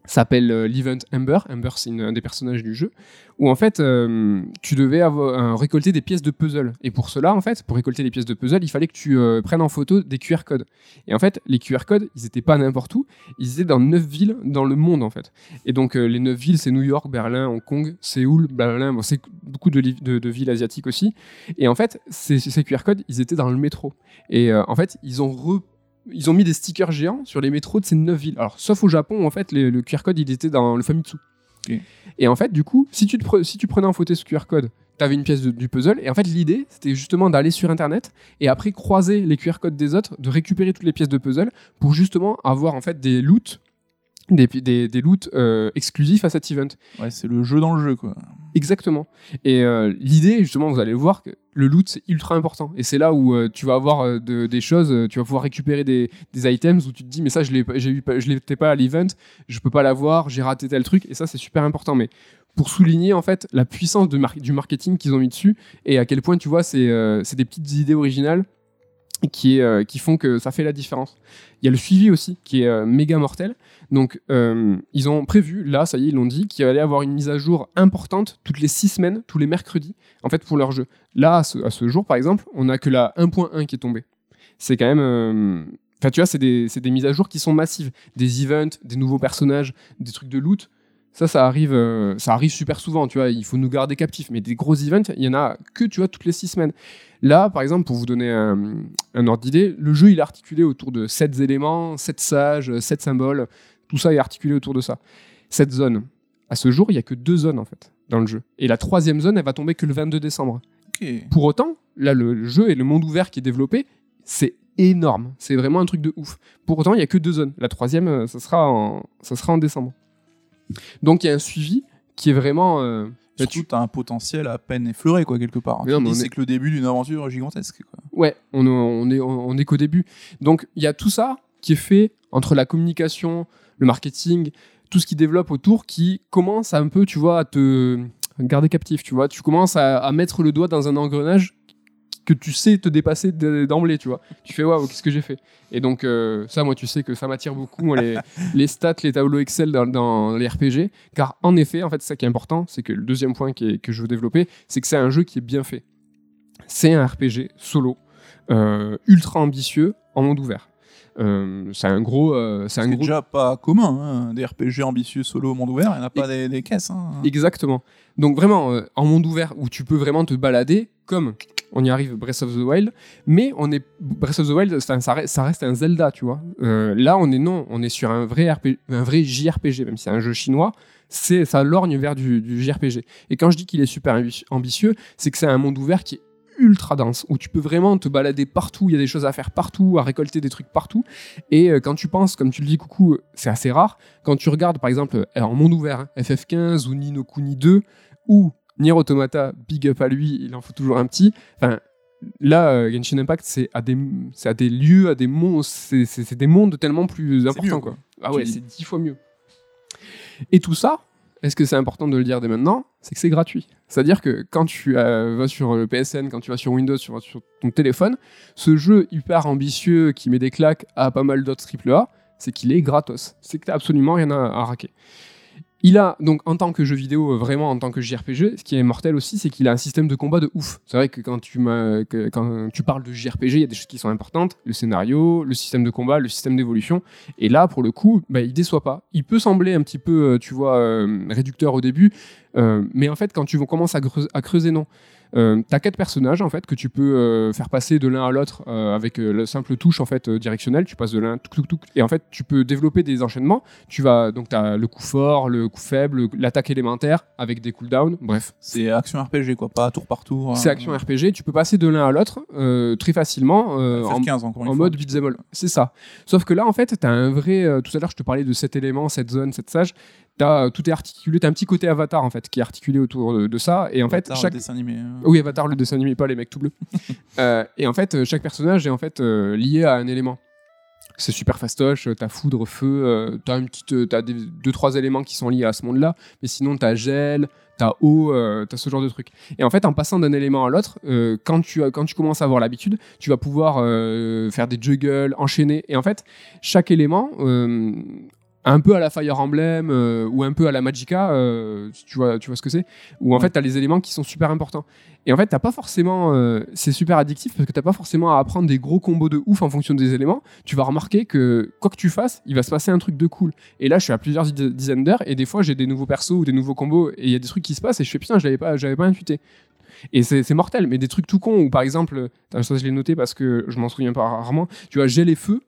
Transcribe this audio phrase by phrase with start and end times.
[0.10, 1.40] s'appelle euh, l'event Ember.
[1.50, 2.92] Ember, c'est un des personnages du jeu,
[3.40, 6.74] où en fait, euh, tu devais avoir, euh, récolter des pièces de puzzle.
[6.82, 9.18] Et pour cela, en fait, pour récolter les pièces de puzzle, il fallait que tu
[9.18, 10.66] euh, prennes en photo des QR codes.
[11.08, 13.06] Et en fait, les QR codes, ils étaient pas n'importe où,
[13.40, 15.32] ils étaient dans neuf villes dans le monde, en fait.
[15.66, 19.22] Et donc, les neuf villes, c'est New York, Berlin, Hong Kong, Séoul, Berlin, bon, c'est
[19.44, 21.14] beaucoup de, villes asiatiques aussi.
[21.58, 23.94] Et en fait, ces, QR codes, ils étaient dans le métro.
[24.30, 25.62] Et en fait, ils ont re-
[26.14, 28.36] ils ont mis des stickers géants sur les métros de ces neuf villes.
[28.38, 31.18] Alors, sauf au Japon, en fait, les- le QR code, il était dans le Famitsu.
[32.18, 34.46] Et en fait, du coup, si tu, te si tu prenais en photo ce QR
[34.48, 36.00] code, tu avais une pièce de- du puzzle.
[36.02, 39.76] Et en fait, l'idée, c'était justement d'aller sur Internet et après croiser les QR codes
[39.78, 43.22] des autres, de récupérer toutes les pièces de puzzle pour justement avoir en fait des
[43.22, 43.60] loots
[44.32, 46.68] des, des, des loots euh, exclusifs à cet event.
[47.00, 48.16] Ouais, c'est le jeu dans le jeu, quoi.
[48.56, 49.08] Exactement.
[49.44, 52.72] Et euh, l'idée, justement, vous allez le voir, que le loot, c'est ultra important.
[52.78, 55.84] Et c'est là où euh, tu vas avoir de- des choses, tu vas pouvoir récupérer
[55.84, 59.08] des, des items où tu te dis, mais ça, je je l'étais pas à l'event,
[59.48, 61.06] je peux pas l'avoir, j'ai raté tel truc.
[61.10, 61.96] Et ça, c'est super important.
[61.96, 62.10] Mais
[62.56, 65.56] pour souligner, en fait, la puissance de mar- du marketing qu'ils ont mis dessus
[65.86, 66.90] et à quel point, tu vois, c'est
[67.24, 68.44] c'est des petites idées originales
[69.28, 71.18] qui, est, euh, qui font que ça fait la différence.
[71.62, 73.56] Il y a le suivi aussi qui est euh, méga mortel.
[73.92, 77.02] Donc, euh, ils ont prévu, là, ça y est, ils l'ont dit, qu'il allait avoir
[77.02, 80.58] une mise à jour importante toutes les six semaines, tous les mercredis, en fait, pour
[80.58, 80.86] leur jeu.
[81.16, 84.06] Là, à ce, jour, par exemple, on n'a que la 1.1 qui est tombée.
[84.58, 85.68] C'est quand même.
[86.00, 87.92] Enfin, tu vois, c'est des, c'est des mises à jour qui sont massives.
[88.16, 90.70] Des events, des nouveaux personnages, des trucs de loot.
[91.12, 93.30] Ça, ça arrive, euh, ça arrive super souvent, tu vois.
[93.30, 94.30] Il faut nous garder captifs.
[94.30, 96.72] Mais des gros events, il y en a que, tu vois, toutes les six semaines.
[97.22, 98.58] Là, par exemple, pour vous donner un,
[99.14, 103.02] un ordre d'idée, le jeu, il est articulé autour de 7 éléments, 7 sages, 7
[103.02, 103.48] symboles.
[103.88, 105.00] Tout ça est articulé autour de ça.
[105.50, 106.04] Cette zone,
[106.50, 108.42] à ce jour, il n'y a que deux zones, en fait, dans le jeu.
[108.58, 110.62] Et la troisième zone, elle va tomber que le 22 décembre.
[111.32, 113.86] Pour autant, là, le jeu et le monde ouvert qui est développé,
[114.24, 115.34] c'est énorme.
[115.38, 116.40] C'est vraiment un truc de ouf.
[116.66, 117.54] Pour autant, il n'y a que deux zones.
[117.58, 119.94] La troisième, euh, ça sera en, ça sera en décembre.
[121.04, 121.84] Donc, il y a un suivi
[122.16, 122.82] qui est vraiment...
[122.82, 125.84] euh, là, Surtout, t'as un potentiel à peine effleuré, quoi, quelque part.
[125.86, 128.00] Tu on C'est est- que le début d'une aventure gigantesque, quoi.
[128.12, 130.06] Ouais, on, on est, on est qu'au début.
[130.42, 133.48] Donc, il y a tout ça qui est fait entre la communication,
[133.78, 134.52] le marketing,
[134.90, 138.00] tout ce qui développe autour qui commence un peu, tu vois, à te
[138.40, 139.28] garder captif, tu vois.
[139.28, 141.56] Tu commences à, à mettre le doigt dans un engrenage
[142.26, 144.22] que tu sais te dépasser d'emblée, tu vois.
[144.44, 145.38] Tu fais, waouh, qu'est-ce que j'ai fait?
[145.72, 148.18] Et donc, euh, ça, moi, tu sais que ça m'attire beaucoup, les,
[148.54, 150.92] les stats, les tableaux Excel dans, dans les RPG.
[151.16, 153.52] Car, en effet, en fait, c'est ça qui est important, c'est que le deuxième point
[153.54, 155.84] qui est- que je veux développer, c'est que c'est un jeu qui est bien fait.
[156.68, 157.98] C'est un RPG solo,
[158.52, 160.70] euh, ultra ambitieux, en monde ouvert.
[161.20, 162.34] Euh, c'est un gros...
[162.36, 162.96] euh, c'est gros...
[163.00, 164.00] déjà pas commun,
[164.30, 166.62] hein, des RPG ambitieux solo au monde ouvert, il n'y en a pas des, des
[166.62, 166.92] caisses.
[166.92, 167.12] Hein.
[167.26, 167.84] Exactement.
[168.18, 171.34] Donc vraiment, euh, en monde ouvert, où tu peux vraiment te balader, comme
[171.72, 172.92] on y arrive Breath of the Wild,
[173.28, 176.42] mais on est Breath of the Wild, ça, reste, un Zelda, tu vois.
[176.62, 179.98] Euh, là, on est non, on est sur un vrai, RPG, un vrai JRPG, même
[179.98, 180.72] si c'est un jeu chinois,
[181.10, 183.06] c'est ça lorgne vers du, JRPG.
[183.30, 186.04] Et quand je dis qu'il est super ambi- ambitieux, c'est que c'est un monde ouvert
[186.04, 186.22] qui est
[186.60, 189.32] ultra dense, où tu peux vraiment te balader partout, il y a des choses à
[189.32, 191.04] faire partout, à récolter des trucs partout.
[191.52, 193.98] Et euh, quand tu penses, comme tu le dis, coucou, c'est assez rare.
[194.24, 197.56] Quand tu regardes, par exemple, euh, en monde ouvert, hein, FF15 ou Ni no Kuni
[197.56, 197.82] 2
[198.28, 201.34] ou Nier Automata, big up à lui, il en faut toujours un petit.
[201.58, 201.80] Enfin,
[202.40, 203.98] là, euh, Genshin Impact, c'est à des,
[204.46, 207.98] à des lieux, à des mondes, c'est, des mondes tellement plus importants, mieux, quoi.
[208.22, 209.18] Ah ouais, c'est dix fois mieux.
[210.52, 211.00] Et tout ça,
[211.42, 212.86] est-ce que c'est important de le dire dès maintenant?
[213.02, 213.68] C'est que c'est gratuit.
[213.88, 217.22] C'est-à-dire que quand tu euh, vas sur le PSN, quand tu vas sur Windows, sur,
[217.22, 218.18] sur ton téléphone,
[218.56, 222.72] ce jeu hyper ambitieux qui met des claques à pas mal d'autres AAA, c'est qu'il
[222.72, 223.36] est gratos.
[223.42, 224.92] C'est que t'as absolument rien à, à raquer.
[225.82, 228.64] Il a donc en tant que jeu vidéo, euh, vraiment en tant que JRPG, ce
[228.64, 230.80] qui est mortel aussi, c'est qu'il a un système de combat de ouf.
[230.86, 234.10] C'est vrai que quand tu, parles de JRPG, il y a des choses qui sont
[234.10, 237.02] importantes le scénario, le système de combat, le système d'évolution.
[237.38, 239.08] Et là, pour le coup, bah, il déçoit pas.
[239.14, 242.12] Il peut sembler un petit peu, euh, tu vois, euh, réducteur au début,
[242.56, 244.86] mais en fait, quand tu commences à creuser non.
[245.36, 248.32] Euh, t'as quatre personnages en fait que tu peux euh, faire passer de l'un à
[248.32, 250.86] l'autre euh, avec euh, la simple touche en fait directionnelle.
[250.86, 251.38] Tu passes de l'un
[251.96, 253.64] et en fait tu peux développer des enchaînements.
[253.88, 258.18] Tu vas donc t'as le coup fort, le coup faible, l'attaque élémentaire avec des cooldowns.
[258.22, 260.58] Bref, C'est action RPG, quoi, pas tour par tour.
[260.58, 260.72] c'est hein.
[260.72, 261.32] action RPG.
[261.34, 262.40] Tu peux passer de l'un à l'autre
[262.98, 264.86] très facilement en, FF15, encore une en fois.
[264.86, 265.38] mode beat'em all.
[265.52, 265.94] C'est ça.
[266.26, 267.66] Sauf que là, en fait, tu as un vrai.
[267.84, 269.94] tout à l'heure, je te parlais de cet élément, cette zone, cette sage.
[270.42, 271.38] As, tout est articulé.
[271.40, 273.90] Tu as un petit côté avatar, en fait, qui est articulé autour de, de ça.
[273.92, 274.54] Et en fait, Avatar, chaque.
[274.54, 274.94] dessin animé.
[274.98, 275.19] hein.
[275.24, 276.72] Oui, Avatar, le dessin animé, pas les mecs tout bleus.
[277.38, 280.40] Euh, et en fait, euh, chaque personnage est en fait euh, lié à un élément.
[281.16, 285.24] C'est super fastoche, t'as foudre, feu, euh, t'as une petite, t'as des, deux trois éléments
[285.24, 287.48] qui sont liés à ce monde-là, mais sinon t'as gel,
[287.78, 288.34] t'as eau,
[288.66, 289.30] t'as ce genre de truc.
[289.58, 291.00] Et en fait, en passant d'un élément à l'autre,
[291.46, 293.76] quand tu quand tu commences à avoir l'habitude, tu vas pouvoir
[294.52, 295.86] faire des juggles, enchaîner.
[295.88, 296.26] Et en fait,
[296.62, 297.30] chaque élément,
[298.66, 302.16] un peu à la Fire Emblem euh, ou un peu à la Magica, euh, tu
[302.18, 302.86] vois, tu vois ce que c'est,
[303.22, 303.42] où en Ouais.
[303.44, 304.86] fait t'as les éléments qui sont super importants.
[305.26, 306.34] Et en fait, t'as pas forcément.
[306.34, 309.42] euh, c'est super addictif parce que t'as pas forcément à apprendre des gros combos de
[309.46, 310.42] ouf en fonction des éléments.
[310.66, 313.28] Tu vas remarquer que quoi que tu fasses, il va se passer un truc de
[313.28, 313.52] cool.
[313.80, 316.06] Et là, je suis à plusieurs di- dizaines d'heures et des fois, j'ai des nouveaux
[316.06, 318.04] persos ou des nouveaux combos et il y a des trucs qui se passent et
[318.04, 319.40] je fais putain, je l'avais pas, j'avais pas intuité.
[320.14, 322.30] Et c'est mortel, mais des trucs tout cons où par exemple,
[322.62, 325.36] ça je l'ai noté parce que je m'en souviens pas rarement, tu vois, gel et
[325.36, 325.60] feu,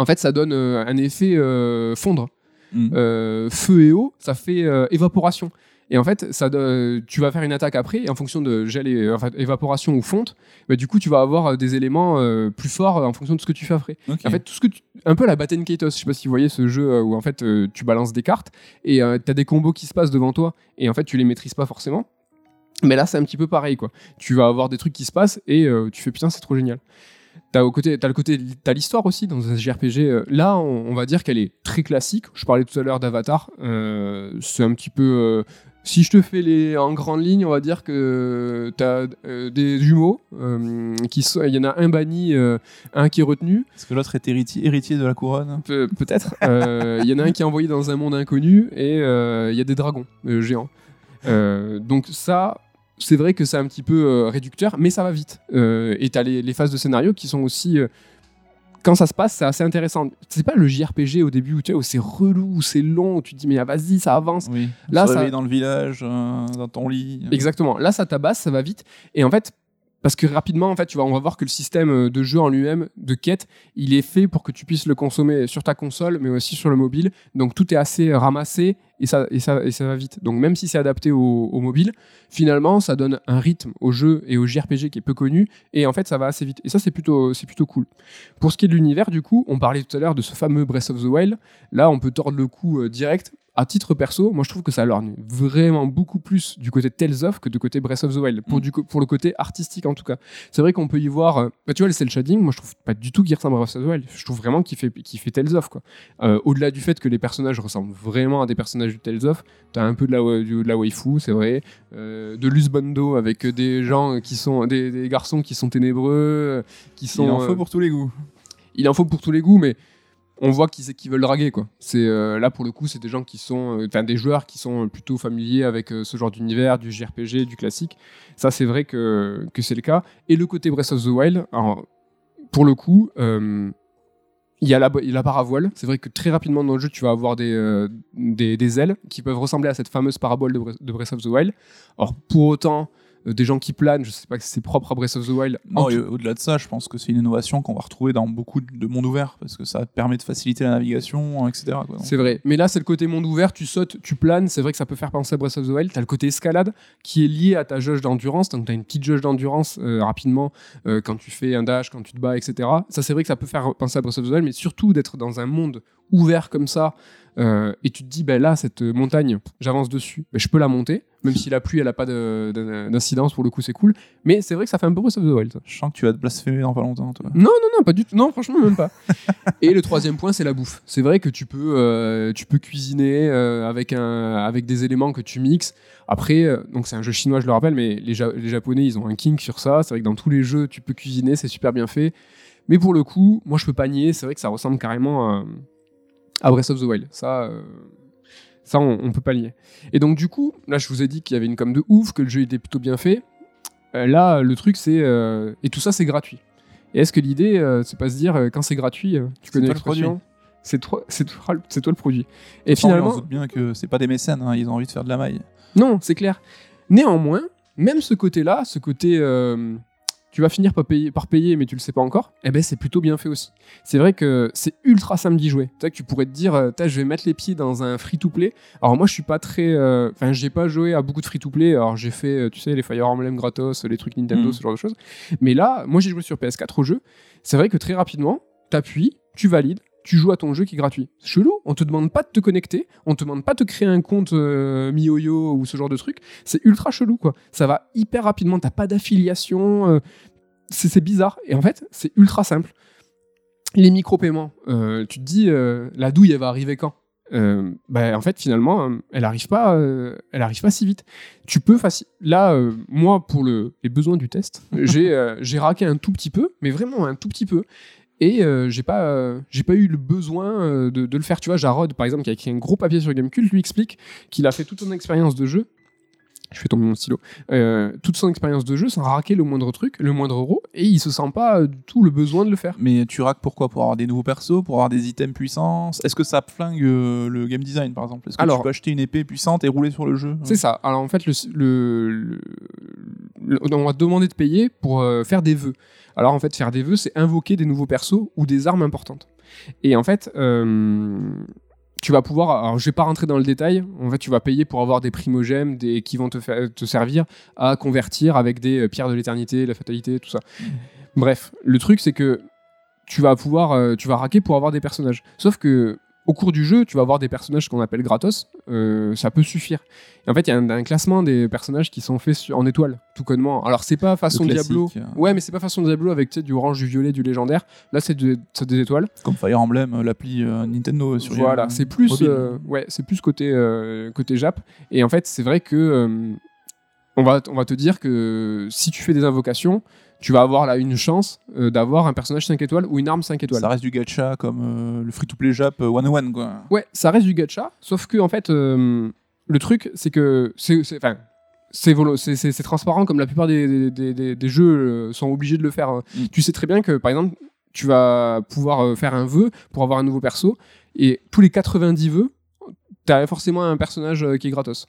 [0.00, 2.28] en fait, ça donne euh, un effet euh, fondre.
[2.72, 2.88] Mm.
[2.94, 5.50] Euh, feu et eau, ça fait évaporation.
[5.92, 6.48] Et en fait, ça,
[7.06, 10.02] tu vas faire une attaque après, et en fonction de gel et enfin, évaporation ou
[10.02, 10.36] fonte,
[10.68, 13.46] bah, du coup, tu vas avoir des éléments euh, plus forts en fonction de ce
[13.46, 13.98] que tu fais après.
[14.08, 14.82] En fait, tout ce que tu...
[15.04, 17.20] un peu la Batten Kaitos, je sais pas si vous voyez ce jeu où en
[17.20, 18.52] fait euh, tu balances des cartes
[18.84, 21.24] et tu as des combos qui se passent devant toi et en fait tu les
[21.24, 22.06] maîtrises pas forcément.
[22.84, 23.90] Mais là, c'est un petit peu pareil quoi.
[24.16, 26.78] Tu vas avoir des trucs qui se passent et tu fais putain, c'est trop génial.
[27.52, 29.98] T'as au côté, t'as le côté, t'as l'histoire aussi dans un JRPG.
[30.00, 32.26] euh, là, on, on va dire qu'elle est très classique.
[32.34, 33.50] Je parlais tout à l'heure d'Avatar.
[33.60, 35.02] euh, c'est un petit peu.
[35.02, 35.42] euh,
[35.82, 39.78] si je te fais les en grande ligne, on va dire que t'as euh, des
[39.78, 40.20] jumeaux
[41.10, 41.42] qui sont.
[41.42, 42.34] Il y en a un banni,
[42.94, 43.64] un qui est retenu.
[43.74, 45.62] Est-ce que l'autre est héritier, héritier de la couronne?
[45.64, 46.34] Pe- Peut-être.
[46.42, 49.60] Il y en a un qui est envoyé dans un monde inconnu et il y
[49.60, 50.68] a des dragons géants.
[51.24, 52.58] Donc ça,
[53.00, 55.40] c'est vrai que c'est un petit peu euh, réducteur, mais ça va vite.
[55.52, 57.78] Euh, et t'as les, les phases de scénario qui sont aussi...
[57.78, 57.88] euh,
[58.82, 60.08] quand ça se passe, c'est assez intéressant.
[60.30, 63.16] C'est pas le JRPG au début où, tu sais, où c'est relou, où c'est long,
[63.16, 64.46] où tu te dis mais ah, vas-y, ça avance.
[64.50, 64.70] Oui.
[64.90, 67.26] Là, ça- dans le village, euh, dans ton lit.
[67.30, 67.76] Exactement.
[67.76, 68.84] Là, ça tabasse, ça va vite.
[69.14, 69.52] Et en fait,
[70.02, 72.22] parce que rapidement, en fait, tu vas, on va voir que le système euh, de
[72.22, 73.46] jeu en lui-même, de quête,
[73.76, 76.70] il est fait pour que tu puisses le consommer sur ta console, mais aussi sur
[76.70, 77.10] le mobile.
[77.34, 79.26] Donc tout est assez ramassé et ça,
[79.80, 80.22] va vite.
[80.22, 81.92] Donc même si c'est adapté au, mobile,
[82.28, 85.48] finalement, ça donne un rythme au jeu et au JRPG qui est peu connu.
[85.72, 86.60] Et en fait, ça va assez vite.
[86.64, 87.86] Et ça, c'est plutôt, c'est plutôt cool.
[88.40, 90.34] Pour ce qui est de l'univers, du coup, on parlait tout à l'heure de ce
[90.34, 91.38] fameux Breath of the Wild.
[91.72, 93.32] Là, on peut tordre le coup euh, direct.
[93.56, 97.24] À titre perso, moi je trouve que ça lorgne vraiment beaucoup plus du côté Tales
[97.24, 98.60] of que du côté Breath of the Wild, pour, Mm.
[98.60, 100.16] du co- pour le côté artistique en tout cas.
[100.52, 102.58] C'est vrai qu'on peut y voir, euh, bah, tu vois, le cel shading, moi je
[102.58, 104.04] trouve pas du tout qu'il ressemble à Breath of the Wild.
[104.14, 105.68] Je trouve vraiment qu'il fait, qu'il fait Tales of.
[105.68, 105.82] quoi.
[106.22, 109.42] Euh, Au-delà du fait que les personnages ressemblent vraiment à des personnages du Tales of,
[109.72, 113.44] t'as un peu de la, du- de la waifu, c'est vrai, euh, de l'usbando avec
[113.46, 116.62] des gens qui sont, des, des garçons qui sont ténébreux, euh,
[116.94, 117.24] qui sont.
[117.24, 118.12] Il en euh, faut pour tous les goûts.
[118.76, 119.76] il en faut pour tous les goûts, mais
[120.40, 121.68] on voit qu'ils qu'ils veulent draguer quoi.
[121.78, 124.46] C'est euh, là pour le coup, c'est des gens qui sont, euh, enfin des joueurs
[124.46, 127.96] qui sont plutôt familiers avec euh, ce genre d'univers, du JRPG, du classique.
[128.36, 130.02] Ça, c'est vrai que, c'est le cas.
[130.28, 131.46] Et le côté Breath of the Wild,
[132.50, 133.10] pour le coup.
[134.62, 135.70] il y, a la, la paravoile.
[135.74, 139.22] C'est vrai que très rapidement dans le jeu, tu vas avoir des, des, ailes qui
[139.22, 141.52] peuvent ressembler à cette fameuse parabole de, Bre- de Breath of the Wild.
[141.98, 142.88] Alors, pour autant,
[143.26, 145.58] des gens qui planent, je sais pas si c'est propre à Breath of the Wild.
[145.68, 148.26] Non, tout- au-delà de ça, je pense que c'est une innovation qu'on va retrouver dans
[148.26, 151.64] beaucoup de mondes ouverts parce que ça permet de faciliter la navigation, etc.
[151.86, 151.96] quoi.
[151.96, 152.40] Donc, C'est vrai.
[152.44, 154.48] Mais là, c'est le côté monde ouvert, tu sautes, tu planes.
[154.48, 155.92] C'est vrai que ça peut faire penser à Breath of the Wild.
[155.92, 158.48] Tu as le côté escalade qui est lié à ta jauge d'endurance.
[158.48, 160.52] Donc, tu as une petite jauge d'endurance euh, rapidement
[160.86, 162.68] euh, quand tu fais un dash, quand tu te bats, etc.
[162.88, 164.92] Ça, c'est vrai que ça peut faire penser à Breath of the Wild, mais surtout
[164.92, 165.82] d'être dans un monde
[166.12, 166.94] ouvert comme ça.
[167.38, 170.66] euh, et tu te dis, ben là, cette montagne, j'avance dessus, ben, je peux la
[170.68, 171.04] monter.
[171.22, 173.94] Même si la pluie, elle n'a pas de- de- d'incidence, pour le coup, c'est cool.
[174.24, 175.60] Mais c'est vrai que ça fait un peu Breath of the Wild.
[175.64, 177.30] Je sens que tu vas te blasphémer dans pas longtemps, toi.
[177.34, 178.16] Non, non, non, pas du tout.
[178.16, 178.90] Non, franchement, même pas.
[179.62, 180.82] Et le troisième point, c'est la bouffe.
[180.86, 185.12] C'est vrai que tu peux, euh, tu peux cuisiner euh, avec, un, avec des éléments
[185.12, 185.74] que tu mixes.
[186.08, 188.98] Après, donc c'est un jeu chinois, je le rappelle, mais les, Ja- les Japonais, ils
[188.98, 189.82] ont un king sur ça.
[189.84, 192.12] C'est vrai que dans tous les jeux, tu peux cuisiner, c'est super bien fait.
[192.68, 194.12] Mais pour le coup, moi, je peux pas nier.
[194.12, 195.44] C'est vrai que ça ressemble carrément à,
[196.40, 197.08] à Breath of the Wild.
[197.10, 197.62] Ça, euh,
[198.64, 199.54] ça on, on peut pas le nier.
[199.92, 201.82] Et donc, du coup, là, je vous ai dit qu'il y avait une com de
[201.88, 203.22] ouf, que le jeu était plutôt bien fait.
[203.94, 205.00] Euh, là, le truc, c'est.
[205.00, 206.38] euh, et tout ça, c'est gratuit.
[206.94, 210.20] Et est-ce que l'idée, c'est pas se dire, quand c'est gratuit, tu connais l'expression
[210.62, 212.26] c'est toi, c'est toi, le produit.
[212.66, 214.86] Et finalement, on se doute bien que c'est pas des mécènes, hein, ils ont envie
[214.86, 215.40] de faire de la maille.
[215.76, 216.42] non, c'est clair.
[216.90, 217.42] Néanmoins,
[217.76, 219.16] même ce côté-là, ce côté
[220.30, 222.62] tu vas finir par payer, par payer, mais tu le sais pas encore, eh ben
[222.62, 223.50] c'est plutôt bien fait aussi.
[223.84, 225.70] C'est vrai que c'est ultra simple d'y jouer.
[225.80, 228.54] Tu que tu pourrais te dire, euh, je vais mettre les pieds dans un free-to-play.
[228.80, 231.72] Alors moi, je suis pas très, euh, enfin, j'ai pas joué à beaucoup de free-to-play.
[231.74, 234.52] Alors j'ai fait, euh, tu sais, les Fire Emblem gratos, les trucs Nintendo, Mhm.
[234.52, 234.94] ce genre de choses.
[235.40, 237.00] Mais là, moi, j'ai joué sur PS4 au jeu.
[237.42, 239.80] C'est vrai que très rapidement, t'appuies, tu valides.
[240.04, 241.08] Tu joues à ton jeu qui est gratuit.
[241.18, 243.88] C'est chelou, on te demande pas de te connecter, on te demande pas de créer
[243.88, 246.18] un compte euh, MiYoYo ou ce genre de truc.
[246.44, 247.34] C'est ultra chelou, quoi.
[247.52, 250.00] Ça va hyper rapidement, t'as pas d'affiliation, euh,
[250.70, 251.38] c'est bizarre.
[251.46, 252.72] Et en fait, c'est ultra simple.
[253.76, 256.94] Les micro-paiements, euh, tu te dis, euh, la douille, elle va arriver quand?
[257.88, 259.78] Bah, en fait, finalement, euh, elle arrive pas,
[260.32, 261.04] elle arrive pas si vite.
[261.46, 261.78] Tu peux.
[262.20, 266.70] Là, moi, pour le, les besoins du test, j'ai raqué un tout petit peu, mais
[266.70, 267.62] vraiment un tout petit peu.
[268.20, 271.40] Et euh, j'ai pas, euh, j'ai pas eu le besoin euh, de, de le faire.
[271.40, 273.98] Tu vois, Jarod, par exemple, qui a écrit un gros papier sur Gamecult, lui explique
[274.30, 275.66] qu'il a fait toute son expérience de jeu.
[276.52, 277.20] Je fais tomber mon stylo.
[277.52, 280.84] Euh, toute son expérience de jeu sans raquer le moindre truc, le moindre euro, et
[280.84, 282.74] il se sent pas du tout le besoin de le faire.
[282.78, 283.68] Mais tu raques pourquoi?
[283.68, 287.28] Pour avoir des nouveaux persos, pour avoir des items puissants Est-ce que ça flingue euh,
[287.28, 288.28] le game design par exemple?
[288.28, 290.36] Est-ce que Alors- tu peux acheter une épée puissante et rouler sur le jeu?
[290.42, 290.80] C'est ça.
[290.82, 292.40] Alors en fait, le, le- le-
[293.46, 295.74] le- on va te demander de payer pour euh, faire des vœux.
[296.16, 299.28] Alors en fait, faire des vœux, c'est invoquer des nouveaux persos ou des armes importantes.
[299.84, 300.30] Et en fait,
[302.02, 304.40] tu vas pouvoir, alors je vais pas rentrer dans le détail, en fait tu vas
[304.40, 307.24] payer pour avoir des primogèmes des, qui vont te, te servir
[307.56, 310.40] à convertir avec des euh, pierres de l'éternité, la fatalité, tout ça.
[311.16, 312.40] Bref, le truc c'est que
[313.06, 315.22] tu vas pouvoir, euh, tu vas raquer pour avoir des personnages.
[315.36, 315.98] Sauf que
[316.30, 319.42] au cours du jeu, tu vas avoir des personnages qu'on appelle gratos, euh, ça peut
[319.42, 319.80] suffire.
[320.26, 322.64] Et en fait, il y a un, un classement des personnages qui sont faits en
[322.66, 323.64] étoiles, tout connement.
[323.64, 324.88] Alors, c'est pas façon Diablo.
[324.96, 325.00] euh.
[325.16, 327.62] Ouais, mais c'est pas façon Diablo avec du orange, du violet, du légendaire.
[327.92, 329.08] Là, c'est de- c'est des étoiles.
[329.24, 332.08] Comme Fire Emblem, euh, l'appli euh, Nintendo sur Voilà, c'est plus,
[332.66, 333.52] ouais, c'est plus côté,
[334.14, 334.60] côté Jap.
[334.92, 336.34] Et en fait, c'est vrai que
[337.16, 339.82] on, va, on va te dire que si tu fais des invocations,
[340.20, 343.22] tu vas avoir là une chance euh, d'avoir un personnage 5 étoiles ou une arme
[343.22, 343.60] 5 étoiles.
[343.60, 344.60] Ça reste du gacha comme
[345.00, 346.52] euh, le free-to-play Jap euh, 101 quoi.
[346.70, 349.10] Ouais, ça reste du gacha, sauf que en fait, euh,
[349.46, 351.16] le truc, c'est que c'est, c'est- enfin,
[352.62, 355.88] transparent comme la plupart des, des- des- des jeux euh, sont obligés de le faire.
[355.88, 356.02] hein.
[356.16, 356.26] Mm.
[356.32, 357.36] Tu sais très bien que, par exemple,
[357.72, 360.56] tu vas pouvoir euh, faire un vœu pour avoir un nouveau perso,
[360.96, 362.32] et tous les 90 vœux,
[363.06, 364.88] tu as forcément un personnage euh, qui est gratos.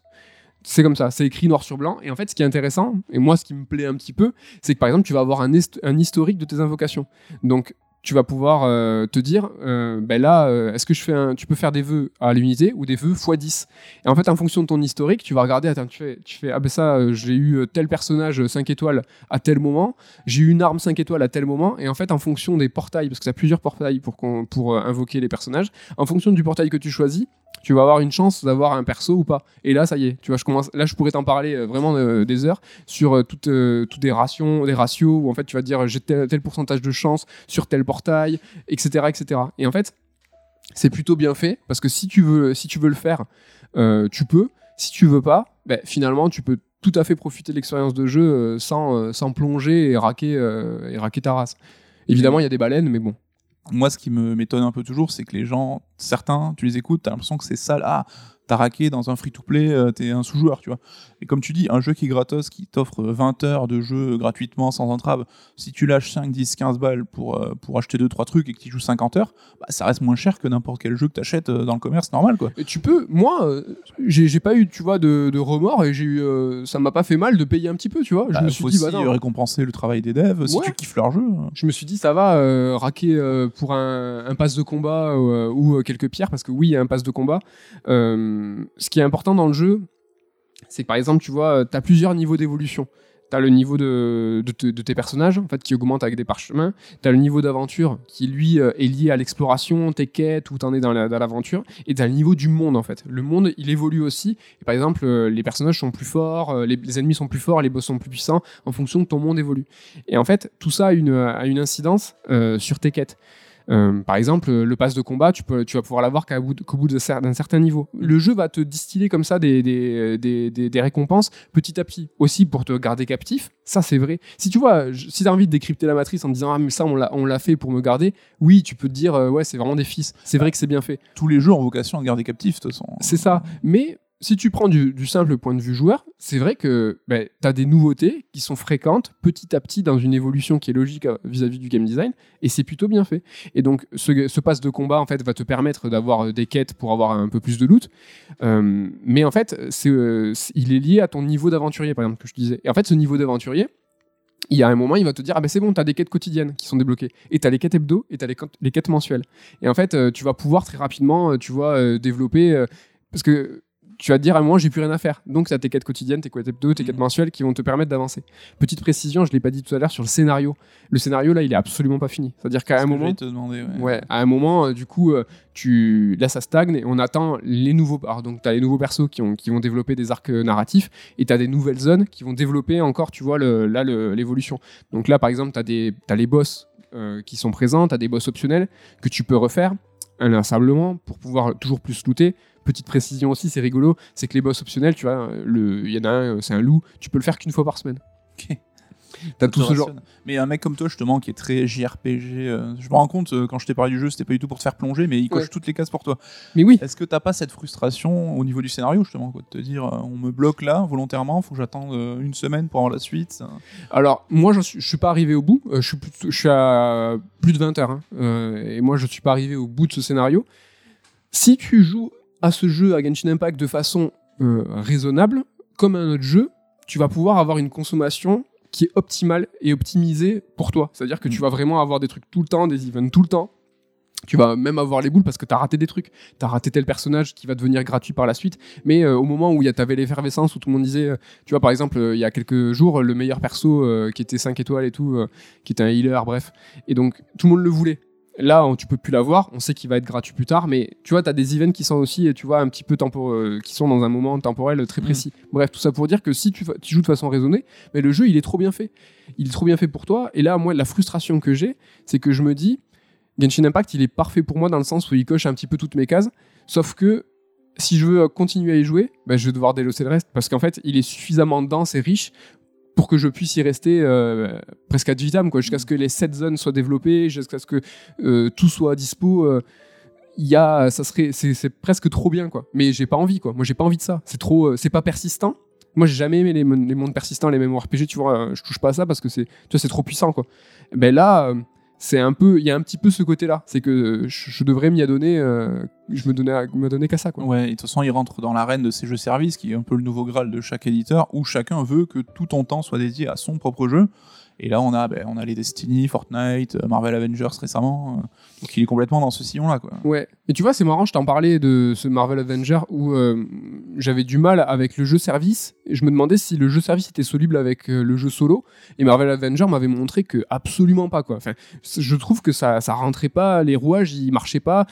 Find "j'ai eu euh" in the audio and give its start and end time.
75.94-76.66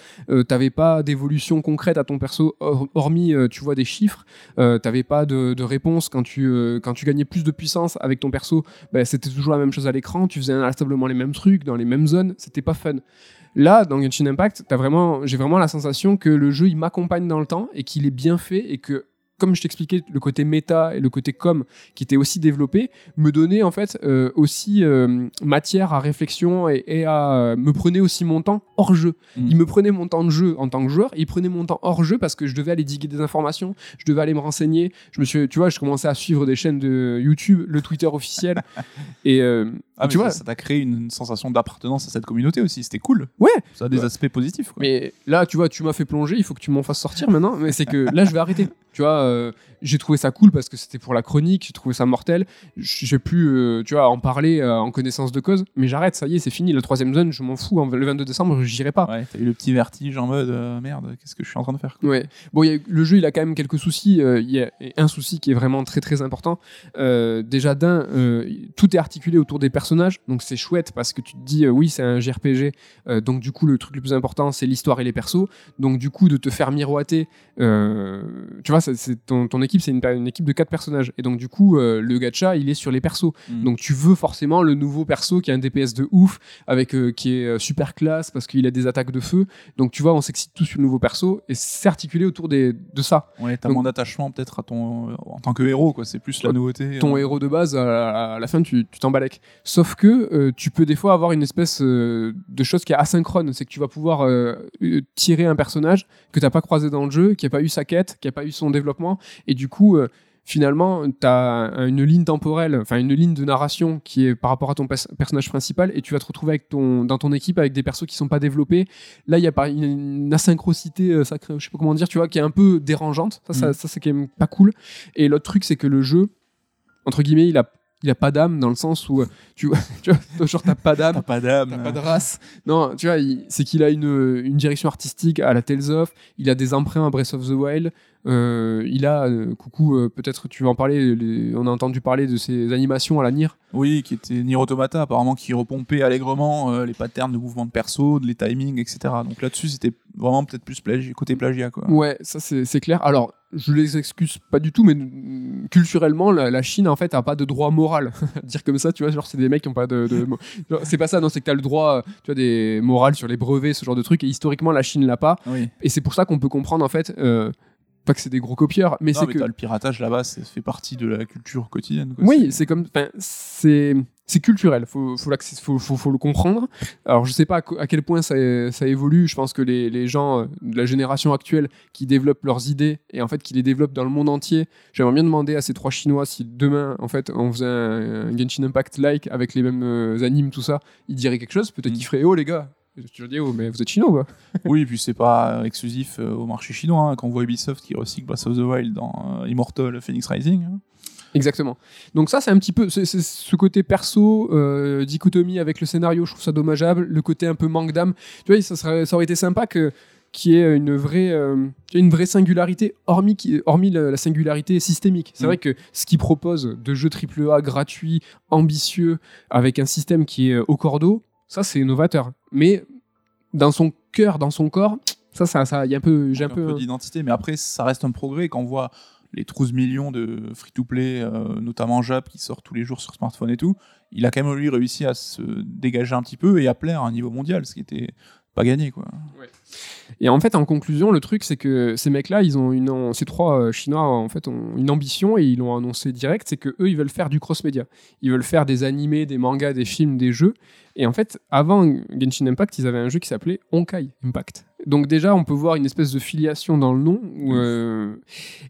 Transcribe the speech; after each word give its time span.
T'avais 0.47 0.71
pas 0.71 1.03
d'évolution 1.03 1.61
concrète 1.61 1.97
à 1.97 2.03
ton 2.03 2.17
perso, 2.17 2.55
hormis, 2.95 3.33
tu 3.51 3.63
vois, 3.63 3.75
des 3.75 3.85
chiffres. 3.85 4.25
T'avais 4.57 5.03
pas 5.03 5.25
de, 5.25 5.53
de, 5.53 5.63
réponse 5.63 6.09
quand 6.09 6.23
tu, 6.23 6.79
quand 6.83 6.93
tu 6.93 7.05
gagnais 7.05 7.25
plus 7.25 7.43
de 7.43 7.51
puissance 7.51 7.97
avec 8.01 8.19
ton 8.19 8.31
perso. 8.31 8.63
Ben, 8.91 9.05
c'était 9.05 9.29
toujours 9.29 9.53
la 9.53 9.58
même 9.59 9.73
chose 9.73 9.87
à 9.87 9.91
l'écran, 9.91 10.27
tu 10.27 10.39
faisais 10.39 10.53
inlassablement 10.53 11.07
les 11.07 11.13
mêmes 11.13 11.33
trucs 11.33 11.63
dans 11.63 11.75
les 11.75 11.85
mêmes 11.85 12.07
zones, 12.07 12.35
c'était 12.37 12.61
pas 12.61 12.73
fun. 12.73 12.95
Là, 13.55 13.85
dans 13.85 14.01
Genshin 14.01 14.25
Impact, 14.27 14.65
as 14.71 14.77
vraiment, 14.77 15.25
j'ai 15.25 15.37
vraiment 15.37 15.57
la 15.57 15.67
sensation 15.67 16.17
que 16.17 16.29
le 16.29 16.51
jeu 16.51 16.67
il 16.67 16.77
m'accompagne 16.77 17.27
dans 17.27 17.39
le 17.39 17.45
temps 17.45 17.69
et 17.73 17.83
qu'il 17.83 18.05
est 18.05 18.11
bien 18.11 18.37
fait 18.37 18.71
et 18.71 18.77
que 18.77 19.05
comme 19.39 19.55
je 19.55 19.61
t'expliquais, 19.61 20.03
le 20.11 20.19
côté 20.19 20.43
méta 20.43 20.95
et 20.95 20.99
le 20.99 21.09
côté 21.09 21.33
com 21.33 21.63
qui 21.95 22.03
était 22.03 22.17
aussi 22.17 22.39
développé, 22.39 22.91
me 23.17 23.31
donnait 23.31 23.63
en 23.63 23.71
fait 23.71 23.97
euh, 24.03 24.31
aussi 24.35 24.83
euh, 24.83 25.27
matière 25.41 25.93
à 25.93 25.99
réflexion 25.99 26.69
et, 26.69 27.05
à 27.05 27.31
euh, 27.31 27.55
me 27.55 27.73
prenait 27.73 27.99
aussi 27.99 28.25
mon 28.25 28.41
temps 28.41 28.61
hors 28.77 28.93
jeu. 28.93 29.15
Mm. 29.35 29.47
Il 29.49 29.57
me 29.57 29.65
prenait 29.65 29.91
mon 29.91 30.07
temps 30.07 30.23
de 30.23 30.29
jeu 30.29 30.55
en 30.59 30.69
tant 30.69 30.85
que 30.85 30.91
joueur, 30.91 31.11
il 31.17 31.25
prenait 31.25 31.49
mon 31.49 31.65
temps 31.65 31.79
hors 31.81 32.03
jeu 32.03 32.17
parce 32.17 32.35
que 32.35 32.45
je 32.45 32.53
devais 32.53 32.71
aller 32.71 32.83
diguer 32.83 33.07
des 33.07 33.21
informations, 33.21 33.73
je 33.97 34.05
devais 34.05 34.21
aller 34.21 34.33
me 34.33 34.39
renseigner. 34.39 34.93
Je 35.11 35.21
me 35.21 35.25
suis, 35.25 35.47
tu 35.49 35.59
vois, 35.59 35.69
je 35.69 35.79
commençais 35.79 36.07
à 36.07 36.13
suivre 36.13 36.45
des 36.45 36.55
chaînes 36.55 36.79
de 36.79 37.19
YouTube, 37.21 37.65
le 37.67 37.81
Twitter 37.81 38.07
officiel 38.07 38.61
et 39.25 39.41
ah, 40.01 40.07
tu 40.07 40.17
vois, 40.17 40.31
ça 40.31 40.45
t'a 40.45 40.55
créé 40.55 40.79
une 40.79 41.09
sensation 41.09 41.51
d'appartenance 41.51 42.07
à 42.07 42.09
cette 42.09 42.25
communauté 42.25 42.61
aussi. 42.61 42.83
C'était 42.83 42.99
cool. 42.99 43.27
Ouais. 43.37 43.51
Ça 43.73 43.85
a 43.85 43.89
des 43.89 44.05
aspects 44.05 44.29
positifs. 44.29 44.71
Mais 44.77 45.13
là, 45.27 45.45
tu 45.45 45.57
vois, 45.57 45.67
tu 45.67 45.83
m'as 45.83 45.91
fait 45.91 46.05
plonger. 46.05 46.37
Il 46.37 46.43
faut 46.45 46.53
que 46.53 46.61
tu 46.61 46.71
m'en 46.71 46.83
fasses 46.83 46.99
sortir 46.99 47.29
maintenant. 47.29 47.57
Mais 47.57 47.73
c'est 47.73 47.85
que 47.85 48.07
là, 48.13 48.23
je 48.23 48.31
vais 48.31 48.39
arrêter. 48.39 48.69
Tu 48.99 49.03
vois, 49.03 49.21
euh, 49.23 49.53
j'ai 49.81 49.97
trouvé 49.97 50.17
ça 50.17 50.31
cool 50.31 50.51
parce 50.51 50.69
que 50.69 50.77
c'était 50.77 50.99
pour 50.99 51.13
la 51.13 51.21
chronique, 51.21 51.65
j'ai 51.67 51.73
trouvé 51.73 51.93
ça 51.93 52.05
mortel. 52.05 52.45
J'ai 52.77 53.19
pu, 53.19 53.47
euh, 53.47 53.83
tu 53.83 53.93
vois, 53.93 54.09
en 54.09 54.19
parler 54.19 54.59
euh, 54.59 54.77
en 54.77 54.91
connaissance 54.91 55.31
de 55.31 55.39
cause, 55.39 55.65
mais 55.75 55.87
j'arrête, 55.87 56.15
ça 56.15 56.27
y 56.27 56.35
est, 56.35 56.39
c'est 56.39 56.49
fini. 56.49 56.73
La 56.73 56.81
troisième 56.81 57.13
zone, 57.13 57.31
je 57.31 57.43
m'en 57.43 57.55
fous. 57.55 57.83
Le 57.91 58.05
22 58.05 58.25
décembre, 58.25 58.63
j'irai 58.63 58.91
pas. 58.91 59.07
Ouais, 59.09 59.25
t'as 59.31 59.39
eu 59.39 59.45
le 59.45 59.53
petit 59.53 59.73
vertige 59.73 60.17
en 60.17 60.27
mode 60.27 60.49
merde, 60.81 61.15
qu'est-ce 61.19 61.35
que 61.35 61.43
je 61.43 61.49
suis 61.49 61.57
en 61.57 61.63
train 61.63 61.73
de 61.73 61.77
faire 61.77 61.97
Ouais. 62.03 62.27
Bon, 62.53 62.63
le 62.63 63.03
jeu, 63.03 63.17
il 63.17 63.25
a 63.25 63.31
quand 63.31 63.41
même 63.41 63.55
quelques 63.55 63.79
soucis. 63.79 64.17
Il 64.19 64.49
y 64.49 64.61
a 64.61 64.71
un 64.97 65.07
souci 65.07 65.39
qui 65.39 65.51
est 65.51 65.53
vraiment 65.53 65.83
très 65.83 66.01
très 66.01 66.21
important. 66.21 66.59
déjà 66.95 67.75
d'un, 67.75 68.07
tout 68.75 68.95
est 68.95 68.99
articulé 68.99 69.37
autour 69.37 69.59
des 69.59 69.69
personnages, 69.69 70.19
donc 70.27 70.41
c'est 70.41 70.57
chouette 70.57 70.91
parce 70.93 71.13
que 71.13 71.21
tu 71.21 71.33
te 71.33 71.43
dis, 71.43 71.67
oui, 71.67 71.89
c'est 71.89 72.03
un 72.03 72.19
JRPG, 72.19 72.71
donc 73.21 73.39
du 73.39 73.51
coup, 73.51 73.65
le 73.65 73.77
truc 73.77 73.95
le 73.95 74.01
plus 74.01 74.13
important, 74.13 74.51
c'est 74.51 74.65
l'histoire 74.65 74.99
et 74.99 75.03
les 75.03 75.13
persos. 75.13 75.47
Donc 75.77 75.99
du 75.99 76.09
coup, 76.09 76.29
de 76.29 76.37
te 76.37 76.49
faire 76.49 76.71
miroiter, 76.71 77.27
tu 77.57 78.71
vois, 78.71 78.81
c'est 78.81 79.25
ton, 79.25 79.47
ton, 79.47 79.61
c'est 79.77 79.91
une, 79.91 80.01
une, 80.03 80.27
équipe 80.27 80.45
de 80.45 80.51
quatre 80.51 80.69
personnages. 80.69 81.11
Et 81.17 81.21
donc, 81.21 81.37
du 81.37 81.47
coup, 81.47 81.77
euh, 81.77 82.01
le 82.01 82.17
gacha, 82.17 82.55
il 82.55 82.69
est 82.69 82.73
sur 82.73 82.91
les 82.91 83.01
persos. 83.01 83.31
Mm. 83.49 83.63
Donc, 83.63 83.77
tu 83.77 83.93
veux 83.93 84.15
forcément 84.15 84.63
le 84.63 84.73
nouveau 84.73 85.05
perso 85.05 85.41
qui 85.41 85.51
a 85.51 85.53
un 85.53 85.59
DPS 85.59 85.93
de 85.93 86.07
ouf, 86.11 86.39
avec, 86.65 86.95
euh, 86.95 87.11
qui 87.11 87.35
est 87.35 87.45
euh, 87.45 87.59
super 87.59 87.93
classe 87.93 88.31
parce 88.31 88.47
qu'il 88.47 88.65
a 88.65 88.71
des 88.71 88.87
attaques 88.87 89.11
de 89.11 89.19
feu. 89.19 89.45
Donc, 89.77 89.91
tu 89.91 90.01
vois, 90.01 90.13
on 90.13 90.21
s'excite 90.21 90.51
tous 90.53 90.65
sur 90.65 90.79
le 90.79 90.83
nouveau 90.83 90.99
perso 90.99 91.41
et 91.47 91.53
c'est 91.53 91.87
articulé 91.87 92.25
autour 92.25 92.49
des, 92.49 92.73
de 92.73 93.01
ça. 93.01 93.31
Ouais, 93.39 93.57
t'as 93.57 93.69
moins 93.69 93.83
d'attachement 93.83 94.31
peut-être 94.31 94.59
à 94.59 94.63
ton, 94.63 95.13
en 95.13 95.39
tant 95.39 95.53
que 95.53 95.63
héros, 95.63 95.93
quoi. 95.93 96.05
C'est 96.05 96.19
plus 96.19 96.41
la 96.43 96.51
nouveauté. 96.51 96.99
Ton 96.99 97.15
héros 97.17 97.39
de 97.39 97.47
base, 97.47 97.75
à, 97.75 98.37
la 98.39 98.47
fin, 98.47 98.61
tu 98.61 98.85
t'en 98.99 99.11
balèques. 99.11 99.41
Sauf 99.63 99.95
que 99.95 100.51
tu 100.51 100.71
peux 100.71 100.85
des 100.85 100.95
fois 100.95 101.13
avoir 101.13 101.31
une 101.31 101.43
espèce 101.43 101.81
de 101.81 102.33
chose 102.63 102.83
qui 102.83 102.93
est 102.93 102.95
asynchrone. 102.95 103.53
C'est 103.53 103.65
que 103.65 103.69
tu 103.69 103.79
vas 103.79 103.87
pouvoir 103.87 104.27
tirer 105.15 105.45
un 105.45 105.55
personnage 105.55 106.07
que 106.31 106.39
t'as 106.39 106.49
pas 106.49 106.61
croisé 106.61 106.89
dans 106.89 107.05
le 107.05 107.11
jeu, 107.11 107.33
qui 107.33 107.45
a 107.45 107.49
pas 107.49 107.61
eu 107.61 107.69
sa 107.69 107.85
quête, 107.85 108.17
qui 108.21 108.27
a 108.27 108.31
pas 108.31 108.45
eu 108.45 108.51
son 108.51 108.69
développement. 108.69 109.19
Et 109.47 109.53
du 109.59 109.67
coup, 109.67 109.97
euh, 109.97 110.07
finalement, 110.45 111.03
tu 111.09 111.27
as 111.27 111.73
une 111.85 112.01
ligne 112.01 112.23
temporelle, 112.23 112.75
enfin 112.81 112.97
une 112.97 113.13
ligne 113.13 113.33
de 113.33 113.43
narration 113.43 113.99
qui 113.99 114.25
est 114.25 114.35
par 114.35 114.49
rapport 114.51 114.71
à 114.71 114.75
ton 114.75 114.87
personnage 114.87 115.49
principal, 115.49 115.91
et 115.93 116.01
tu 116.01 116.13
vas 116.13 116.19
te 116.19 116.25
retrouver 116.25 116.51
avec 116.51 116.69
ton, 116.69 117.03
dans 117.03 117.17
ton 117.17 117.33
équipe 117.33 117.59
avec 117.59 117.73
des 117.73 117.83
persos 117.83 118.05
qui 118.05 118.15
sont 118.15 118.29
pas 118.29 118.39
développés. 118.39 118.87
Là, 119.27 119.37
il 119.37 119.43
y 119.43 119.47
a 119.47 119.67
une, 119.67 119.83
une 119.83 120.33
euh, 120.33 120.37
sacrée, 120.37 121.53
je 121.57 121.65
sais 121.65 121.71
pas 121.71 121.77
comment 121.77 121.93
dire, 121.93 122.07
tu 122.07 122.17
vois, 122.17 122.29
qui 122.29 122.39
est 122.39 122.41
un 122.41 122.51
peu 122.51 122.79
dérangeante. 122.79 123.41
Ça, 123.47 123.53
ça, 123.53 123.69
mm. 123.69 123.73
ça 123.73 123.87
c'est 123.89 123.99
quand 123.99 124.13
même 124.13 124.29
pas 124.29 124.47
cool. 124.47 124.71
Et 125.15 125.27
l'autre 125.27 125.43
truc, 125.43 125.65
c'est 125.65 125.75
que 125.75 125.87
le 125.87 126.01
jeu, 126.01 126.29
entre 127.05 127.21
guillemets, 127.21 127.49
il 127.49 127.57
a 127.57 127.69
il 128.03 128.09
a 128.09 128.15
pas 128.15 128.31
d'âme 128.31 128.59
dans 128.59 128.69
le 128.69 128.75
sens 128.75 129.09
où 129.09 129.21
euh, 129.21 129.25
tu 129.55 129.67
vois, 129.67 129.77
tu 130.01 130.11
vois 130.11 130.47
genre 130.47 130.63
t'as 130.63 130.75
pas 130.75 130.95
d'âme, 130.95 131.15
t'as 131.15 131.21
pas 131.21 131.41
d'âme, 131.41 131.69
t'as 131.69 131.77
pas 131.77 131.91
de 131.91 131.99
race. 131.99 132.39
Non, 132.65 132.95
tu 132.95 133.07
vois, 133.07 133.17
c'est 133.49 133.63
qu'il 133.63 133.83
a 133.83 133.89
une, 133.89 134.41
une 134.43 134.57
direction 134.57 134.87
artistique 134.87 135.39
à 135.39 135.53
la 135.53 135.61
Tales 135.61 135.91
of, 135.91 136.13
il 136.37 136.49
a 136.49 136.55
des 136.55 136.73
emprunts 136.73 137.05
à 137.05 137.09
Breath 137.09 137.33
of 137.33 137.45
the 137.45 137.51
Wild, 137.51 137.91
euh, 138.25 138.83
il 138.85 139.05
a, 139.05 139.25
euh, 139.25 139.55
coucou, 139.55 139.95
euh, 139.95 140.09
peut-être 140.09 140.49
tu 140.49 140.63
vas 140.63 140.69
en 140.69 140.75
parler, 140.75 141.53
on 141.55 141.65
a 141.67 141.69
entendu 141.69 142.01
parler 142.01 142.27
de 142.27 142.35
ses 142.35 142.73
animations 142.73 143.19
à 143.19 143.23
la 143.23 143.31
Nier. 143.31 143.47
Oui, 143.71 144.03
qui 144.03 144.15
était 144.15 144.43
Nier 144.43 144.55
Automata, 144.55 145.01
apparemment, 145.01 145.35
qui 145.35 145.53
repompait 145.53 146.01
allègrement 146.01 146.83
les 146.83 146.93
patterns 146.93 147.31
de 147.31 147.37
mouvement 147.37 147.65
de 147.65 147.71
perso, 147.71 148.19
les 148.19 148.35
timings, 148.35 148.79
etc. 148.79 149.13
Donc 149.27 149.41
là-dessus, 149.41 149.69
c'était 149.69 149.93
vraiment 150.17 150.43
peut-être 150.43 150.63
plus 150.63 150.81
côté 151.13 151.35
plagiat. 151.35 151.69
Quoi. 151.69 151.89
Ouais, 151.89 152.17
ça 152.21 152.39
c'est 152.39 152.79
clair. 152.79 152.99
Alors, 153.05 153.33
je 153.53 153.73
les 153.73 153.97
excuse 153.97 154.37
pas 154.51 154.59
du 154.59 154.71
tout, 154.71 154.83
mais 154.83 154.95
culturellement, 155.69 156.31
la, 156.31 156.61
Chine, 156.61 156.87
en 156.87 156.95
fait, 156.95 157.13
a 157.13 157.21
pas 157.21 157.35
de 157.35 157.45
droit 157.45 157.71
moral. 157.71 158.11
Dire 158.43 158.63
comme 158.63 158.77
ça, 158.77 158.91
tu 158.91 159.03
vois, 159.03 159.11
genre, 159.11 159.27
c'est 159.27 159.37
des 159.37 159.49
mecs 159.49 159.61
qui 159.61 159.69
ont 159.69 159.73
pas 159.73 159.87
de. 159.87 160.07
c'est 160.83 160.97
pas 160.97 161.07
ça, 161.07 161.19
non, 161.19 161.29
c'est 161.29 161.39
que 161.39 161.45
tu 161.45 161.51
as 161.51 161.55
le 161.55 161.61
droit, 161.61 162.03
tu 162.23 162.27
vois, 162.27 162.35
des 162.35 162.79
morales 162.81 163.15
sur 163.15 163.27
les 163.27 163.37
brevets, 163.37 163.73
ce 163.73 163.85
genre 163.85 163.95
de 163.95 164.01
trucs, 164.01 164.23
et 164.23 164.27
historiquement, 164.27 164.71
la 164.71 164.81
Chine 164.81 165.05
l'a 165.05 165.17
pas. 165.17 165.37
Et 165.81 165.89
c'est 165.89 166.01
pour 166.01 166.13
ça 166.13 166.25
qu'on 166.25 166.39
peut 166.39 166.49
comprendre, 166.49 166.83
en 166.83 166.89
fait, 166.89 167.13
pas 168.09 168.15
que 168.15 168.21
c'est 168.21 168.31
des 168.31 168.39
gros 168.39 168.55
copieurs, 168.55 168.97
mais 169.01 169.13
c'est 169.13 169.27
que 169.27 169.37
le 169.37 169.53
piratage 169.53 169.99
là-bas, 169.99 170.23
ça 170.23 170.41
fait 170.41 170.63
partie 170.63 170.97
de 170.97 171.05
la 171.05 171.25
culture 171.25 171.69
quotidienne. 171.69 172.15
Oui, 172.17 172.47
c'est 172.49 172.65
comme, 172.65 172.87
c'est 173.19 173.93
c'est 174.25 174.39
culturel, 174.39 174.85
faut 174.87 175.15
faut, 175.17 175.79
faut, 175.79 175.95
faut, 175.95 176.11
le 176.11 176.17
comprendre. 176.17 176.67
Alors 177.05 177.25
je 177.25 177.31
sais 177.31 177.45
pas 177.45 177.61
à 177.79 177.87
quel 177.87 178.01
point 178.01 178.23
ça, 178.23 178.35
ça 178.71 178.87
évolue. 178.87 179.27
Je 179.27 179.35
pense 179.35 179.53
que 179.53 179.61
les, 179.61 179.91
les, 179.91 180.07
gens 180.07 180.41
euh, 180.41 180.45
de 180.61 180.75
la 180.75 180.85
génération 180.87 181.33
actuelle 181.33 181.67
qui 181.93 182.07
développent 182.07 182.43
leurs 182.45 182.69
idées 182.69 182.99
et 183.11 183.21
en 183.21 183.27
fait 183.27 183.43
qui 183.43 183.53
les 183.53 183.63
développent 183.63 183.93
dans 183.93 184.03
le 184.03 184.09
monde 184.09 184.29
entier, 184.29 184.67
j'aimerais 184.93 185.13
bien 185.13 185.23
demander 185.23 185.55
à 185.55 185.61
ces 185.61 185.73
trois 185.73 185.91
Chinois 185.91 186.25
si 186.25 186.45
demain 186.45 186.95
en 186.99 187.07
fait 187.07 187.31
on 187.33 187.51
faisait 187.51 187.65
un, 187.65 188.35
Genshin 188.35 188.63
Impact 188.63 188.97
like 188.97 189.27
avec 189.27 189.53
les 189.53 189.61
mêmes 189.61 189.83
euh, 189.83 190.23
animes 190.23 190.49
tout 190.49 190.63
ça, 190.63 190.79
ils 191.07 191.15
diraient 191.15 191.39
quelque 191.39 191.53
chose. 191.53 191.69
Peut-être 191.71 191.93
mm. 191.93 191.95
qu'ils 191.95 192.05
feraient 192.05 192.23
oh 192.23 192.35
les 192.35 192.45
gars, 192.45 192.71
tu 193.11 193.27
dis, 193.27 193.39
oh, 193.39 193.53
mais 193.53 193.69
vous 193.69 193.81
êtes 193.81 193.89
chinois, 193.89 194.09
quoi. 194.09 194.27
oui, 194.65 194.81
et 194.81 194.85
puis 194.85 194.97
c'est 194.97 195.13
pas 195.13 195.61
exclusif 195.65 196.17
euh, 196.19 196.31
au 196.33 196.45
marché 196.45 196.73
chinois. 196.73 197.01
Hein, 197.11 197.15
quand 197.15 197.27
on 197.27 197.31
voit 197.31 197.43
Ubisoft 197.43 197.83
qui 197.83 197.95
recycle 197.95 198.25
Breath 198.27 198.45
of 198.47 198.55
the 198.55 198.61
Wild 198.61 198.93
dans 198.93 199.39
euh, 199.43 199.47
Immortal 199.49 199.99
Phoenix 200.01 200.27
Rising. 200.27 200.63
Hein. 200.63 200.79
Exactement. 201.35 201.77
Donc 202.15 202.29
ça, 202.31 202.41
c'est 202.41 202.49
un 202.49 202.57
petit 202.57 202.71
peu 202.71 202.89
c'est- 202.89 203.05
c'est 203.05 203.21
ce 203.21 203.55
côté 203.55 203.83
perso, 203.83 204.49
euh, 204.51 205.05
dichotomie 205.05 205.59
avec 205.59 205.79
le 205.79 205.85
scénario, 205.85 206.25
je 206.25 206.31
trouve 206.31 206.43
ça 206.43 206.51
dommageable. 206.51 207.03
Le 207.03 207.21
côté 207.21 207.45
un 207.45 207.53
peu 207.55 207.67
manque 207.67 207.91
d'âme. 207.91 208.13
Tu 208.45 208.51
vois, 208.53 208.61
ça, 208.63 208.75
serait, 208.75 209.05
ça 209.05 209.15
aurait 209.15 209.25
été 209.25 209.35
sympa 209.35 209.67
que 209.67 209.91
qu'il 210.31 210.51
y 210.51 210.57
ait 210.57 210.75
une 210.75 210.95
vraie, 210.95 211.31
euh, 211.31 211.67
une 211.95 212.11
vraie 212.11 212.27
singularité, 212.27 212.93
hormis, 213.07 213.35
qui- 213.35 213.61
hormis 213.65 213.89
la, 213.89 214.11
la 214.11 214.17
singularité 214.17 214.79
systémique. 214.79 215.31
C'est 215.33 215.43
Mm. 215.43 215.47
vrai 215.47 215.57
que 215.57 215.75
ce 215.91 216.05
qu'ils 216.05 216.19
proposent 216.19 216.77
de 216.83 216.93
jeux 216.93 217.09
AAA 217.09 217.61
gratuits, 217.61 218.21
ambitieux, 218.51 219.17
avec 219.49 219.79
un 219.79 219.85
système 219.85 220.25
qui 220.25 220.51
est 220.51 220.57
au 220.59 220.77
cordeau, 220.77 221.23
ça 221.49 221.63
c'est 221.63 221.83
novateur. 221.83 222.31
Mais 222.53 222.85
dans 223.53 223.71
son 223.73 223.91
cœur, 224.13 224.39
dans 224.39 224.51
son 224.51 224.69
corps, 224.69 224.97
ça, 225.33 225.45
ça, 225.45 225.65
ça, 225.65 225.85
il 225.85 225.91
y 225.91 225.95
a 225.95 225.97
un 225.97 226.01
peu, 226.01 226.33
j'ai 226.33 226.45
un 226.45 226.47
Donc, 226.47 226.55
peu. 226.57 226.73
d'identité, 226.75 227.21
mais 227.23 227.31
après, 227.31 227.57
ça 227.57 227.83
reste 227.83 228.05
un 228.05 228.11
progrès 228.11 228.47
quand 228.47 228.59
on 228.61 228.65
voit 228.65 228.91
les 229.33 229.43
12 229.43 229.73
millions 229.73 230.11
de 230.11 230.51
free-to-play, 230.55 231.21
euh, 231.21 231.59
notamment 231.59 232.01
Jap, 232.01 232.29
qui 232.29 232.39
sort 232.39 232.61
tous 232.63 232.73
les 232.73 232.83
jours 232.83 232.99
sur 232.99 233.13
smartphone 233.13 233.49
et 233.51 233.57
tout. 233.57 233.75
Il 234.11 234.25
a 234.25 234.31
quand 234.31 234.43
même, 234.43 234.55
lui, 234.55 234.69
réussi 234.69 235.05
à 235.05 235.13
se 235.13 235.41
dégager 235.41 236.15
un 236.15 236.23
petit 236.23 236.37
peu 236.37 236.61
et 236.61 236.67
à 236.67 236.73
plaire 236.73 237.03
à 237.03 237.07
un 237.07 237.11
niveau 237.11 237.29
mondial, 237.29 237.65
ce 237.65 237.73
qui 237.75 237.79
était 237.81 238.09
pas 238.55 238.63
gagné, 238.63 238.89
quoi. 238.89 239.05
Et 240.21 240.29
en 240.29 240.39
fait, 240.39 240.55
en 240.55 240.65
conclusion, 240.65 241.11
le 241.11 241.19
truc, 241.19 241.43
c'est 241.43 241.57
que 241.57 241.95
ces 241.95 242.09
mecs-là, 242.09 242.43
ils 242.43 242.57
ont 242.57 242.71
une, 242.71 243.13
ces 243.13 243.25
trois 243.25 243.59
euh, 243.59 243.71
Chinois, 243.71 244.01
en 244.01 244.27
fait, 244.29 244.47
ont 244.47 244.75
une 244.77 244.89
ambition 244.89 245.37
et 245.37 245.43
ils 245.43 245.57
l'ont 245.57 245.75
annoncé 245.75 246.11
direct, 246.11 246.47
c'est 246.49 246.57
que 246.57 246.69
eux, 246.79 246.89
ils 246.89 246.97
veulent 246.97 247.09
faire 247.09 247.29
du 247.29 247.39
cross-média. 247.39 247.85
Ils 248.21 248.31
veulent 248.31 248.43
faire 248.43 248.65
des 248.65 248.83
animés, 248.83 249.25
des 249.25 249.37
mangas, 249.37 249.73
des 249.73 249.85
films, 249.85 250.17
des 250.17 250.31
jeux. 250.31 250.53
Et 250.95 251.05
en 251.05 251.13
fait, 251.13 251.39
avant 251.49 251.85
Genshin 252.09 252.47
Impact, 252.47 252.77
ils 252.79 252.87
avaient 252.87 252.97
un 252.99 253.09
jeu 253.09 253.19
qui 253.19 253.27
s'appelait 253.27 253.59
Honkai 253.71 254.09
Impact. 254.23 254.65
Donc 254.85 255.07
déjà, 255.07 255.35
on 255.35 255.43
peut 255.43 255.53
voir 255.53 255.75
une 255.75 255.85
espèce 255.85 256.11
de 256.11 256.19
filiation 256.19 256.77
dans 256.77 256.93
le 256.93 257.01
nom. 257.01 257.21
où, 257.37 257.53
euh, 257.53 258.15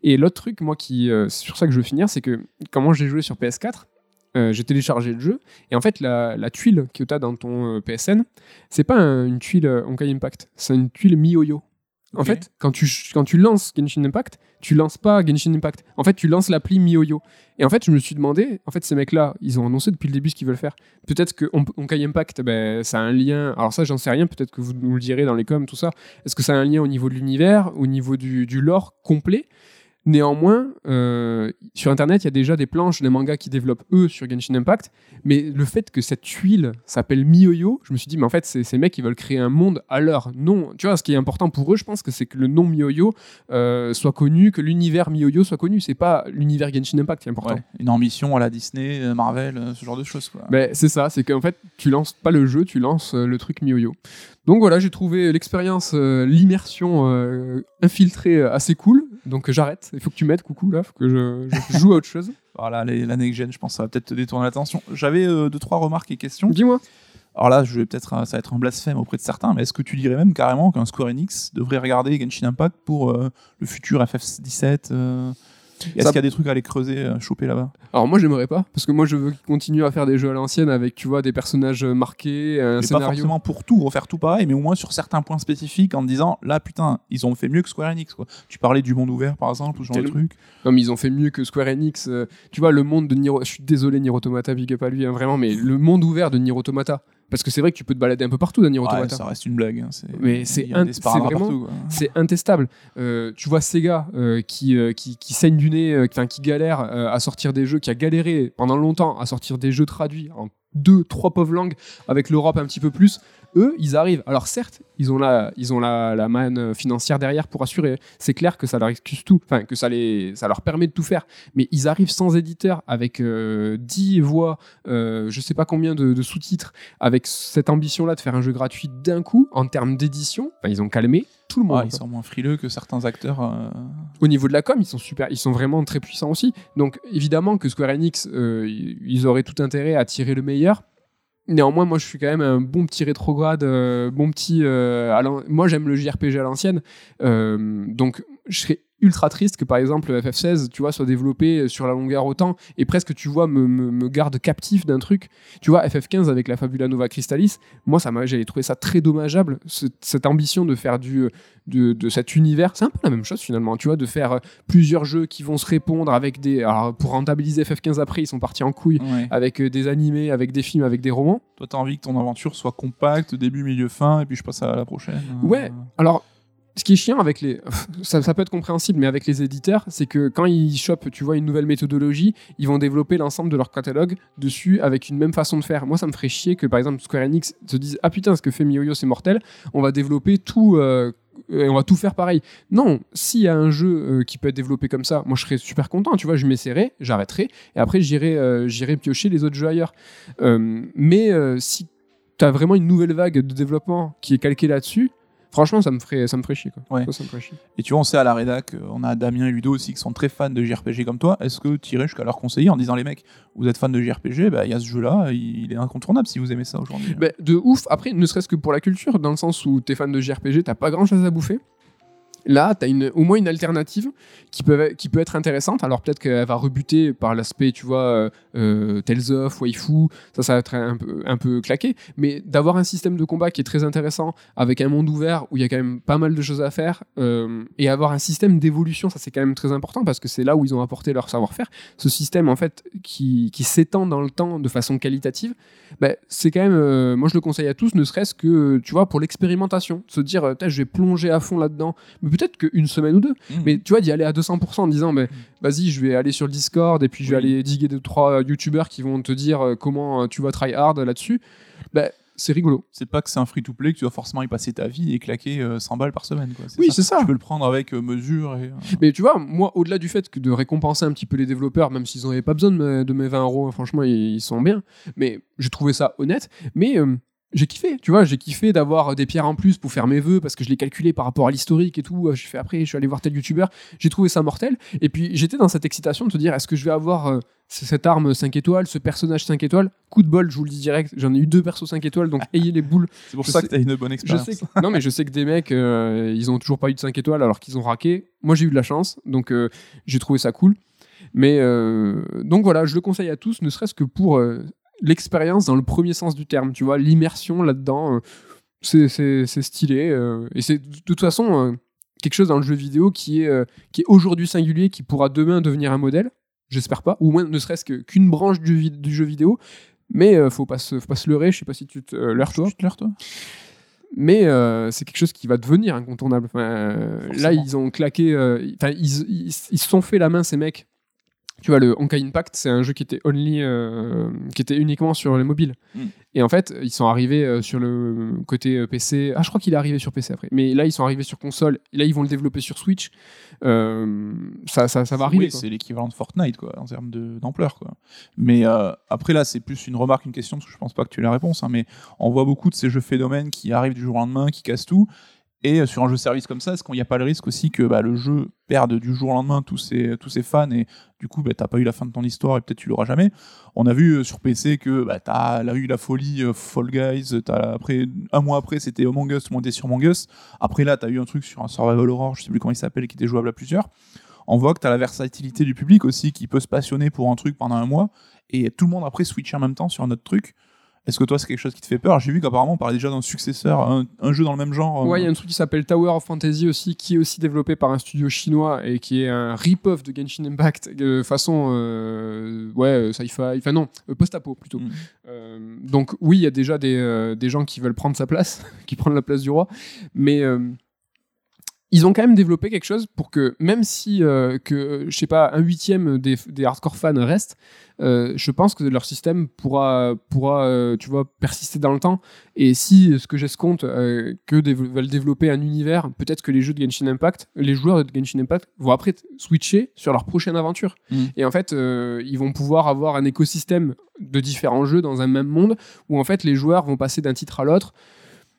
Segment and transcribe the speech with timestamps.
[0.04, 2.42] Et l'autre truc, moi, qui, euh, c'est sur ça que je veux finir, c'est que
[2.72, 3.86] comment j'ai joué sur PS4,
[4.38, 5.40] euh, j'ai téléchargé le jeu.
[5.72, 8.24] Et en fait la, la tuile que tu as dans ton euh, PSN
[8.70, 10.50] c'est pas un- une tuile euh, Honkai Impact.
[10.56, 11.62] C'est une tuile MiYoYo.
[12.16, 15.86] En fait quand tu, quand tu lances Genshin Impact tu lances pas Genshin Impact.
[15.96, 17.22] En fait tu lances l'appli MiYoYo.
[17.60, 19.90] Et en fait je me suis demandé en fait ces mecs là ils ont annoncé
[19.92, 20.76] depuis le début ce qu'ils veulent faire.
[21.08, 23.54] Peut-être que Hon- Honkai Impact ben, ça a un lien.
[23.58, 24.26] Alors ça j'en sais rien.
[24.28, 25.92] Peut-être que vous nous le direz dans les coms tout ça.
[26.26, 28.96] Est-ce que ça a un lien au niveau de l'univers au niveau du, du lore
[29.04, 29.48] complet?
[30.10, 34.08] Néanmoins, euh, sur Internet, il y a déjà des planches, des mangas qui développent eux
[34.08, 34.90] sur Genshin Impact.
[35.24, 38.44] Mais le fait que cette tuile s'appelle MiYoYo, je me suis dit, mais en fait,
[38.44, 40.72] c'est- ces mecs, ils veulent créer un monde à leur nom.
[40.80, 42.64] Tu vois, ce qui est important pour eux, je pense que c'est que le nom
[42.66, 43.14] MiYoYo
[43.52, 45.80] euh, soit connu, que l'univers MiYoYo soit connu.
[45.80, 47.54] C'est pas l'univers Genshin Impact qui est important.
[47.54, 50.42] Ouais, une ambition à la Disney, euh, Marvel, euh, ce genre de choses, quoi.
[50.50, 53.62] Ben, c'est ça, c'est qu'en fait, tu lances pas le jeu, tu lances le truc
[53.62, 53.94] MiYoYo.
[54.48, 57.06] Donc voilà, j'ai trouvé l'expérience, euh, l'immersion
[57.84, 59.04] infiltrée assez cool.
[59.26, 61.98] Donc j'arrête, il faut que tu m'aides, coucou, là, faut que je, je joue à
[61.98, 62.32] autre chose.
[62.58, 64.82] Voilà, les- la next gen, je pense, ça va peut-être te détourner l'attention.
[64.92, 66.50] J'avais euh, deux, trois remarques et questions.
[66.50, 66.82] Dis-moi.
[67.36, 69.62] Alors là, je vais peut-être, euh, ça va être un blasphème auprès de certains, mais
[69.62, 73.30] est-ce que tu dirais même carrément qu'un Square Enix devrait regarder Genshin Impact pour euh,
[73.60, 75.32] le futur FF17 euh,
[75.96, 77.72] Est-ce Ça- qu'il y a des trucs à aller creuser, euh, choper là-bas?
[77.94, 80.30] Alors moi j'aimerais pas, parce que moi je veux qu'ils continuent à faire des jeux
[80.30, 83.08] à l'ancienne avec, tu vois, des personnages euh, marqués, un Mais pas scénario.
[83.08, 86.08] forcément pour tout, refaire tout pareil, mais au moins sur certains points spécifiques en te
[86.08, 88.14] disant là, putain, ils ont fait mieux que Square Enix.
[88.14, 88.26] Quoi.
[88.48, 90.32] Tu parlais du monde ouvert par exemple, ou ce genre de truc.
[90.66, 92.08] Non mais ils ont fait mieux que Square Enix.
[92.08, 93.32] euh, tu vois, le monde de Nier...
[93.42, 96.30] Je suis désolé Nier Automata, big up à lui, hein, vraiment, mais le monde ouvert
[96.32, 97.02] de Nier Automata.
[97.30, 98.88] Parce que c'est vrai que tu peux te balader un peu partout dans Nier Ouais,
[98.88, 99.16] Automata.
[99.16, 99.80] ça reste une blague.
[99.82, 101.34] hein, Mais c'est sparadraps
[101.90, 102.68] c'est vraiment- intestable.
[102.98, 105.94] Euh, tu vois Sega euh, qui, euh, qui, qui saigne du nez,
[106.28, 109.86] qui galère à sortir des jeux, qui a galéré pendant longtemps à sortir des jeux
[109.86, 111.74] traduits en deux, trois pauvres langues
[112.08, 113.20] avec l'Europe un petit peu plus.
[113.56, 114.22] Eux, ils arrivent.
[114.28, 117.98] Alors certes, ils ont la, ils ont la, manne financière derrière pour assurer.
[118.20, 120.92] C'est clair que ça leur excuse tout, enfin que ça les, ça leur permet de
[120.92, 121.26] tout faire.
[121.56, 126.22] Mais ils arrivent sans éditeur, avec euh, 10 voix, euh, je sais pas combien de,
[126.22, 130.52] sous-titres, avec cette ambition-là de faire un jeu gratuit d'un coup en termes d'édition.
[130.68, 131.82] Ils ont calmé tout le monde.
[131.86, 133.42] Ils sont moins frileux que certains acteurs.
[133.42, 133.70] euh,
[134.22, 136.54] Au niveau de la com, ils sont super, ils sont vraiment très puissants aussi.
[136.78, 140.84] Donc évidemment que Square Enix, euh, ils auraient tout intérêt à tirer le meilleur.
[141.48, 144.62] Néanmoins, moi, je suis quand même un bon petit rétrograde, euh, bon petit.
[145.50, 146.82] moi, j'aime le JRPG à l'ancienne,
[147.20, 151.88] donc je serais ultra triste que par exemple le FF16, tu vois, soit développé sur
[151.88, 155.30] la longueur autant et presque, tu vois, me, me, me garde captif d'un truc.
[155.62, 159.02] Tu vois, FF15 avec la Fabula Nova Crystallis, moi, ça m'a, j'avais trouvé ça très
[159.02, 161.30] dommageable, ce- cette ambition de faire du,
[161.68, 162.72] de, de cet univers.
[162.76, 165.44] C'est un peu la même chose finalement, tu vois, de faire euh, plusieurs jeux qui
[165.44, 166.64] vont se répondre avec des.
[166.64, 169.28] Alors, pour rentabiliser FF15 après, ils sont partis en couille ouais.
[169.32, 171.42] avec euh, des animés, avec des films, avec des romans.
[171.58, 174.62] Toi, t'as envie que ton aventure soit compacte, début, milieu, fin, et puis je passe
[174.64, 175.22] à la prochaine.
[175.44, 175.72] Ouais.
[175.98, 176.24] Alors,
[176.76, 177.62] ce qui est chiant avec les.
[178.04, 181.38] Ça, peut être compréhensible, mais avec les éditeurs, c'est que quand ils chopent, tu vois,
[181.38, 185.58] une nouvelle méthodologie, ils vont développer l'ensemble de leur catalogue dessus avec une même façon
[185.58, 185.86] de faire.
[185.86, 188.42] Moi, ça me ferait chier que, par exemple, Square Enix se dise Ah putain, ce
[188.42, 189.40] que fait MiYoYo, c'est mortel,
[189.74, 190.78] on va développer tout.
[190.78, 191.12] euh,
[191.48, 192.42] et on va tout faire pareil.
[192.70, 195.46] Non, s'il y a un jeu euh, qui peut être développé comme ça, moi je
[195.46, 198.68] serais super content, tu vois, je m'essaierai, j'arrêterai, et après j'irai euh,
[199.02, 199.94] piocher les autres jeux ailleurs.
[200.40, 201.88] Mais si
[202.38, 205.12] tu as vraiment une nouvelle vague de développement qui est calquée là-dessus,
[205.52, 206.72] franchement, ça me ferait, ça me ferait chier.
[206.72, 206.84] Quoi.
[206.90, 207.06] Ouais.
[207.06, 207.58] Ça, ça me ferait chier.
[207.78, 209.94] Et tu vois, on sait à la rédac, euh, on a Damien et Ludo aussi
[209.94, 211.38] qui sont très fans de JRPG comme toi.
[211.40, 213.24] Est-ce que tu irais jusqu'à leur conseiller en disant les mecs,
[213.56, 216.40] vous êtes fans de JRPG, bah, il y a ce jeu-là, il est incontournable si
[216.40, 217.16] vous aimez ça aujourd'hui.
[217.16, 219.96] Ben, de ouf, après, ne serait-ce que pour la culture, dans le sens où t'es
[219.96, 221.60] fan de JRPG, t'as pas grand chose à bouffer.
[222.46, 224.10] Là, tu as une, au moins une alternative
[224.52, 225.84] qui peut, qui peut être intéressante.
[225.84, 230.44] Alors peut-être qu'elle va rebuter par l'aspect, tu vois, euh, euh, Tales of, Waifu, ça,
[230.44, 231.96] ça va être un peu, un peu claqué.
[232.18, 235.58] Mais d'avoir un système de combat qui est très intéressant, avec un monde ouvert où
[235.58, 238.20] il y a quand même pas mal de choses à faire, euh, et avoir un
[238.20, 240.82] système d'évolution, ça c'est quand même très important parce que c'est là où ils ont
[240.82, 241.70] apporté leur savoir-faire.
[241.98, 245.54] Ce système, en fait, qui, qui s'étend dans le temps de façon qualitative,
[246.00, 248.92] bah, c'est quand même, euh, moi je le conseille à tous, ne serait-ce que, tu
[248.92, 250.04] vois, pour l'expérimentation.
[250.08, 251.96] Se dire, je vais plonger à fond là-dedans.
[252.30, 253.34] Peut-être qu'une semaine ou deux.
[253.50, 253.54] Mmh.
[253.66, 255.28] Mais tu vois, d'y aller à 200% en disant, mais
[255.62, 257.44] vas-y, je vais aller sur le Discord et puis je vais Oui.
[257.54, 260.74] aller diguer deux, trois youtubeurs qui vont te dire euh, comment euh, tu vas try
[260.74, 261.42] hard là-dessus.
[261.94, 262.10] Bah,
[262.42, 262.86] c'est rigolo.
[262.94, 265.20] C'est pas que c'est un free-to-play que tu dois forcément y passer ta vie et
[265.20, 266.54] claquer euh, 100 balles par semaine.
[266.56, 266.68] Quoi.
[266.78, 267.18] Oui, c'est ça.
[267.20, 268.56] Tu peux le prendre avec euh, mesure.
[268.56, 271.36] Et, euh, Mais tu vois, moi, au-delà du fait que de récompenser un petit peu
[271.36, 274.04] les développeurs, même s'ils n'avaient pas besoin de, me- de mes 20 euros, hein, franchement,
[274.04, 274.84] ils, ils sont bien.
[275.18, 276.50] Mais j'ai trouvé ça honnête.
[276.76, 277.18] Mais euh,
[277.54, 280.40] j'ai kiffé, tu vois, j'ai kiffé d'avoir des pierres en plus pour faire mes vœux
[280.40, 282.30] parce que je l'ai calculé par rapport à l'historique et tout.
[282.34, 283.70] J'ai fait après, je suis allé voir tel youtubeur.
[283.98, 284.78] J'ai trouvé ça mortel.
[285.02, 287.40] Et puis j'étais dans cette excitation de te dire, est-ce que je vais avoir euh,
[287.68, 289.90] cette arme 5 étoiles, ce personnage 5 étoiles?
[290.10, 292.30] Coup de bol, je vous le dis direct, j'en ai eu deux persos 5 étoiles,
[292.30, 293.08] donc ayez les boules.
[293.30, 294.46] C'est pour Je ça sais- que t'as une bonne Je expérience.
[294.46, 296.94] sais que- non, mais je sais que des mecs, euh, ils ont toujours pas eu
[296.94, 298.30] de 5 étoiles alors qu'ils ont raqué.
[298.44, 299.70] Moi, j'ai eu de la chance, donc euh,
[300.06, 300.76] j'ai trouvé ça cool.
[301.34, 304.64] Mais euh, donc voilà, je le conseille à tous, ne serait-ce que pour euh,
[305.02, 308.20] l'expérience dans le premier sens du terme, tu vois, l'immersion là-dedans, euh,
[308.82, 310.10] c'est- stylé.
[310.10, 311.72] euh, et c'est de toute façon euh,
[312.22, 315.62] quelque chose dans le jeu vidéo qui est, qui est aujourd'hui singulier, qui pourra demain
[315.62, 316.32] devenir un modèle,
[316.70, 319.58] j'espère pas, ou moins ne serait-ce qu'une branche du, jeu vidéo.
[320.12, 322.16] Mais euh, faut, pas se, faut pas se leurrer, je sais pas si tu te
[322.16, 323.10] euh, leurres toi Tu te leurres, toi
[324.18, 326.48] mais euh, c'est quelque chose qui va devenir incontournable.
[326.48, 326.98] Enfin,
[327.38, 328.36] là, ils ont claqué,
[328.76, 330.88] enfin, ils se sont fait la main ces mecs.
[331.62, 335.14] Tu vois, le Honkai Impact, c'est un jeu qui était only, euh, qui était uniquement
[335.14, 335.76] sur les mobiles.
[335.96, 336.06] Mm.
[336.36, 339.34] Et en fait, ils sont arrivés euh, sur le côté euh, PC.
[339.36, 340.48] Ah, je crois qu'il est arrivé sur PC après.
[340.52, 341.80] Mais là, ils sont arrivés sur console.
[341.92, 343.10] Là, ils vont le développer sur Switch.
[343.64, 344.34] Euh,
[344.68, 345.46] ça, ça, ça va arriver.
[345.46, 347.76] Oui, c'est l'équivalent de Fortnite quoi, en termes d'ampleur.
[347.76, 347.96] quoi.
[348.38, 348.64] Mais
[349.10, 351.20] après là, c'est plus une remarque, une question, parce que je pense pas que tu
[351.20, 351.64] aies la réponse.
[351.64, 351.86] hein, mais
[352.20, 354.86] on voit beaucoup de ces jeux phénomènes qui arrivent du jour au lendemain, qui cassent
[354.86, 355.08] tout.
[355.64, 357.46] Et euh, sur un jeu service comme ça, est-ce qu'il n'y a pas le risque
[357.48, 360.88] aussi que bah, le jeu perde du jour au lendemain tous ses, fans et
[361.20, 363.04] du coup, bah, t'as pas eu la fin de ton histoire et peut-être tu l'auras
[363.04, 363.32] jamais?
[363.76, 367.42] On a vu euh, sur PC que bah, t'as eu la folie euh, Fall Guys,
[367.44, 370.28] t'as, après, un mois après c'était Among Us, tout le monde était sur Among Us.
[370.62, 372.78] Après là, t'as eu un truc sur un Survival Horror, je sais plus comment il
[372.78, 373.90] s'appelle, qui était jouable à plusieurs
[374.52, 377.30] on voit que tu as la versatilité du public aussi qui peut se passionner pour
[377.30, 378.10] un truc pendant un mois
[378.50, 380.56] et tout le monde après switcher en même temps sur un autre truc.
[381.08, 382.20] Est-ce que toi c'est quelque chose qui te fait peur?
[382.20, 385.08] J'ai vu qu'apparemment on parlait déjà d'un successeur, un, un jeu dans le même genre.
[385.08, 387.18] Ouais, il y a euh, un truc qui s'appelle Tower of Fantasy aussi, qui est
[387.18, 391.24] aussi développé par un studio chinois et qui est un rip-off de Genshin Impact, de
[391.24, 394.80] façon euh, ouais, euh, sci-fi, enfin non, euh, post-apo plutôt.
[394.80, 394.90] Mm.
[395.28, 398.28] Euh, donc oui, il y a déjà des, euh, des gens qui veulent prendre sa
[398.28, 399.68] place, qui prennent la place du roi,
[400.14, 400.60] mais euh,
[401.92, 405.28] ils ont quand même développé quelque chose pour que même si euh, que je sais
[405.28, 407.58] pas un huitième des, des hardcore fans restent,
[408.00, 412.22] euh, je pense que leur système pourra pourra euh, tu vois persister dans le temps
[412.56, 416.74] et si ce que j'escompte que dév- veulent développer un univers, peut-être que les jeux
[416.74, 420.96] de Genshin Impact, les joueurs de Genshin Impact vont après switcher sur leur prochaine aventure.
[421.10, 421.26] Mm.
[421.38, 425.48] Et en fait, ils vont pouvoir avoir un écosystème de différents jeux dans un même
[425.48, 425.76] monde
[426.10, 427.94] où en fait les joueurs vont passer d'un titre à l'autre.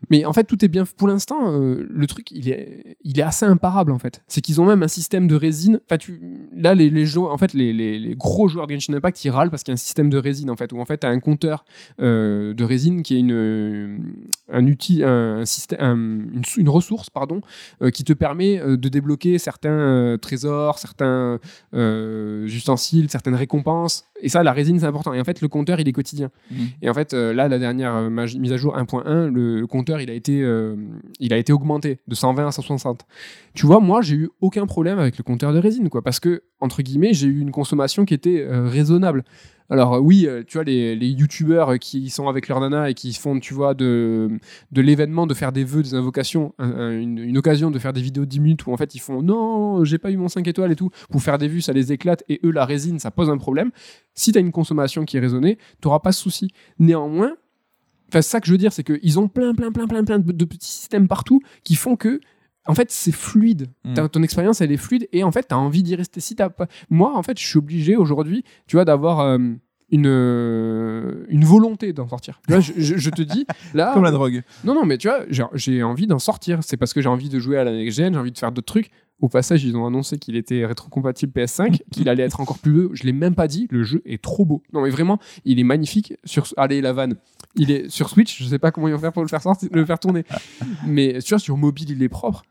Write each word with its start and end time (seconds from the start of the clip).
Mais 0.08 0.24
en 0.24 0.32
fait, 0.32 0.44
tout 0.44 0.64
est 0.64 0.68
bien. 0.68 0.84
Pour 0.96 1.08
l'instant, 1.08 1.52
euh, 1.52 1.86
le 1.88 2.06
truc, 2.06 2.30
il 2.30 2.48
est, 2.48 2.96
il 3.04 3.18
est 3.20 3.22
assez 3.22 3.44
imparable 3.44 3.92
en 3.92 3.98
fait. 3.98 4.22
C'est 4.28 4.40
qu'ils 4.40 4.60
ont 4.60 4.64
même 4.64 4.82
un 4.82 4.88
système 4.88 5.28
de 5.28 5.34
résine. 5.34 5.78
Enfin, 5.86 5.98
tu, 5.98 6.20
là, 6.56 6.74
les, 6.74 6.88
les 6.88 7.04
joueurs, 7.04 7.32
en 7.32 7.38
fait, 7.38 7.52
les, 7.52 7.72
les- 7.72 7.98
les 7.98 8.14
gros 8.16 8.48
joueurs 8.48 8.66
de 8.66 8.72
Genshin 8.72 8.94
Impact, 8.94 9.22
ils 9.24 9.30
râlent 9.30 9.50
parce 9.50 9.62
qu'il 9.62 9.72
y 9.72 9.74
a 9.74 9.74
un 9.74 9.76
système 9.76 10.08
de 10.08 10.16
résine 10.16 10.48
en 10.50 10.56
fait, 10.56 10.72
où 10.72 10.80
en 10.80 10.84
fait, 10.86 10.98
t'as 10.98 11.10
un 11.10 11.20
compteur 11.20 11.64
euh, 12.00 12.54
de 12.54 12.64
résine 12.64 13.02
qui 13.02 13.16
est 13.16 13.20
une, 13.20 14.00
un 14.50 14.66
outil, 14.66 15.02
un, 15.04 15.44
système, 15.44 15.78
un- 15.80 16.34
une, 16.36 16.44
sou- 16.46 16.60
une 16.60 16.68
ressource, 16.70 17.10
pardon, 17.10 17.40
euh, 17.82 17.90
qui 17.90 18.02
te 18.04 18.12
permet 18.14 18.58
euh, 18.58 18.76
de 18.78 18.88
débloquer 18.88 19.38
certains 19.38 19.70
euh, 19.70 20.16
trésors, 20.16 20.78
certains 20.78 21.38
euh, 21.74 22.46
ustensiles, 22.46 23.10
certaines 23.10 23.34
récompenses. 23.34 24.04
Et 24.22 24.28
ça, 24.28 24.42
la 24.42 24.52
résine, 24.52 24.78
c'est 24.80 24.86
important. 24.86 25.12
Et 25.14 25.20
en 25.20 25.24
fait, 25.24 25.40
le 25.40 25.48
compteur, 25.48 25.80
il 25.80 25.88
est 25.88 25.92
quotidien. 25.92 26.30
Mhm. 26.50 26.58
Et 26.82 26.90
en 26.90 26.94
fait, 26.94 27.14
euh, 27.14 27.32
là, 27.32 27.48
la 27.48 27.58
dernière 27.58 27.94
euh, 27.94 28.10
mise 28.10 28.52
à 28.52 28.56
jour 28.56 28.76
1.1, 28.76 29.28
le, 29.32 29.60
le 29.60 29.66
compteur, 29.66 29.89
il 29.98 30.10
a, 30.10 30.14
été, 30.14 30.42
euh, 30.42 30.76
il 31.18 31.32
a 31.32 31.38
été 31.38 31.52
augmenté 31.52 31.98
de 32.06 32.14
120 32.14 32.46
à 32.46 32.52
160. 32.52 33.06
Tu 33.54 33.66
vois, 33.66 33.80
moi, 33.80 34.02
j'ai 34.02 34.14
eu 34.16 34.28
aucun 34.40 34.66
problème 34.66 34.98
avec 34.98 35.18
le 35.18 35.24
compteur 35.24 35.52
de 35.52 35.58
résine, 35.58 35.88
quoi, 35.88 36.02
parce 36.02 36.20
que, 36.20 36.42
entre 36.60 36.82
guillemets, 36.82 37.14
j'ai 37.14 37.26
eu 37.26 37.40
une 37.40 37.50
consommation 37.50 38.04
qui 38.04 38.14
était 38.14 38.40
euh, 38.42 38.68
raisonnable. 38.68 39.24
Alors 39.72 40.02
oui, 40.02 40.26
euh, 40.26 40.42
tu 40.44 40.56
vois, 40.58 40.64
les, 40.64 40.96
les 40.96 41.08
youtubeurs 41.10 41.78
qui 41.78 42.10
sont 42.10 42.28
avec 42.28 42.48
leur 42.48 42.58
nana 42.60 42.90
et 42.90 42.94
qui 42.94 43.12
font, 43.14 43.38
tu 43.38 43.54
vois, 43.54 43.72
de, 43.74 44.28
de 44.72 44.80
l'événement, 44.82 45.28
de 45.28 45.34
faire 45.34 45.52
des 45.52 45.62
vœux, 45.62 45.84
des 45.84 45.94
invocations, 45.94 46.54
un- 46.58 46.72
un- 46.72 46.90
une, 47.00 47.18
une 47.18 47.38
occasion 47.38 47.70
de 47.70 47.78
faire 47.78 47.92
des 47.92 48.02
vidéos 48.02 48.24
de 48.24 48.28
10 48.30 48.40
minutes 48.40 48.66
où 48.66 48.72
en 48.72 48.76
fait 48.76 48.96
ils 48.96 48.98
font 48.98 49.22
non, 49.22 49.84
j'ai 49.84 49.98
pas 49.98 50.10
eu 50.10 50.16
mon 50.16 50.26
5 50.26 50.48
étoiles 50.48 50.72
et 50.72 50.76
tout, 50.76 50.90
pour 51.08 51.22
faire 51.22 51.38
des 51.38 51.46
vues, 51.46 51.60
ça 51.60 51.72
les 51.72 51.92
éclate 51.92 52.24
et 52.28 52.40
eux, 52.44 52.50
la 52.50 52.64
résine, 52.64 52.98
ça 52.98 53.12
pose 53.12 53.30
un 53.30 53.38
problème. 53.38 53.70
Si 54.14 54.32
tu 54.32 54.38
as 54.38 54.40
une 54.40 54.50
consommation 54.50 55.04
qui 55.04 55.18
est 55.18 55.20
raisonnée, 55.20 55.56
tu 55.80 55.88
pas 56.02 56.10
ce 56.10 56.20
souci. 56.20 56.48
Néanmoins, 56.80 57.34
Enfin, 58.12 58.22
ça 58.22 58.40
que 58.40 58.46
je 58.46 58.52
veux 58.52 58.58
dire, 58.58 58.72
c'est 58.72 58.82
qu'ils 58.84 59.18
ont 59.18 59.28
plein, 59.28 59.54
plein, 59.54 59.72
plein, 59.72 59.86
plein, 59.86 60.04
plein 60.04 60.18
de, 60.18 60.32
de 60.32 60.44
petits 60.44 60.68
systèmes 60.68 61.08
partout 61.08 61.40
qui 61.64 61.74
font 61.76 61.96
que, 61.96 62.20
en 62.66 62.74
fait, 62.74 62.90
c'est 62.90 63.12
fluide. 63.12 63.68
Mm. 63.84 64.08
Ton 64.12 64.22
expérience, 64.22 64.60
elle 64.60 64.72
est 64.72 64.76
fluide 64.76 65.08
et 65.12 65.24
en 65.24 65.32
fait, 65.32 65.48
tu 65.48 65.54
as 65.54 65.58
envie 65.58 65.82
d'y 65.82 65.94
rester. 65.96 66.20
Si 66.20 66.34
t'as 66.36 66.50
pas... 66.50 66.66
Moi, 66.90 67.16
en 67.16 67.22
fait, 67.22 67.38
je 67.38 67.46
suis 67.46 67.58
obligé 67.58 67.96
aujourd'hui, 67.96 68.44
tu 68.66 68.76
vois, 68.76 68.84
d'avoir 68.84 69.20
euh, 69.20 69.38
une, 69.90 70.06
euh, 70.06 71.24
une 71.28 71.44
volonté 71.44 71.92
d'en 71.92 72.08
sortir. 72.08 72.40
Tu 72.46 72.52
vois, 72.52 72.60
je, 72.60 72.72
je- 72.76 72.96
je 72.96 73.10
te 73.10 73.22
dis, 73.22 73.46
là. 73.74 73.90
Comme 73.94 74.04
la 74.04 74.10
drogue. 74.10 74.42
Non, 74.64 74.74
non, 74.74 74.84
mais 74.84 74.98
tu 74.98 75.08
vois, 75.08 75.20
j'ai- 75.30 75.44
j'ai 75.54 75.82
envie 75.82 76.06
d'en 76.06 76.18
sortir. 76.18 76.60
C'est 76.62 76.76
parce 76.76 76.92
que 76.92 77.00
j'ai 77.00 77.08
envie 77.08 77.28
de 77.28 77.38
jouer 77.38 77.56
à 77.58 77.64
la 77.64 77.72
next 77.72 77.96
gen, 77.96 78.12
j'ai 78.12 78.18
envie 78.20 78.32
de 78.32 78.38
faire 78.38 78.52
d'autres 78.52 78.66
trucs. 78.72 78.90
Au 79.20 79.28
passage, 79.28 79.64
ils 79.64 79.76
ont 79.76 79.86
annoncé 79.86 80.16
qu'il 80.18 80.34
était 80.36 80.64
rétrocompatible 80.64 81.32
PS5, 81.34 81.80
qu'il 81.90 82.08
allait 82.08 82.22
être 82.22 82.40
encore 82.40 82.58
plus 82.58 82.72
beau. 82.72 82.90
Je 82.94 83.02
l'ai 83.04 83.12
même 83.12 83.34
pas 83.34 83.48
dit. 83.48 83.66
Le 83.70 83.82
jeu 83.82 84.00
est 84.06 84.22
trop 84.22 84.44
beau. 84.46 84.62
Non, 84.72 84.82
mais 84.82 84.90
vraiment, 84.90 85.18
il 85.44 85.58
est 85.60 85.64
magnifique. 85.64 86.14
Sur, 86.24 86.46
allez, 86.56 86.80
la 86.80 86.92
vanne. 86.92 87.16
Il 87.56 87.70
est 87.70 87.88
sur 87.88 88.08
Switch. 88.08 88.42
Je 88.42 88.48
sais 88.48 88.58
pas 88.58 88.70
comment 88.70 88.88
ils 88.88 88.94
vont 88.94 89.00
faire 89.00 89.12
pour 89.12 89.22
le 89.22 89.28
faire 89.28 89.42
sortir, 89.42 89.68
le 89.72 89.84
faire 89.84 89.98
tourner. 89.98 90.24
Mais 90.86 91.18
tu 91.20 91.30
vois, 91.30 91.38
sur 91.38 91.56
mobile, 91.56 91.90
il 91.90 92.02
est 92.02 92.08
propre. 92.08 92.42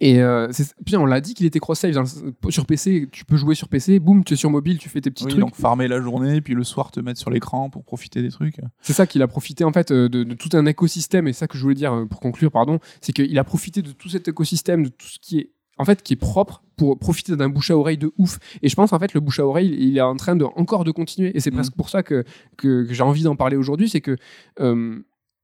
Et 0.00 0.20
euh, 0.20 0.50
puis 0.84 0.96
on 0.96 1.06
l'a 1.06 1.20
dit 1.20 1.34
qu'il 1.34 1.46
était 1.46 1.60
cross-save 1.60 2.04
sur 2.48 2.66
PC. 2.66 3.08
Tu 3.12 3.24
peux 3.24 3.36
jouer 3.36 3.54
sur 3.54 3.68
PC, 3.68 4.00
boum, 4.00 4.24
tu 4.24 4.34
es 4.34 4.36
sur 4.36 4.50
mobile, 4.50 4.78
tu 4.78 4.88
fais 4.88 5.00
tes 5.00 5.10
petits 5.10 5.24
Oui, 5.24 5.30
trucs. 5.30 5.40
donc 5.40 5.54
farmer 5.54 5.86
la 5.88 6.00
journée, 6.00 6.40
puis 6.40 6.54
le 6.54 6.64
soir 6.64 6.90
te 6.90 6.98
mettre 7.00 7.20
sur 7.20 7.30
l'écran 7.30 7.70
pour 7.70 7.84
profiter 7.84 8.20
des 8.20 8.30
trucs. 8.30 8.56
C'est 8.80 8.92
ça 8.92 9.06
qu'il 9.06 9.22
a 9.22 9.28
profité 9.28 9.62
en 9.62 9.72
fait 9.72 9.92
euh, 9.92 10.08
de, 10.08 10.24
de 10.24 10.34
tout 10.34 10.48
un 10.54 10.66
écosystème. 10.66 11.28
Et 11.28 11.32
ça 11.32 11.46
que 11.46 11.56
je 11.56 11.62
voulais 11.62 11.74
dire 11.76 11.92
euh, 11.92 12.06
pour 12.06 12.20
conclure, 12.20 12.50
pardon, 12.50 12.80
c'est 13.00 13.12
qu'il 13.12 13.38
a 13.38 13.44
profité 13.44 13.82
de 13.82 13.92
tout 13.92 14.08
cet 14.08 14.26
écosystème, 14.26 14.84
de 14.84 14.88
tout 14.88 15.06
ce 15.06 15.18
qui 15.20 15.38
est 15.38 15.50
en 15.78 15.84
fait 15.84 16.02
qui 16.02 16.12
est 16.14 16.16
propre 16.16 16.62
pour 16.76 16.98
profiter 16.98 17.36
d'un 17.36 17.48
bouche 17.48 17.70
à 17.70 17.76
oreille 17.76 17.98
de 17.98 18.12
ouf. 18.18 18.38
Et 18.62 18.68
je 18.68 18.74
pense 18.74 18.92
en 18.92 18.98
fait 18.98 19.14
le 19.14 19.20
bouche 19.20 19.38
à 19.40 19.46
oreille, 19.46 19.76
il 19.78 19.96
est 19.96 20.00
en 20.00 20.16
train 20.16 20.34
de 20.36 20.44
encore 20.44 20.84
de 20.84 20.90
continuer. 20.90 21.36
Et 21.36 21.40
c'est 21.40 21.50
Mhm. 21.50 21.56
presque 21.56 21.74
pour 21.76 21.88
ça 21.88 22.02
que, 22.02 22.24
que, 22.56 22.84
que 22.84 22.92
j'ai 22.94 23.02
envie 23.02 23.22
d'en 23.22 23.36
parler 23.36 23.56
aujourd'hui, 23.56 23.88
c'est 23.88 24.00
que 24.00 24.16
euh, 24.60 24.98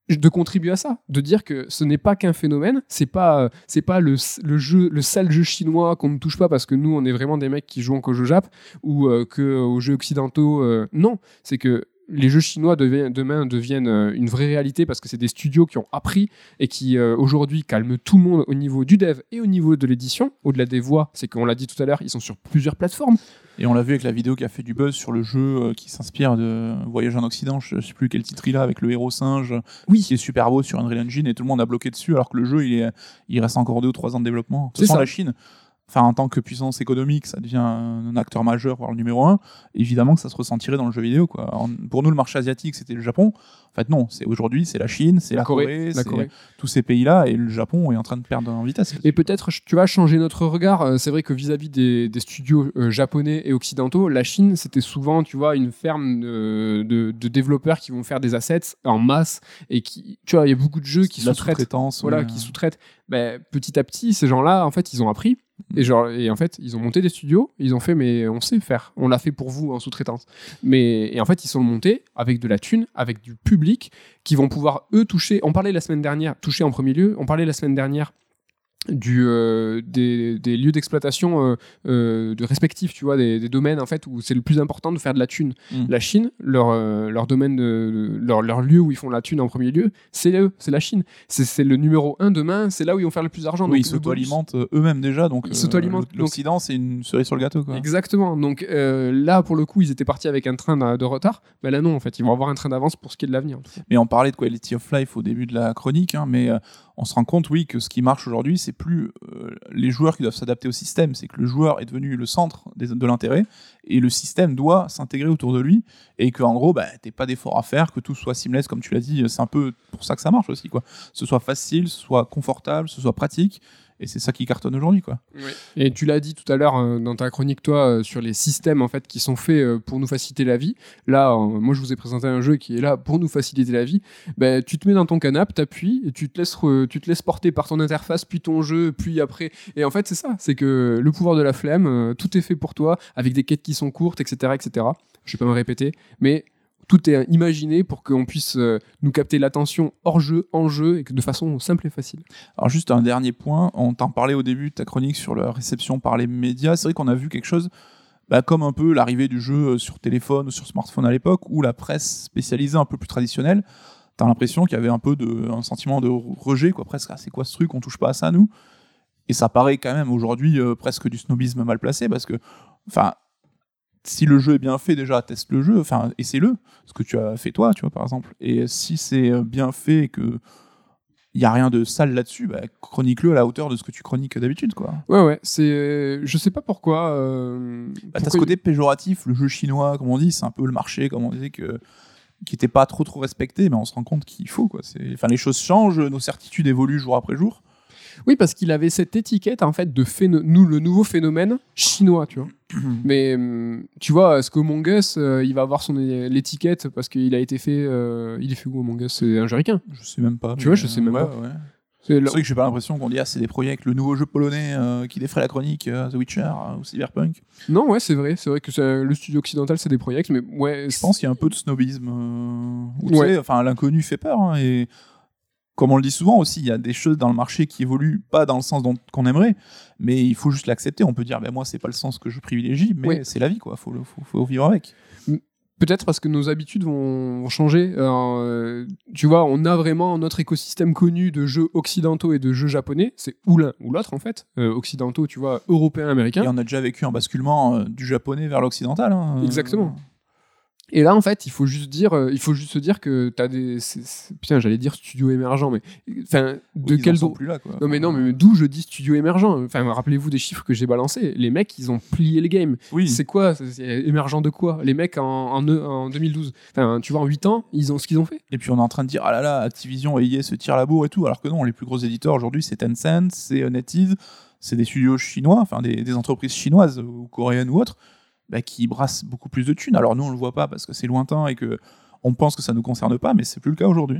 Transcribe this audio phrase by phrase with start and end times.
[0.08, 3.48] de contribuer à ça, de dire que ce n'est pas qu'un phénomène, c'est pas euh,
[3.68, 6.74] c'est pas le, le jeu le sale jeu chinois qu'on ne touche pas parce que
[6.74, 8.48] nous on est vraiment des mecs qui jouent qu'au jeu Jap
[8.82, 10.62] ou euh, que aux jeux occidentaux.
[10.64, 15.00] euh, non, c'est que les jeux chinois deviennent- demain deviennent euh, une vraie réalité parce
[15.00, 18.44] que c'est des studios qui ont appris et qui euh, aujourd'hui calment tout le monde
[18.46, 20.32] au niveau du dev et au niveau de l'édition.
[20.44, 23.16] Au-delà des voix, c'est qu'on l'a dit tout à l'heure, ils sont sur plusieurs plateformes.
[23.58, 25.38] Et on l'a vu avec la vidéo qui a fait du buzz sur le jeu
[25.62, 28.80] euh, qui s'inspire de Voyage en Occident, je sais plus quel titre il a, avec
[28.80, 29.54] le héros singe,
[29.88, 32.12] Oui, qui est super beau sur Unreal Engine, et tout le monde a bloqué dessus,
[32.14, 32.90] alors que le jeu, il, est,
[33.28, 34.72] il reste encore deux ou trois ans de développement.
[34.74, 34.98] C'est ça.
[34.98, 35.34] la Chine,
[35.90, 39.40] enfin, en tant que puissance économique, ça devient un acteur majeur, voire le numéro un.
[39.74, 41.26] Évidemment que ça se ressentirait dans le jeu vidéo.
[41.26, 41.52] Quoi.
[41.54, 43.32] En- pour nous, le marché asiatique, c'était le Japon.
[43.34, 46.28] En fait, non, c'est aujourd'hui, c'est la Chine, c'est la, Corée, la Corée.
[46.58, 48.96] tous ces pays-là, et le Japon est en train de perdre en vitesse.
[49.04, 50.82] Et peut-être, tu vas changer notre regard.
[50.82, 54.80] Euh, C'est vrai que vis-à-vis des, des studios euh, japonais et occidentaux, la Chine, c'était
[54.80, 58.98] souvent, tu vois, une ferme de, de- de développeurs qui vont faire des assets en
[58.98, 61.56] masse et qui, tu vois, il y a beaucoup de jeux qui sous-traitent.
[62.02, 62.26] Voilà, ouais.
[62.26, 62.78] qui sous-traitent.
[63.10, 65.36] Ben, petit à petit, ces gens-là, en fait, ils ont appris.
[65.76, 67.52] Et, genre, et en fait, ils ont monté des studios.
[67.58, 68.92] Ils ont fait, mais on sait faire.
[68.96, 70.26] On l'a fait pour vous en sous-traitance.
[70.62, 73.90] Mais et en fait, ils sont montés avec de la thune, avec du public,
[74.22, 75.40] qui vont pouvoir eux toucher.
[75.42, 77.16] On parlait la semaine dernière, toucher en premier lieu.
[77.18, 78.12] On parlait la semaine dernière
[78.88, 81.56] du, euh, des, des lieux d'exploitation euh,
[81.86, 84.90] euh, de respectifs, tu vois, des, des domaines en fait où c'est le plus important
[84.90, 85.52] de faire de la thune.
[85.70, 85.84] Mm.
[85.88, 86.72] La Chine, leur,
[87.10, 90.32] leur domaine, de, leur, leur lieu où ils font la thune en premier lieu, c'est
[90.32, 91.02] eux, c'est la Chine.
[91.28, 93.68] C'est le numéro un demain, c'est là où ils vont faire le plus d'argent.
[93.68, 95.46] Oui, ils s'auto-alimentent eux-mêmes déjà, donc
[96.14, 97.64] l'Occident, c'est une cerise sur le gâteau.
[97.64, 97.76] Quoi.
[97.76, 98.36] Exactement.
[98.36, 101.42] Donc là, pour le coup, ils étaient partis avec un train de, de retard.
[101.62, 103.28] Mais là, non, en fait, ils vont avoir un train d'avance pour ce qui est
[103.28, 103.58] de l'avenir.
[103.90, 106.48] Mais on parlait de Quality of Life au début de la chronique, hein, mais
[107.00, 110.18] on se rend compte, oui, que ce qui marche aujourd'hui, c'est plus euh, les joueurs
[110.18, 113.46] qui doivent s'adapter au système, c'est que le joueur est devenu le centre de l'intérêt
[113.84, 115.82] et le système doit s'intégrer autour de lui
[116.18, 118.80] et que en gros, bah, t'es pas d'effort à faire, que tout soit seamless, comme
[118.80, 120.82] tu l'as dit, c'est un peu pour ça que ça marche aussi, quoi.
[121.14, 123.62] Ce soit facile, ce soit confortable, ce soit pratique.
[124.02, 125.20] Et c'est ça qui cartonne aujourd'hui, quoi.
[125.76, 128.32] Et tu l'as dit tout à l'heure euh, dans ta chronique, toi, euh, sur les
[128.32, 130.74] systèmes en fait qui sont faits euh, pour nous faciliter la vie.
[131.06, 133.72] Là, euh, moi, je vous ai présenté un jeu qui est là pour nous faciliter
[133.72, 134.00] la vie.
[134.38, 137.08] Ben, tu te mets dans ton canapé, t'appuies, et tu te laisses, re- tu te
[137.10, 139.50] laisses porter par ton interface, puis ton jeu, puis après.
[139.76, 142.40] Et en fait, c'est ça, c'est que le pouvoir de la flemme, euh, tout est
[142.40, 144.86] fait pour toi, avec des quêtes qui sont courtes, etc., etc.
[145.26, 146.46] Je vais pas me répéter, mais
[146.90, 151.04] tout est imaginé pour qu'on puisse euh, nous capter l'attention hors jeu, en jeu, et
[151.04, 152.24] que de façon simple et facile.
[152.58, 155.52] Alors juste un dernier point, on t'en parlait au début de ta chronique sur la
[155.52, 156.74] réception par les médias.
[156.74, 157.68] C'est vrai qu'on a vu quelque chose
[158.28, 161.62] bah, comme un peu l'arrivée du jeu sur téléphone ou sur smartphone à l'époque, où
[161.62, 163.62] la presse spécialisée un peu plus traditionnelle,
[164.16, 167.10] t'as l'impression qu'il y avait un peu de, un sentiment de rejet, quoi, presque.
[167.12, 167.72] Ah, c'est quoi ce truc?
[167.72, 168.48] On touche pas à ça, nous?
[169.28, 172.34] Et ça paraît quand même aujourd'hui euh, presque du snobisme mal placé, parce que,
[172.88, 173.14] enfin,
[174.04, 177.18] si le jeu est bien fait, déjà, teste le jeu, enfin, essaie-le, ce que tu
[177.18, 178.34] as fait toi, tu vois, par exemple.
[178.40, 180.38] Et si c'est euh, bien fait et que
[181.32, 183.92] il y a rien de sale là-dessus, bah, chronique-le à la hauteur de ce que
[183.92, 184.94] tu chroniques d'habitude, quoi.
[185.08, 186.20] Ouais, ouais, c'est.
[186.26, 187.10] je sais pas pourquoi.
[187.10, 190.66] euh, Bah, t'as ce côté péjoratif, le jeu chinois, comme on dit, c'est un peu
[190.66, 191.78] le marché, comme on disait, que,
[192.46, 194.66] qui n'était pas trop trop respecté, mais on se rend compte qu'il faut.
[194.66, 194.80] Quoi.
[195.14, 197.62] Enfin, les choses changent, nos certitudes évoluent jour après jour.
[198.26, 200.04] Oui, parce qu'il avait cette étiquette en fait de
[200.42, 202.48] nous le nouveau phénomène chinois, tu vois.
[203.04, 207.34] Mais hum, tu vois, est-ce qu'Among Us, euh, il va avoir son l'étiquette parce qu'il
[207.34, 209.12] a été fait, euh, il est fait où Among Us?
[209.14, 209.80] C'est un juricain.
[209.92, 210.54] Je sais même pas.
[210.56, 211.36] Tu vois, je sais même ouais, pas.
[211.36, 211.48] ouais.
[212.02, 214.16] C'est vrai que j'ai pas l'impression qu'on dit ah, c'est des projets avec le nouveau
[214.16, 217.42] jeu polonais euh, qui défraie la chronique, euh, The Witcher euh, ou Cyberpunk.
[217.68, 218.70] Non, ouais, c'est vrai, c'est vrai que
[219.02, 221.50] le studio occidental c'est des projets, mais ouais, Je pense qu'il y a un peu
[221.50, 222.08] de snobisme.
[222.08, 223.28] euh, où, tu Ouais.
[223.28, 224.40] sais, enfin, l'inconnu fait peur.
[224.40, 224.88] hein, et
[225.80, 227.80] comme on le dit souvent aussi, il y a des choses dans le marché qui
[227.84, 229.56] évoluent pas dans le sens qu'on aimerait,
[229.98, 231.04] mais il faut juste l'accepter.
[231.04, 233.48] On peut dire, ben moi, c'est pas le sens que je privilégie, mais c'est la
[233.48, 233.76] vie, quoi.
[233.76, 234.94] Faut, le- faut, faut vivre avec.
[235.78, 237.94] Peut-être parce que nos habitudes vont, vont changer.
[237.96, 242.66] Euh, tu vois, on a vraiment notre écosystème connu de jeux occidentaux et de jeux
[242.68, 243.14] japonais.
[243.16, 244.46] C'est ou l'un ou l'autre en fait.
[244.58, 246.42] Euh, occidentaux, tu vois, européens, américains.
[246.44, 249.10] Et on a déjà vécu un basculement euh, du japonais vers l'occidental.
[249.14, 249.40] hein.
[249.42, 249.96] Exactement.
[250.92, 253.28] Et là, en fait, il faut juste dire, euh, il faut juste se dire que
[253.34, 255.80] t'as des, c'est- c'est- putain, j'allais dire studio émergent, mais
[256.22, 257.76] enfin, de quel sont plus là quoi.
[257.80, 259.44] Non mais non, mais d'où je dis studio émergent?
[259.64, 261.32] Enfin, rappelez-vous des chiffres que j'ai balancés.
[261.36, 262.76] Les mecs, ils ont plié le game.
[262.92, 263.08] Oui.
[263.08, 263.54] C'est quoi?
[263.54, 264.80] C'est- c'est émergent de quoi?
[264.84, 266.52] Les mecs en, en, en 2012.
[266.72, 268.40] Enfin, tu vois, en 8 ans, ils ont ce qu'ils ont fait.
[268.50, 270.54] Et puis on est en train de dire ah là là, Activision et EA se
[270.54, 273.30] tirent la bourre et tout, alors que non, les plus gros éditeurs aujourd'hui c'est Tencent,
[273.34, 274.14] c'est euh, NetEase,
[274.58, 277.96] c'est des studios chinois, enfin des, des entreprises chinoises ou coréennes ou autres,
[278.50, 279.96] bah, qui brassent beaucoup plus de thunes.
[279.96, 281.78] Alors nous on le voit pas parce que c'est lointain et que
[282.22, 284.18] on pense que ça nous concerne pas, mais c'est plus le cas aujourd'hui.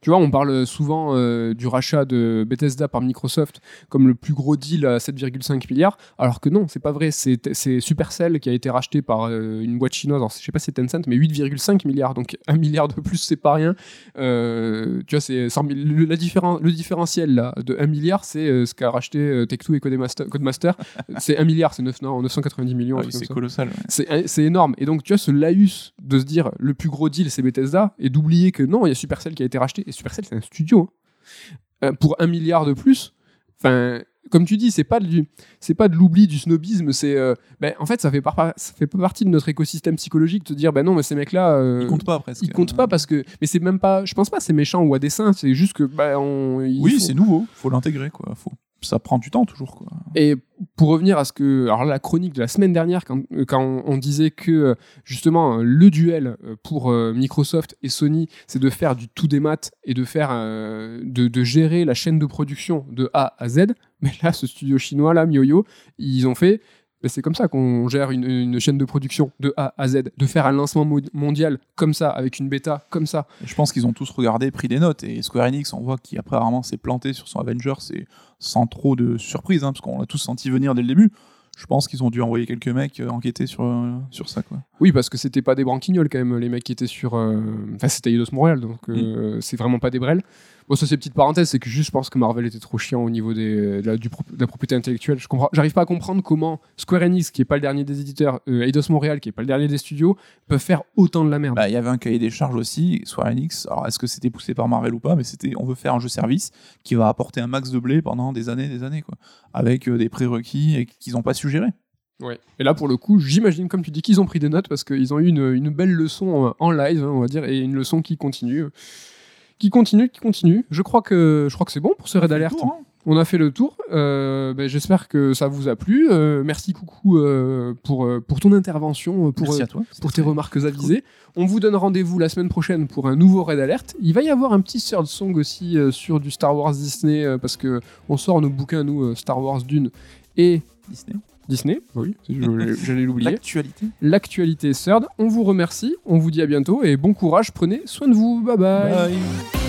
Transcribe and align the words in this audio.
Tu 0.00 0.10
vois, 0.10 0.18
on 0.18 0.30
parle 0.30 0.66
souvent 0.66 1.14
euh, 1.16 1.54
du 1.54 1.66
rachat 1.66 2.04
de 2.04 2.44
Bethesda 2.48 2.88
par 2.88 3.00
Microsoft 3.00 3.60
comme 3.88 4.06
le 4.08 4.14
plus 4.14 4.34
gros 4.34 4.56
deal 4.56 4.84
à 4.86 4.98
7,5 4.98 5.66
milliards, 5.70 5.96
alors 6.18 6.40
que 6.40 6.48
non, 6.48 6.66
c'est 6.68 6.80
pas 6.80 6.92
vrai. 6.92 7.10
C'est 7.10 7.40
Supercell 7.80 8.40
qui 8.40 8.48
a 8.48 8.52
été 8.52 8.68
racheté 8.70 9.02
par 9.02 9.24
euh, 9.28 9.60
une 9.62 9.78
boîte 9.78 9.94
chinoise. 9.94 10.18
Alors, 10.18 10.30
je 10.38 10.42
sais 10.44 10.52
pas 10.52 10.58
si 10.58 10.66
c'est 10.66 10.72
Tencent, 10.72 11.06
mais 11.06 11.16
8,5 11.16 11.86
milliards. 11.86 12.14
Donc 12.14 12.36
un 12.46 12.56
milliard 12.56 12.88
de 12.88 13.00
plus, 13.00 13.16
c'est 13.18 13.36
pas 13.36 13.54
rien. 13.54 13.74
Euh, 14.18 15.02
tu 15.06 15.16
vois, 15.16 15.20
c'est 15.20 15.48
100 15.48 15.66
000 15.68 15.74
le, 15.84 16.04
la 16.04 16.16
différen- 16.16 16.58
le 16.60 16.70
différentiel 16.72 17.34
là 17.34 17.54
de 17.64 17.76
1 17.78 17.86
milliard, 17.86 18.24
c'est 18.24 18.46
euh, 18.48 18.66
ce 18.66 18.74
qu'a 18.74 18.90
racheté 18.90 19.18
euh, 19.18 19.46
Tech2 19.46 19.74
et 19.76 19.80
Codemaster. 19.80 20.26
Codemaster. 20.28 20.76
c'est 21.18 21.36
1 21.38 21.44
milliard, 21.44 21.74
c'est 21.74 21.82
9, 21.82 22.02
non, 22.02 22.22
990 22.22 22.74
millions. 22.74 22.98
Ah 23.00 23.02
oui, 23.04 23.12
c'est 23.12 23.26
colossal. 23.28 23.68
ouais. 23.68 23.74
C'est 23.88 24.26
c'est 24.28 24.44
énorme. 24.44 24.74
Et 24.78 24.84
donc, 24.84 25.02
tu 25.02 25.12
as 25.12 25.18
ce 25.18 25.30
laïus 25.30 25.94
de 26.02 26.18
se 26.18 26.24
dire 26.24 26.50
le 26.58 26.74
plus 26.74 26.88
gros 26.88 27.08
deal, 27.08 27.21
c'est 27.30 27.42
Bethesda, 27.42 27.94
et 27.98 28.10
d'oublier 28.10 28.52
que 28.52 28.62
non, 28.62 28.86
il 28.86 28.90
y 28.90 28.92
a 28.92 28.94
Supercell 28.94 29.34
qui 29.34 29.42
a 29.42 29.46
été 29.46 29.58
racheté. 29.58 29.84
Et 29.86 29.92
Supercell, 29.92 30.24
c'est 30.24 30.36
un 30.36 30.40
studio. 30.40 30.90
hein. 31.82 31.86
Euh, 31.86 31.92
pour 31.92 32.16
un 32.20 32.26
milliard 32.26 32.64
de 32.64 32.72
plus, 32.74 33.12
enfin, 33.58 34.00
comme 34.30 34.44
tu 34.44 34.56
dis, 34.56 34.70
c'est 34.70 34.84
pas 34.84 35.00
du, 35.00 35.28
c'est 35.60 35.74
pas 35.74 35.88
de 35.88 35.96
l'oubli, 35.96 36.26
du 36.28 36.38
snobisme. 36.38 36.92
C'est, 36.92 37.16
euh, 37.16 37.34
ben, 37.60 37.74
en 37.80 37.86
fait, 37.86 38.00
ça 38.00 38.10
fait, 38.10 38.20
pas, 38.22 38.54
ça 38.56 38.72
fait 38.72 38.86
pas 38.86 38.98
partie 38.98 39.24
de 39.24 39.30
notre 39.30 39.48
écosystème 39.48 39.96
psychologique 39.96 40.44
de 40.44 40.48
te 40.48 40.54
dire, 40.54 40.72
ben 40.72 40.84
non, 40.84 40.94
mais 40.94 41.02
ces 41.02 41.14
mecs-là, 41.16 41.56
euh, 41.56 41.80
Ils 41.82 41.88
comptent 41.88 42.04
pas 42.04 42.18
presque. 42.20 42.42
ils 42.44 42.52
comptent 42.52 42.76
pas 42.76 42.86
parce 42.86 43.04
que, 43.04 43.24
mais 43.40 43.46
c'est 43.48 43.58
même 43.58 43.78
pas, 43.80 44.04
je 44.04 44.14
pense 44.14 44.30
pas, 44.30 44.38
c'est 44.40 44.52
méchant 44.52 44.82
ou 44.84 44.94
à 44.94 44.98
dessein. 45.00 45.32
C'est 45.32 45.54
juste 45.54 45.72
que, 45.72 45.82
ben, 45.84 46.16
on, 46.18 46.58
Oui, 46.58 46.92
faut- 46.94 46.98
c'est 47.00 47.14
nouveau, 47.14 47.46
faut 47.52 47.68
l'intégrer 47.68 48.10
quoi. 48.10 48.34
Faut... 48.36 48.52
Ça 48.82 48.98
prend 48.98 49.18
du 49.18 49.30
temps 49.30 49.44
toujours. 49.44 49.84
Et 50.14 50.36
pour 50.76 50.88
revenir 50.88 51.18
à 51.18 51.24
ce 51.24 51.32
que. 51.32 51.64
Alors, 51.64 51.84
la 51.84 51.98
chronique 51.98 52.34
de 52.34 52.40
la 52.40 52.48
semaine 52.48 52.72
dernière, 52.72 53.04
quand, 53.04 53.22
euh, 53.32 53.44
on, 53.86 53.96
disait 53.96 54.30
que 54.30 54.50
euh, 54.50 54.74
justement 55.04 55.58
euh, 55.58 55.62
le 55.62 55.90
duel 55.90 56.36
pour 56.62 56.90
Microsoft 56.92 57.76
et 57.82 57.88
Sony, 57.88 58.28
c'est 58.46 58.58
de 58.58 58.70
faire 58.70 58.96
du 58.96 59.08
tout 59.08 59.28
des 59.28 59.40
maths 59.40 59.72
et 59.84 59.94
de 59.94 60.04
faire. 60.04 60.30
de, 60.30 61.28
de 61.28 61.44
gérer 61.44 61.84
la 61.84 61.94
chaîne 61.94 62.18
de 62.18 62.26
production 62.26 62.86
de 62.90 63.10
A 63.12 63.34
à 63.38 63.48
Z. 63.48 63.66
Mais 64.00 64.12
là, 64.22 64.32
ce 64.32 64.46
studio 64.46 64.78
chinois, 64.78 65.14
là, 65.14 65.26
MioYo, 65.26 65.64
ils 65.98 66.26
ont 66.26 66.34
fait. 66.34 66.60
C'est 67.08 67.22
comme 67.22 67.34
ça 67.34 67.48
qu'on 67.48 67.88
gère 67.88 68.10
une, 68.10 68.24
une 68.24 68.60
chaîne 68.60 68.78
de 68.78 68.84
production 68.84 69.30
de 69.40 69.52
A 69.56 69.74
à 69.78 69.88
Z. 69.88 70.02
De 70.16 70.26
faire 70.26 70.46
un 70.46 70.52
lancement 70.52 70.84
mo- 70.84 71.00
mondial 71.12 71.58
comme 71.74 71.94
ça, 71.94 72.10
avec 72.10 72.38
une 72.38 72.48
bêta 72.48 72.84
comme 72.90 73.06
ça. 73.06 73.26
Et 73.42 73.46
je 73.46 73.54
pense 73.54 73.72
qu'ils 73.72 73.86
ont 73.86 73.92
tous 73.92 74.10
regardé, 74.10 74.50
pris 74.50 74.68
des 74.68 74.78
notes. 74.78 75.02
Et 75.04 75.22
Square 75.22 75.46
Enix, 75.48 75.72
on 75.72 75.80
voit 75.80 75.96
qu'il 75.98 76.18
apparemment 76.18 76.62
s'est 76.62 76.76
planté 76.76 77.12
sur 77.12 77.28
son 77.28 77.40
Avengers 77.40 77.72
et 77.94 78.06
sans 78.38 78.66
trop 78.66 78.96
de 78.96 79.16
surprise, 79.18 79.64
hein, 79.64 79.72
parce 79.72 79.80
qu'on 79.80 80.00
l'a 80.00 80.06
tous 80.06 80.18
senti 80.18 80.50
venir 80.50 80.74
dès 80.74 80.82
le 80.82 80.88
début. 80.88 81.10
Je 81.58 81.66
pense 81.66 81.86
qu'ils 81.86 82.02
ont 82.02 82.08
dû 82.08 82.22
envoyer 82.22 82.46
quelques 82.46 82.68
mecs 82.68 82.98
euh, 82.98 83.08
enquêter 83.10 83.46
sur, 83.46 83.62
euh, 83.62 83.92
sur 84.10 84.30
ça. 84.30 84.42
Quoi. 84.42 84.58
Oui, 84.80 84.90
parce 84.90 85.10
que 85.10 85.18
c'était 85.18 85.42
pas 85.42 85.54
des 85.54 85.64
branquignoles 85.64 86.08
quand 86.08 86.16
même, 86.18 86.38
les 86.38 86.48
mecs 86.48 86.64
qui 86.64 86.72
étaient 86.72 86.86
sur. 86.86 87.14
euh, 87.14 87.42
Enfin, 87.74 87.88
c'était 87.88 88.10
Eidos 88.10 88.32
Montréal, 88.32 88.58
donc 88.60 88.78
euh, 88.88 89.38
c'est 89.42 89.58
vraiment 89.58 89.78
pas 89.78 89.90
des 89.90 89.98
brels. 89.98 90.22
Bon, 90.72 90.76
ça 90.76 90.86
c'est 90.86 90.96
petite 90.96 91.12
parenthèse, 91.12 91.50
c'est 91.50 91.58
que 91.58 91.68
juste 91.68 91.88
je 91.88 91.90
pense 91.90 92.08
que 92.08 92.16
Marvel 92.16 92.46
était 92.46 92.58
trop 92.58 92.78
chiant 92.78 93.04
au 93.04 93.10
niveau 93.10 93.34
des, 93.34 93.82
de, 93.82 93.86
la, 93.90 93.98
du 93.98 94.08
pro- 94.08 94.24
de 94.32 94.40
la 94.40 94.46
propriété 94.46 94.74
intellectuelle. 94.74 95.18
Je 95.18 95.28
comprends, 95.28 95.50
j'arrive 95.52 95.74
pas 95.74 95.82
à 95.82 95.84
comprendre 95.84 96.22
comment 96.22 96.62
Square 96.78 97.02
Enix, 97.02 97.30
qui 97.30 97.42
est 97.42 97.44
pas 97.44 97.56
le 97.56 97.60
dernier 97.60 97.84
des 97.84 98.00
éditeurs, 98.00 98.40
euh, 98.48 98.62
Eidos 98.62 98.88
Montréal, 98.88 99.20
qui 99.20 99.28
est 99.28 99.32
pas 99.32 99.42
le 99.42 99.48
dernier 99.48 99.68
des 99.68 99.76
studios, 99.76 100.16
peuvent 100.48 100.58
faire 100.62 100.82
autant 100.96 101.26
de 101.26 101.30
la 101.30 101.38
merde. 101.38 101.56
Bah, 101.56 101.68
Il 101.68 101.72
y 101.74 101.76
avait 101.76 101.90
un 101.90 101.98
cahier 101.98 102.18
des 102.18 102.30
charges 102.30 102.54
aussi, 102.54 103.02
Square 103.04 103.26
Enix. 103.26 103.66
Alors, 103.70 103.86
est-ce 103.86 103.98
que 103.98 104.06
c'était 104.06 104.30
poussé 104.30 104.54
par 104.54 104.66
Marvel 104.66 104.94
ou 104.94 104.98
pas 104.98 105.14
Mais 105.14 105.24
c'était 105.24 105.52
on 105.58 105.64
veut 105.66 105.74
faire 105.74 105.92
un 105.92 106.00
jeu 106.00 106.08
service 106.08 106.52
qui 106.84 106.94
va 106.94 107.06
apporter 107.08 107.42
un 107.42 107.48
max 107.48 107.70
de 107.70 107.78
blé 107.78 108.00
pendant 108.00 108.32
des 108.32 108.48
années 108.48 108.68
des 108.68 108.82
années, 108.82 109.02
quoi. 109.02 109.16
Avec 109.52 109.90
euh, 109.90 109.98
des 109.98 110.08
prérequis 110.08 110.76
et 110.76 110.86
qu'ils 110.86 111.12
n'ont 111.12 111.22
pas 111.22 111.34
su 111.34 111.50
gérer. 111.50 111.68
Ouais. 112.18 112.40
Et 112.58 112.64
là, 112.64 112.72
pour 112.72 112.88
le 112.88 112.96
coup, 112.96 113.18
j'imagine, 113.18 113.68
comme 113.68 113.82
tu 113.82 113.90
dis, 113.90 114.00
qu'ils 114.00 114.22
ont 114.22 114.26
pris 114.26 114.38
des 114.38 114.48
notes 114.48 114.68
parce 114.68 114.84
qu'ils 114.84 115.12
ont 115.12 115.18
eu 115.18 115.26
une, 115.26 115.52
une 115.52 115.68
belle 115.68 115.92
leçon 115.92 116.54
en 116.58 116.70
live, 116.70 117.04
hein, 117.04 117.10
on 117.12 117.20
va 117.20 117.26
dire, 117.26 117.44
et 117.44 117.58
une 117.58 117.74
leçon 117.74 118.00
qui 118.00 118.16
continue. 118.16 118.64
Qui 119.62 119.70
continue, 119.70 120.08
qui 120.08 120.18
continue. 120.18 120.64
Je 120.72 120.82
crois 120.82 121.02
que, 121.02 121.46
je 121.48 121.54
crois 121.54 121.64
que 121.64 121.70
c'est 121.70 121.78
bon 121.78 121.92
pour 121.96 122.08
ce 122.08 122.18
raid 122.18 122.32
alerte. 122.32 122.58
tour, 122.58 122.78
hein. 122.80 122.84
On 123.06 123.16
a 123.16 123.24
fait 123.24 123.38
le 123.38 123.52
tour. 123.52 123.76
Euh, 123.92 124.52
ben, 124.54 124.68
J'espère 124.68 125.06
que 125.06 125.34
ça 125.34 125.46
vous 125.46 125.68
a 125.68 125.76
plu. 125.76 126.08
Euh, 126.10 126.42
merci 126.44 126.72
coucou 126.72 127.18
euh, 127.18 127.72
pour, 127.84 128.08
pour 128.26 128.40
ton 128.40 128.52
intervention, 128.54 129.30
pour, 129.30 129.46
Merci 129.46 129.62
à 129.62 129.68
toi. 129.68 129.82
pour 130.00 130.12
tes 130.12 130.20
remarques 130.20 130.56
avisées. 130.56 131.04
On 131.36 131.46
vous 131.46 131.60
donne 131.60 131.76
rendez-vous 131.76 132.18
la 132.18 132.28
semaine 132.28 132.48
prochaine 132.48 132.88
pour 132.88 133.06
un 133.06 133.14
nouveau 133.14 133.44
raid 133.44 133.60
alerte. 133.60 133.94
Il 134.00 134.14
va 134.14 134.22
y 134.22 134.30
avoir 134.30 134.52
un 134.52 134.60
petit 134.62 134.80
third 134.80 135.06
song 135.06 135.36
aussi 135.36 135.78
euh, 135.78 135.92
sur 135.92 136.18
du 136.18 136.32
Star 136.32 136.56
Wars 136.56 136.72
Disney 136.72 137.24
euh, 137.24 137.38
parce 137.38 137.56
que 137.56 137.80
on 138.08 138.16
sort 138.16 138.40
nos 138.40 138.50
bouquins 138.50 138.82
nous 138.82 139.02
euh, 139.04 139.14
Star 139.14 139.40
Wars 139.40 139.62
Dune 139.62 139.90
et 140.36 140.60
Disney. 140.88 141.14
Disney. 141.48 141.80
Oui, 141.94 142.14
j'allais 142.84 143.04
l'oublier. 143.04 143.30
L'actualité. 143.30 143.86
L'actualité 144.00 144.72
Third. 144.72 145.06
On 145.18 145.28
vous 145.28 145.44
remercie. 145.44 145.96
On 146.04 146.18
vous 146.18 146.30
dit 146.30 146.42
à 146.42 146.46
bientôt 146.46 146.82
et 146.82 146.96
bon 146.96 147.14
courage. 147.14 147.52
Prenez 147.52 147.82
soin 147.86 148.08
de 148.08 148.14
vous. 148.14 148.42
bye. 148.42 148.56
bye. 148.56 148.92
Bye. 148.92 149.61